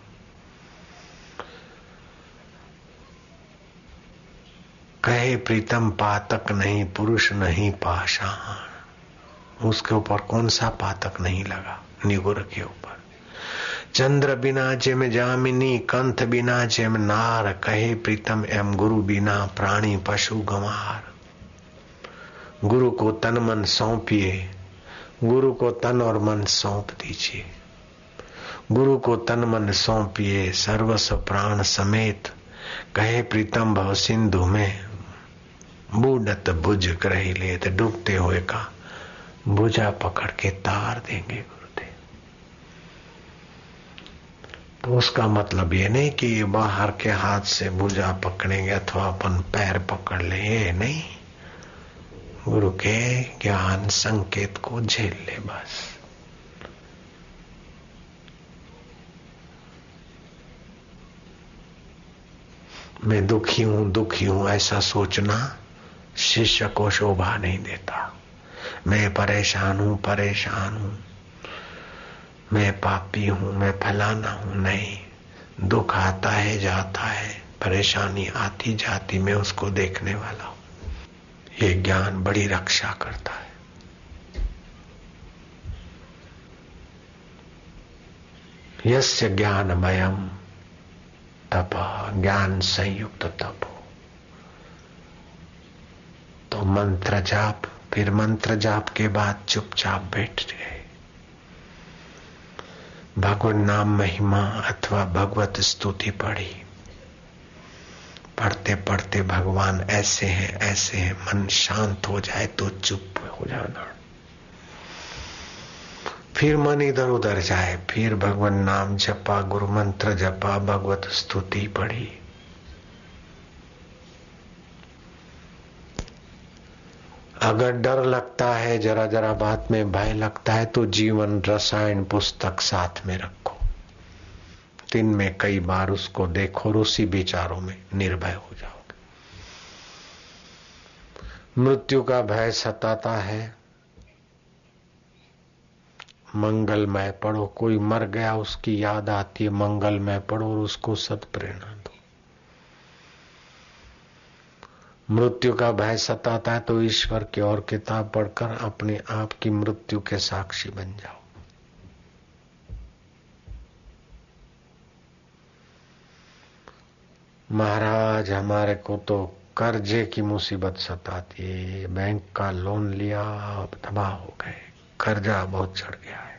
कहे 5.04 5.36
प्रीतम 5.36 5.90
पातक 5.90 6.52
नहीं, 6.52 6.84
पुरुष 6.84 7.32
नहीं 7.32 7.70
पाषाण। 7.70 8.70
उसके 9.68 9.94
ऊपर 9.94 10.16
कौन 10.16 10.48
सा 10.48 10.68
पातक 10.68 11.20
नहीं 11.20 11.44
लगा? 11.44 11.84
निगुर 12.06 12.50
के 12.54 12.62
ऊपर। 12.62 13.00
चंद्र 13.94 14.34
बिना 14.34 14.74
जेम 14.74 15.06
जामिनी 15.06 15.78
कंथ 15.78 16.26
बिना 16.26 16.64
जेम 16.64 16.96
नार। 16.96 17.52
कहे 17.52 17.94
प्रीतम, 17.94 18.44
एम 18.44 18.74
गुरु 18.74 19.02
बिना 19.02 19.46
प्राणी 19.46 19.96
पशु 19.96 20.34
गमार 20.34 21.10
गुरु 22.64 22.90
को 22.90 23.12
तन 23.12 23.38
मन 23.38 23.64
सौंपिए, 23.64 24.50
गुरु 25.24 25.52
को 25.52 25.70
तन 25.70 26.02
और 26.02 26.18
मन 26.18 26.44
सौंप 26.44 26.90
दीजिए। 26.90 27.59
गुरु 28.72 28.98
को 28.98 29.16
तन 29.16 29.44
मन 29.44 29.72
सौंपिए, 29.72 30.50
सर्वस्व 30.52 31.16
प्राण 31.16 31.62
समेत, 31.62 32.28
कहे 32.94 33.22
प्रीतम 33.22 33.74
भव 33.74 33.94
सिंधु 33.94 34.44
में, 34.46 34.80
बूढ़त 35.94 36.50
बुझ 36.50 36.88
रही 37.06 37.32
ले 37.32 37.56
डूबते 37.56 38.16
हुए 38.16 38.40
का, 38.40 38.70
बुझा 39.48 39.90
पकड़ 39.90 40.30
के 40.30 40.50
तार 40.50 41.02
देंगे 41.06 41.44
तो 44.84 44.96
उसका 44.96 45.26
मतलब 45.26 45.72
ये 45.72 45.88
नहीं 45.88 46.10
कि 46.10 46.26
ये 46.26 46.44
बाहर 46.44 46.90
के 46.90 47.10
हाथ 47.10 47.40
से 47.40 47.68
भुजा 47.70 48.12
पकड़ेंगे 48.12 48.70
अथवा 48.70 49.06
अपन 49.06 49.38
पैर 49.52 49.78
पकड़ 49.78 50.22
ले, 50.22 50.36
ये 50.36 50.72
नहीं। 50.72 51.02
गुरु 52.48 52.70
के 52.70 53.20
ज्ञान 53.20 53.88
संकेत 53.88 54.58
को 54.58 54.80
झेल 54.80 55.12
ले 55.26 55.38
बस। 55.38 55.89
मैं 63.05 63.26
दुखी 63.26 63.62
हूँ 63.62 63.92
दुखी 63.92 64.24
हूँ, 64.24 64.48
ऐसा 64.48 64.80
सोचना 64.80 65.57
शिष्य 66.16 66.68
को 66.68 66.90
शोभा 66.90 67.36
नहीं 67.36 67.59
देता। 67.59 68.20
मैं 68.86 69.14
परेशान 69.14 69.78
हूँ 69.78 69.98
परेशान 69.98 70.76
हूँ। 70.76 71.05
मैं 72.53 72.80
पापी 72.80 73.26
हूँ, 73.26 73.53
मैं 73.53 73.72
फलाना 73.72 74.30
हूँ, 74.30 74.57
नहीं। 74.57 74.98
दुख 75.61 75.94
आता 75.94 76.30
है, 76.30 76.59
जाता 76.59 77.01
है, 77.01 77.42
परेशानी 77.64 78.26
आती 78.26 78.74
जाती 78.74 79.18
मैं 79.18 79.34
उसको 79.34 79.70
देखने 79.70 80.14
वाला 80.14 80.44
हूँ। 80.44 80.57
ये 81.62 81.74
ज्ञान 81.74 82.24
बड़ी 82.24 82.46
रक्षा 82.46 82.98
करता 83.03 83.32
है। 83.32 83.51
यस्य 88.86 89.28
ज्ञानमयम। 89.28 90.39
तप, 91.53 91.70
ज्ञान 92.16 92.61
संयुक्त 92.61 93.24
तप। 93.24 93.61
तो 96.53 96.62
मंत्र 96.62 97.20
जाप, 97.20 97.62
फिर 97.92 98.11
मंत्र 98.11 98.55
जाप 98.55 98.88
के 98.88 99.09
बाद 99.09 99.44
चुपचाप 99.48 100.03
बैठ 100.03 100.53
गए 100.53 100.86
भगवान 103.18 103.53
नाम 103.53 103.98
महिमा 103.98 104.46
अथवा 104.46 105.05
भगवत 105.05 105.61
स्तुति 105.61 106.11
पढ़ी। 106.11 106.62
पढ़ते 108.38 108.74
पढ़ते 108.74 109.22
भगवान 109.22 109.80
ऐसे 109.80 110.26
हैं 110.26 110.61
ऐसे 110.61 110.98
हैं, 110.98 111.12
मन 111.12 111.48
शांत 111.48 112.09
हो 112.09 112.20
जाए 112.20 112.46
तो 112.46 112.68
चुप 112.68 113.38
हो 113.40 113.46
जाना। 113.46 113.99
फिर 116.41 116.57
मन 116.57 116.82
इधर 116.82 117.09
उधर 117.09 117.41
जाए, 117.41 117.76
फिर 117.91 118.14
भगवान 118.14 118.55
नाम 118.55 118.97
जपा 118.97 119.41
गुरु 119.43 119.66
मंत्र 119.66 120.14
जपा, 120.14 120.59
भगवत 120.59 121.09
स्तुति 121.12 121.66
पढ़ी। 121.66 122.09
अगर 127.43 127.72
डर 127.72 128.05
लगता 128.05 128.55
है, 128.55 128.78
जरा 128.78 129.07
जरा 129.07 129.32
बात 129.32 129.68
में 129.70 129.93
भय 129.93 130.12
लगता 130.12 130.53
है 130.53 130.66
तो 130.66 130.86
जीवन 130.86 131.43
रसायन 131.49 132.05
पुस्तक 132.05 132.61
साथ 132.61 133.07
में 133.07 133.18
रखो। 133.18 133.57
दिन 134.93 135.07
में 135.07 135.38
कई 135.38 135.61
बार 135.61 135.91
उसको 135.91 136.26
देखो 136.26 136.68
और 136.68 136.76
उसी 136.76 137.05
विचारों 137.05 137.61
में 137.61 137.76
निर्भय 137.95 138.32
हो 138.32 138.57
जाओगे। 138.61 138.95
मृत्यु 141.62 142.03
का 142.03 142.22
भय 142.22 142.51
सताता 142.51 143.12
है 143.12 143.59
मंगलमय 146.36 147.10
पढ़ो। 147.10 147.46
कोई 147.46 147.78
मर 147.78 148.04
गया, 148.04 148.36
उसकी 148.36 148.82
याद 148.82 149.10
आती 149.10 149.44
है, 149.44 149.50
मंगलमय 149.50 150.18
पढ़ो 150.18 150.50
और 150.52 150.58
उसको 150.58 150.94
सत 150.94 151.26
प्रेरणा 151.32 151.74
दो। 151.74 151.90
मृत्यु 155.10 155.54
का 155.54 155.72
भय 155.72 155.96
सताता 155.96 156.52
है 156.52 156.60
तो 156.60 156.82
ईश्वर 156.82 157.24
की 157.24 157.40
और 157.40 157.66
किताब 157.68 158.10
पढ़कर 158.14 158.48
अपने 158.48 159.00
आप 159.10 159.32
की 159.32 159.50
मृत्यु 159.50 160.00
के 160.00 160.18
साक्षी 160.18 160.70
बन 160.70 160.92
जाओ। 160.96 161.16
महाराज, 167.52 168.30
हमारे 168.30 168.74
को 168.74 168.96
तो 168.96 169.36
कर्जे 169.56 170.06
की 170.06 170.22
मुसीबत 170.22 170.76
सताती 170.76 171.42
है। 171.42 171.86
बैंक 171.86 172.24
का 172.36 172.50
लोन 172.50 172.94
लिया 172.94 173.22
अब 173.62 173.70
तबाह 173.84 174.10
हो 174.10 174.34
गए। 174.40 174.69
कर्जा 175.01 175.44
बहुत 175.44 175.78
चढ़ 175.78 175.90
गया 175.90 176.16
है। 176.16 176.30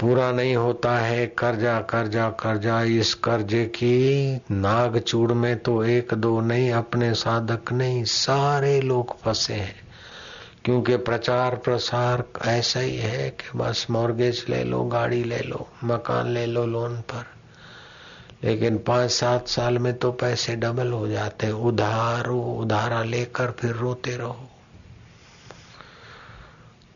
पूरा 0.00 0.32
नहीं 0.32 0.56
होता 0.56 0.98
है, 0.98 1.26
कर्जा 1.26 1.80
कर्जा 1.80 2.30
कर्जा, 2.30 2.82
इस 2.82 3.14
कर्जे 3.14 3.64
की 3.64 4.36
नाग 4.50 4.98
चूड़ 4.98 5.32
में 5.32 5.58
तो 5.58 5.84
एक 5.84 6.14
दो 6.14 6.40
नहीं, 6.40 6.72
अपने 6.72 7.14
साधक 7.14 7.72
नहीं, 7.72 8.04
सारे 8.04 8.80
लोग 8.80 9.20
फंसे 9.20 9.54
हैं। 9.54 9.86
क्योंकि 10.64 10.96
प्रचार 10.96 11.56
प्रसार 11.56 12.24
ऐसा 12.44 12.80
ही 12.80 12.96
है 12.96 13.30
कि 13.30 13.58
बस 13.58 13.86
मॉर्गेज 13.90 14.46
ले 14.48 14.64
लो, 14.64 14.84
गाड़ी 14.84 15.24
ले 15.24 15.38
लो, 15.38 15.68
मकान 15.84 16.28
ले 16.28 16.46
लो 16.46 16.66
लोन 16.66 16.96
पर। 16.96 17.26
लेकिन 18.44 18.78
पाँच, 18.78 19.10
सात 19.10 19.48
साल 19.48 19.78
में 19.78 19.94
तो 19.98 20.12
पैसे 20.12 20.56
डबल 20.56 20.92
हो 20.92 21.08
जाते 21.08 21.50
उधारो 21.50 22.40
उधारा 22.40 23.02
लेकर 23.02 23.50
फिर 23.50 23.70
रोते 23.70 24.16
रहो। 24.16 24.50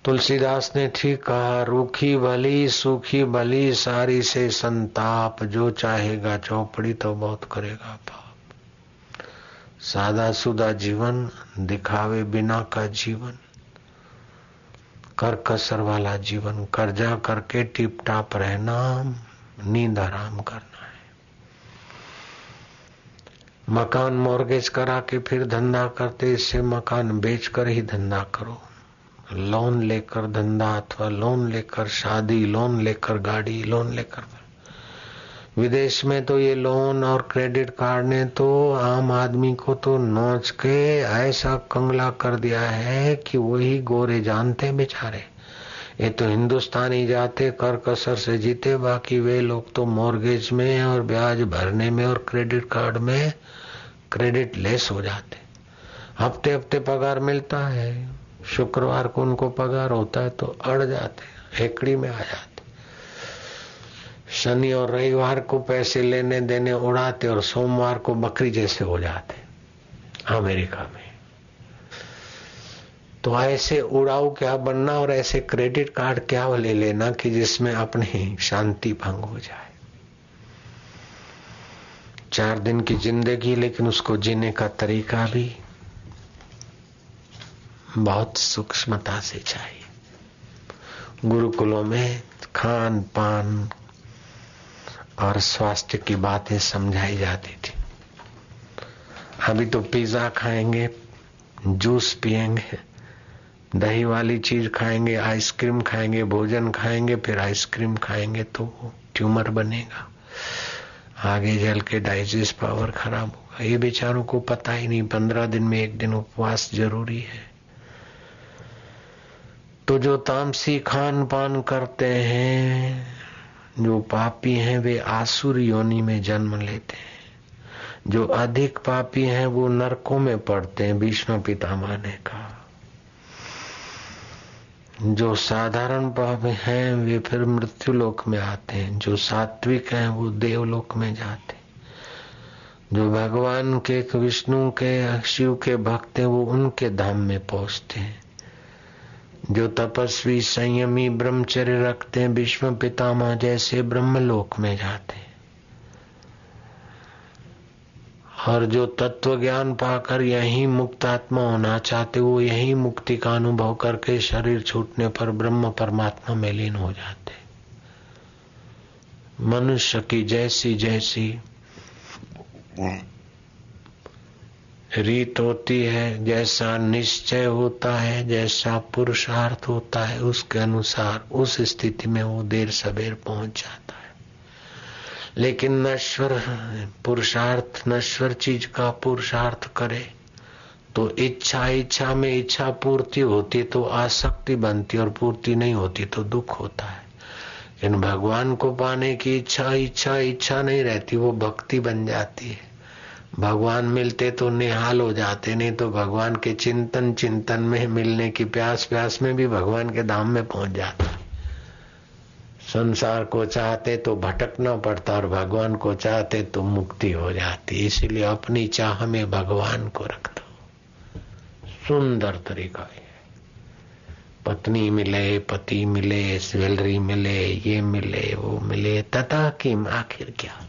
तुलसीदास 0.05 0.73
ने 0.77 0.93
ठीक 0.95 1.23
कहा, 1.23 1.63
रूखी 1.63 2.17
भली 2.17 2.69
सूखी 2.69 3.25
भली 3.25 3.75
सारी 3.75 4.23
से 4.23 4.51
संताप, 4.51 5.45
जो 5.45 5.71
चाहेगा 5.71 6.39
चौपड़ी 6.39 6.95
तो 6.95 7.15
बहुत 7.15 7.45
करेगा 7.53 7.99
पाप। 8.09 8.25
सादा 9.81 10.33
सुदा 10.33 10.73
जीवन, 10.73 11.31
दिखावे 11.59 12.25
बिना 12.25 12.63
का 12.63 12.87
जीवन। 12.87 13.39
कर 15.19 15.35
कसर 15.35 15.81
वाला 15.81 16.17
जीवन, 16.17 16.65
कर्जा 16.65 17.17
करके 17.17 17.65
टिप 17.65 17.99
टाप 18.07 18.37
रहना, 18.37 19.03
नींद 19.67 19.99
आराम 19.99 20.41
करना 20.41 20.87
है। 20.87 21.01
मकान 23.69 24.13
मॉर्गेज 24.13 24.69
करा 24.69 25.01
के 25.01 25.19
फिर 25.19 25.47
धंधा 25.47 25.87
करते, 25.87 26.33
इससे 26.33 26.63
मकान 26.63 27.21
बेचकर 27.21 27.69
ही 27.69 27.83
धंधा 27.83 28.23
करो। 28.35 28.63
लोन 29.33 29.83
लेकर 29.83 30.27
धंधा 30.27 30.71
अथवा 30.77 31.09
लोन 31.09 31.51
लेकर 31.53 31.89
शादी, 31.89 32.45
लोन 32.47 32.81
लेकर 32.81 33.19
गाड़ी, 33.21 33.63
लोन 33.63 33.93
लेकर 33.95 34.23
विदेश 35.59 36.05
में 36.05 36.25
तो 36.25 36.39
ये 36.39 36.55
लोन 36.55 37.05
और 37.05 37.23
क्रेडिट 37.31 37.71
कार्ड 37.71 38.07
ने 38.07 38.25
तो 38.25 38.73
आम 38.73 39.11
आदमी 39.13 39.53
को 39.55 39.75
तो 39.75 39.97
नोच 39.99 40.51
के 40.51 41.01
ऐसा 41.01 41.55
कंगला 41.73 42.09
कर 42.21 42.37
दिया 42.37 42.61
है 42.61 43.15
कि 43.17 43.39
वही 43.39 43.79
गोरे 43.83 44.21
जानते 44.21 44.71
बेचारे। 44.73 45.23
ये 46.01 46.11
तो 46.11 46.29
हिंदुस्तानी 46.29 47.07
जाते 47.07 47.51
कर 47.51 47.77
कसर 47.89 48.17
से 48.17 48.37
जीते, 48.39 48.77
बाकी 48.77 49.19
वे 49.21 49.41
लोग 49.41 49.73
तो 49.73 49.85
मॉर्गेज 49.87 50.49
में 50.53 50.83
और 50.85 51.03
ब्याज 51.03 51.43
भरने 51.43 51.91
में 51.91 52.05
और 52.07 52.25
क्रेडिट 52.29 52.65
कार्ड 52.65 52.97
में 52.99 53.33
क्रेडिट 54.13 54.57
लेस 54.57 54.89
हो 54.91 55.03
जाते। 55.03 55.39
हफ़्ते 56.19 56.53
हफ़्ते 56.53 56.79
पगार 56.81 57.21
मिलता 57.21 57.67
है। 57.69 58.20
शुक्रवार 58.47 59.09
को 59.09 59.23
उनको 59.23 59.49
पगार 59.49 59.91
होता 59.91 60.21
है 60.21 60.31
तो 60.31 60.47
अड़ 60.47 60.83
जाते 60.83 61.25
हेकड़ी 61.59 61.97
में 61.97 62.09
आ 62.09 62.19
जाते 62.19 62.63
शनि 64.33 64.73
और 64.73 64.91
रविवार 64.91 65.41
को 65.41 65.59
पैसे 65.59 66.03
लेने 66.03 66.41
देने 66.41 66.73
उड़ाते 66.73 67.29
और 67.29 67.43
सोमवार 67.43 67.99
को 67.99 68.15
बकरी 68.15 68.51
जैसे 68.51 68.85
हो 68.85 68.99
जाते 69.01 69.35
अमेरिका 70.27 70.91
में। 70.95 71.11
तो 73.25 73.41
ऐसे 73.41 73.81
उड़ाऊ 73.81 74.31
क्या 74.35 74.57
बनना 74.57 74.93
और 74.93 75.11
ऐसे 75.11 75.41
क्रेडिट 75.41 75.91
कार्ड 75.91 76.21
क्या 76.21 76.57
ले 76.57 76.75
लेना 76.75 77.11
कि 77.11 77.31
जिसमें 77.31 77.73
अपनी 77.73 78.37
शांति 78.41 78.93
भंग 78.93 79.25
हो 79.25 79.39
जाए? 79.39 79.69
चार 82.33 82.59
दिन 82.59 82.81
की 82.81 82.95
ज़िंदगी 82.95 83.55
लेकिन 83.57 83.89
उसको 83.89 84.17
जीने 84.17 84.53
का 84.53 84.69
तरीका 84.69 85.25
भी 85.27 85.57
बहुत 87.99 88.39
सूक्ष्मता 88.39 89.21
से 89.21 89.39
चाहिए। 89.39 89.81
गुरुकुलों 91.25 91.85
में 91.85 92.23
खान 92.57 93.01
पान 93.01 93.71
और 95.19 95.41
स्वास्थ्य 95.41 95.99
की 95.99 96.17
बातें 96.17 96.59
समझाई 96.59 97.17
जाती 97.17 97.51
थी। 97.51 97.73
अभी 99.49 99.67
तो 99.67 99.81
पिज्जा 99.81 100.29
खाएँगे, 100.29 100.91
जूस 101.67 102.15
पिएँगे, 102.15 102.79
दही 103.77 104.05
वाली 104.05 104.39
चीज़ 104.39 104.69
खाएँगे, 104.69 105.15
आइसक्रीम 105.15 105.81
खाएँगे, 105.81 106.25
भोजन 106.25 106.71
खाएँगे, 106.71 107.17
फिर 107.17 107.39
आइसक्रीम 107.39 107.97
खाएँगे 107.97 108.43
तो 108.43 108.95
ट्यूमर 109.15 109.51
बनेगा। 109.51 110.11
आगे 111.31 111.57
जल 111.57 111.81
के 111.81 112.01
डाइजेस्ट 112.01 112.57
पावर 112.57 112.91
खराब 112.91 113.29
होगा। 113.29 113.65
ये 113.65 113.79
बेचारों 113.79 114.25
को 114.25 114.41
पता 114.41 114.73
ही 114.73 114.89
नहीं, 114.89 115.03
पंद्रह 115.03 115.47
दिन 115.47 115.63
में 115.63 115.79
एक 115.79 115.99
दिन 115.99 116.15
उपवास 116.15 116.71
ज़रूरी 116.75 117.21
है। 117.21 117.50
तो 119.91 119.99
जो 119.99 120.17
तामसी 120.17 120.79
खान 120.79 121.27
पान 121.27 121.63
करते 121.63 122.07
हैं, 122.07 123.07
जो 123.81 124.01
पापी 124.01 124.55
हैं, 124.55 124.79
वे 124.79 124.99
आसुर 124.99 125.59
योनि 125.59 126.03
में 126.03 126.23
जन्म 126.23 126.57
लेते 126.61 126.97
हैं। 126.97 127.43
जो 128.09 128.27
अधिक 128.27 128.79
पापी 128.79 129.23
हैं, 129.23 129.47
वो 129.47 129.69
नरकों 129.69 130.19
में 130.19 130.39
पड़ते 130.39 130.87
हैं, 130.87 130.99
भीष्म 130.99 131.41
पितामह 131.41 131.97
ने 131.97 132.11
कहा। 132.11 132.69
जो 135.03 135.35
साधारण 135.35 136.09
पापी 136.09 136.57
हैं, 136.61 136.95
वे 136.95 137.19
फिर 137.19 137.45
मृत्यु 137.45 137.95
लोक 137.95 138.29
में 138.29 138.39
आते 138.39 138.77
हैं। 138.77 138.99
जो 138.99 139.17
सात्विक 139.17 139.93
हैं, 139.93 140.09
वो 140.09 140.31
देवलोक 140.31 140.97
में 140.97 141.15
जाते 141.15 141.53
हैं। 141.53 141.65
जो 142.93 143.13
भगवान 143.13 143.79
के 143.79 144.19
विष्णु 144.19 144.71
के, 144.71 145.21
शिव 145.21 145.55
के 145.55 145.77
भक्त 145.77 146.19
हैं, 146.19 146.27
वो 146.27 146.45
उनके 146.45 146.91
धाम 146.91 147.17
में 147.17 147.47
पहुँचते 147.47 148.01
हैं। 148.01 148.30
जो 149.51 149.69
तपस्वी 149.69 150.41
संयमी 150.41 151.09
ब्रह्मचर्य 151.11 151.83
रखते 151.83 152.21
हैं, 152.21 152.29
विश्व 152.29 152.75
पितामह 152.75 153.35
जैसे 153.35 153.83
ब्रह्मलोक 153.83 154.59
में 154.59 154.77
जाते 154.77 155.15
हैं। 155.15 155.29
और 158.49 158.65
जो 158.67 158.87
तत्व 158.87 159.41
ज्ञान 159.41 159.75
पाकर 159.75 160.23
यही 160.23 160.67
मुक्त 160.67 161.05
आत्मा 161.05 161.43
होना 161.43 161.79
चाहते 161.79 162.21
वो 162.21 162.41
यही 162.41 162.75
मुक्ति 162.75 163.17
का 163.17 163.35
अनुभव 163.37 163.75
करके 163.75 164.19
शरीर 164.21 164.61
छूटने 164.61 165.09
पर 165.09 165.31
ब्रह्म 165.31 165.71
परमात्मा 165.71 166.37
में 166.37 166.53
लीन 166.53 166.77
हो 166.77 166.93
जाते 166.93 167.33
मनुष्य 169.45 170.01
की 170.01 170.23
जैसी 170.23 170.75
जैसी 170.75 171.29
रीत 174.99 175.41
होती 175.41 175.83
है, 175.83 176.25
जैसा 176.25 176.79
निश्चय 176.79 177.45
होता 177.45 177.95
है, 177.95 178.29
जैसा 178.29 178.79
पुरुषार्थ 178.79 179.69
होता 179.69 180.05
है, 180.05 180.21
उसके 180.21 180.59
अनुसार 180.59 181.25
उस 181.33 181.61
स्थिति 181.61 182.09
में 182.09 182.23
वो 182.23 182.43
देर 182.43 182.71
सवेर 182.71 183.15
पहुँच 183.15 183.63
जाता 183.63 183.95
है। 183.95 184.01
लेकिन 185.37 185.87
नश्वर, 185.87 186.43
पुरुषार्थ, 187.05 187.83
नश्वर 187.89 188.33
चीज़ 188.33 188.67
का 188.67 188.91
पुरुषार्थ 188.91 189.73
करे 189.77 190.11
तो 190.97 191.11
इच्छा 191.11 191.69
इच्छा 191.69 192.15
में 192.15 192.37
इच्छा 192.37 192.71
पूर्ति 192.71 193.21
होती 193.21 193.63
तो 193.63 193.85
आसक्ति 193.85 194.57
बनती 194.57 194.99
और 194.99 195.11
पूर्ति 195.11 195.55
नहीं 195.55 195.75
होती 195.75 196.05
तो 196.05 196.25
दुख 196.25 196.61
होता 196.61 196.85
है। 196.85 197.03
इन 197.85 198.01
भगवान 198.01 198.55
को 198.57 198.73
पाने 198.73 199.17
की 199.17 199.37
इच्छा 199.37 199.73
इच्छा 199.73 200.17
इच्छा 200.17 200.63
नहीं 200.63 200.83
रहती, 200.83 201.17
वो 201.17 201.33
भक्ति 201.33 201.81
बन 201.81 202.07
जाती 202.07 202.49
है। 202.49 202.70
भगवान 203.39 203.85
मिलते 203.85 204.31
तो 204.31 204.51
निहाल 204.51 205.01
हो 205.01 205.13
जाते, 205.13 205.55
नहीं 205.55 205.73
तो 205.73 205.91
भगवान 205.91 206.37
के 206.37 206.53
चिंतन 206.53 207.13
चिंतन 207.13 207.61
में 207.61 207.87
मिलने 207.87 208.31
की 208.31 208.45
प्यास 208.45 208.85
प्यास 208.85 209.23
में 209.23 209.37
भी 209.37 209.47
भगवान 209.47 209.91
के 209.91 210.03
धाम 210.03 210.29
में 210.29 210.47
पहुँच 210.47 210.71
जाता। 210.71 211.05
संसार 212.73 213.25
को 213.25 213.45
चाहते 213.45 213.97
तो 213.97 214.17
भटकना 214.17 214.77
पड़ता 214.77 215.13
और 215.13 215.27
भगवान 215.27 215.75
को 215.75 215.95
चाहते 215.95 216.43
तो 216.43 216.63
मुक्ति 216.63 217.13
हो 217.13 217.33
जाती। 217.33 217.77
इसलिए 217.77 218.23
अपनी 218.23 218.67
चाह 218.67 219.07
में 219.07 219.31
भगवान 219.31 219.89
को 219.89 220.05
रख 220.05 220.31
दो। 220.31 220.43
सुंदर 221.89 222.37
तरीका 222.37 222.83
है। 222.83 223.11
पत्नी 224.47 224.91
मिले, 224.91 225.39
पति 225.39 225.85
मिले, 225.85 226.39
ज्वेलरी 226.39 226.99
मिले, 226.99 227.47
ये 227.47 227.81
मिले, 227.81 228.35
वो 228.35 228.61
मिले, 228.61 229.03
तथा 229.03 229.49
किम 229.51 229.87
आखिर 229.89 230.35
क्या? 230.39 230.67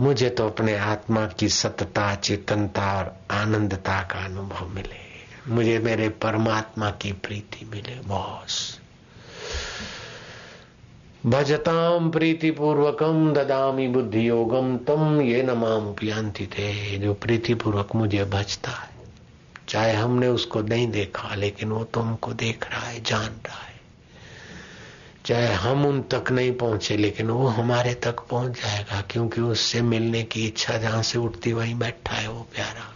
मुझे 0.00 0.30
तो 0.30 0.46
अपने 0.46 0.76
आत्मा 0.76 1.26
की 1.26 1.48
सतता, 1.48 2.14
चेतनता 2.14 2.98
और 2.98 3.16
आनंदता 3.30 4.02
का 4.02 4.24
अनुभव 4.24 4.68
मिले। 4.68 5.04
मुझे 5.48 5.78
मेरे 5.78 6.08
परमात्मा 6.08 6.90
की 6.90 7.12
प्रीति 7.12 7.66
मिले 7.66 8.00
बॉस। 8.06 8.80
भजताम 11.26 12.10
प्रीति 12.10 12.50
पूर्वकम 12.50 13.32
ददामी 13.32 13.88
बुद्धि 13.88 14.28
योगम 14.28 14.76
तम 14.76 15.20
ये 15.20 15.42
नमाम 15.42 15.92
पियांति 15.92 16.46
थे 16.46 16.98
जो 16.98 17.14
प्रीति 17.14 17.54
पूर्वक 17.54 17.94
मुझे 17.94 18.24
भजता 18.24 18.70
है। 18.70 18.94
चाहे 19.68 19.92
हमने 19.92 20.28
उसको 20.28 20.62
नहीं 20.62 20.88
देखा, 20.88 21.34
लेकिन 21.34 21.70
वो 21.70 21.84
तो 21.84 22.00
हमको 22.00 22.32
देख 22.32 22.70
रहा 22.70 22.80
है, 22.80 23.02
जान 23.02 23.30
रहा 23.46 23.63
है। 23.63 23.63
चाहे 25.24 25.52
हम 25.54 25.84
उन 25.86 26.00
तक 26.12 26.30
नहीं 26.30 26.52
पहुँचे, 26.58 26.96
लेकिन 26.96 27.30
वो 27.30 27.46
हमारे 27.58 27.94
तक 28.04 28.20
पहुँच 28.30 28.60
जाएगा, 28.60 29.00
क्योंकि 29.10 29.40
उससे 29.40 29.80
मिलने 29.82 30.22
की 30.32 30.46
इच्छा 30.46 30.76
जहाँ 30.78 31.02
से 31.02 31.18
उठती 31.18 31.52
वहीं 31.52 31.74
बैठा 31.78 32.14
है 32.14 32.28
वो 32.28 32.42
प्यारा। 32.54 32.90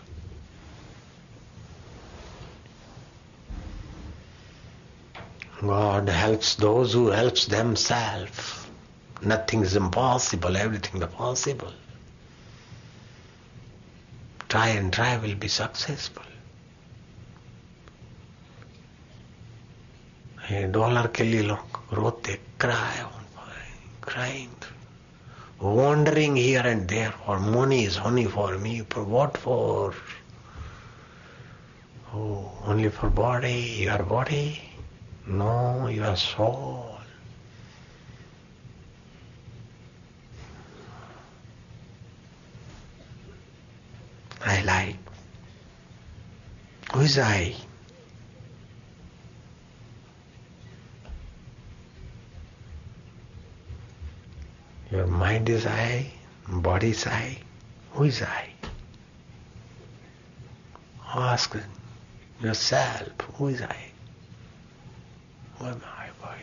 God 5.65 6.11
helps 6.11 6.59
those 6.61 6.95
who 6.95 7.09
helps 7.11 7.49
them 7.51 7.75
self 7.87 9.27
nothing 9.27 9.65
is 9.65 9.77
impossible 9.79 10.57
everything 10.57 11.03
possible 11.17 11.75
try 14.51 14.71
and 14.73 14.93
try 14.95 15.17
will 15.17 15.35
be 15.35 15.49
successful 15.49 16.27
dollar 20.73 21.07
के 21.17 21.25
लिए 21.25 21.43
लोग 21.43 21.78
rote, 21.91 22.39
cry 22.59 23.03
on 23.03 23.19
crying, 24.01 24.57
wandering 25.61 26.35
here 26.35 26.63
and 26.65 26.89
there 26.89 27.13
for 27.13 27.39
money 27.39 27.85
is 27.85 27.99
only 27.99 28.25
for 28.25 28.57
me, 28.59 28.83
for 28.89 29.05
what 29.05 29.37
for? 29.37 29.95
Oh, 32.15 32.51
only 32.65 32.89
for 32.89 33.11
body, 33.11 33.81
your 33.81 34.03
body? 34.03 34.63
No, 35.27 35.89
your 35.89 36.17
soul. 36.17 36.99
I 44.45 44.63
like. 44.63 44.97
Who 46.95 47.01
is 47.01 47.19
I? 47.19 47.55
Your 54.91 55.07
mind 55.07 55.49
is 55.49 55.67
I, 55.67 56.11
body 56.49 56.91
is 56.91 57.07
I. 57.07 57.37
Who 57.93 58.05
is 58.05 58.23
I? 58.23 58.49
Ask 61.15 61.57
yourself, 62.41 63.09
who 63.37 63.49
is 63.49 63.61
I? 63.63 63.77
Who 65.59 65.67
am 65.67 65.83
I? 65.99 66.07
Why? 66.21 66.39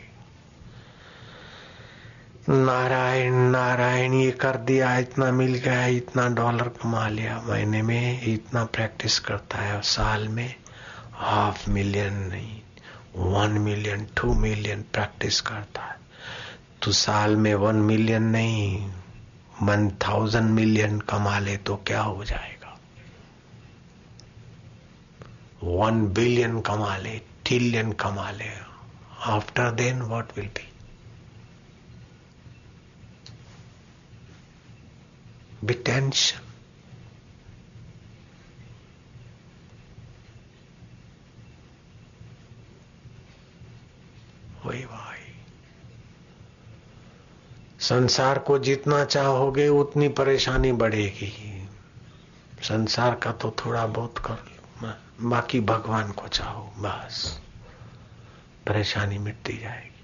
Narayan 2.50 3.34
Narayan 3.52 4.14
ये 4.14 4.32
कर 4.42 4.58
दिया 4.70 4.98
इतना 5.00 5.32
मिल 5.32 5.54
गया 5.60 5.86
इतना 5.98 6.28
dollar 6.36 6.68
कमा 6.82 7.08
लिया 7.10 7.40
महीने 7.48 7.82
में 7.82 8.22
इतना 8.34 8.64
प्रैक्टिस 8.76 9.18
करता 9.28 9.62
है 9.62 9.76
और 9.76 9.82
साल 9.96 10.28
में 10.38 10.54
हाफ़ 11.24 11.70
मिलियन 11.70 12.14
नहीं 12.32 12.62
one 13.34 13.58
million 13.62 14.06
two 14.18 14.34
million 14.44 14.82
practice 14.94 15.42
करता 15.50 15.82
है 15.82 15.98
तो 16.86 16.92
साल 16.92 17.36
में 17.36 17.56
वन 17.56 17.76
मिलियन 17.76 18.24
नहीं 18.24 18.92
वन 19.62 19.90
थाउज़ेंड 19.90 20.50
मिलियन 20.50 21.00
कमा 21.00 21.40
ले 21.40 21.58
तो 21.58 21.76
क्या 21.88 22.02
हो 22.02 22.26
जाएगा? 22.26 22.80
वन 25.64 26.08
बिलियन 26.14 26.62
कमा 26.62 26.98
ले 26.98 27.22
ट्रिलियन 27.46 27.92
कमा 27.92 28.32
ले। 28.32 28.50
After 29.26 29.72
then 29.72 30.02
what 30.02 30.38
will 30.38 30.48
be 30.48 30.68
be 35.64 35.74
tension 35.74 36.40
वही 44.66 44.86
भाई 44.86 45.05
संसार 47.86 48.40
को 48.40 48.60
जितना 48.60 49.06
चाहोगे, 49.06 49.68
उतनी 49.68 50.08
परेशानी 50.08 50.72
बढ़ेगी। 50.72 51.68
संसार 52.62 53.16
का 53.16 53.32
तो 53.32 53.56
थोड़ा 53.66 53.88
बहुत 53.88 54.18
कर 54.18 54.56
बाकी 55.22 55.60
भगवान 55.60 56.12
को 56.12 56.28
चाहो, 56.28 56.74
बस। 56.78 57.40
परेशानी 58.68 59.18
मिटती 59.18 59.58
जाएगी। 59.58 59.95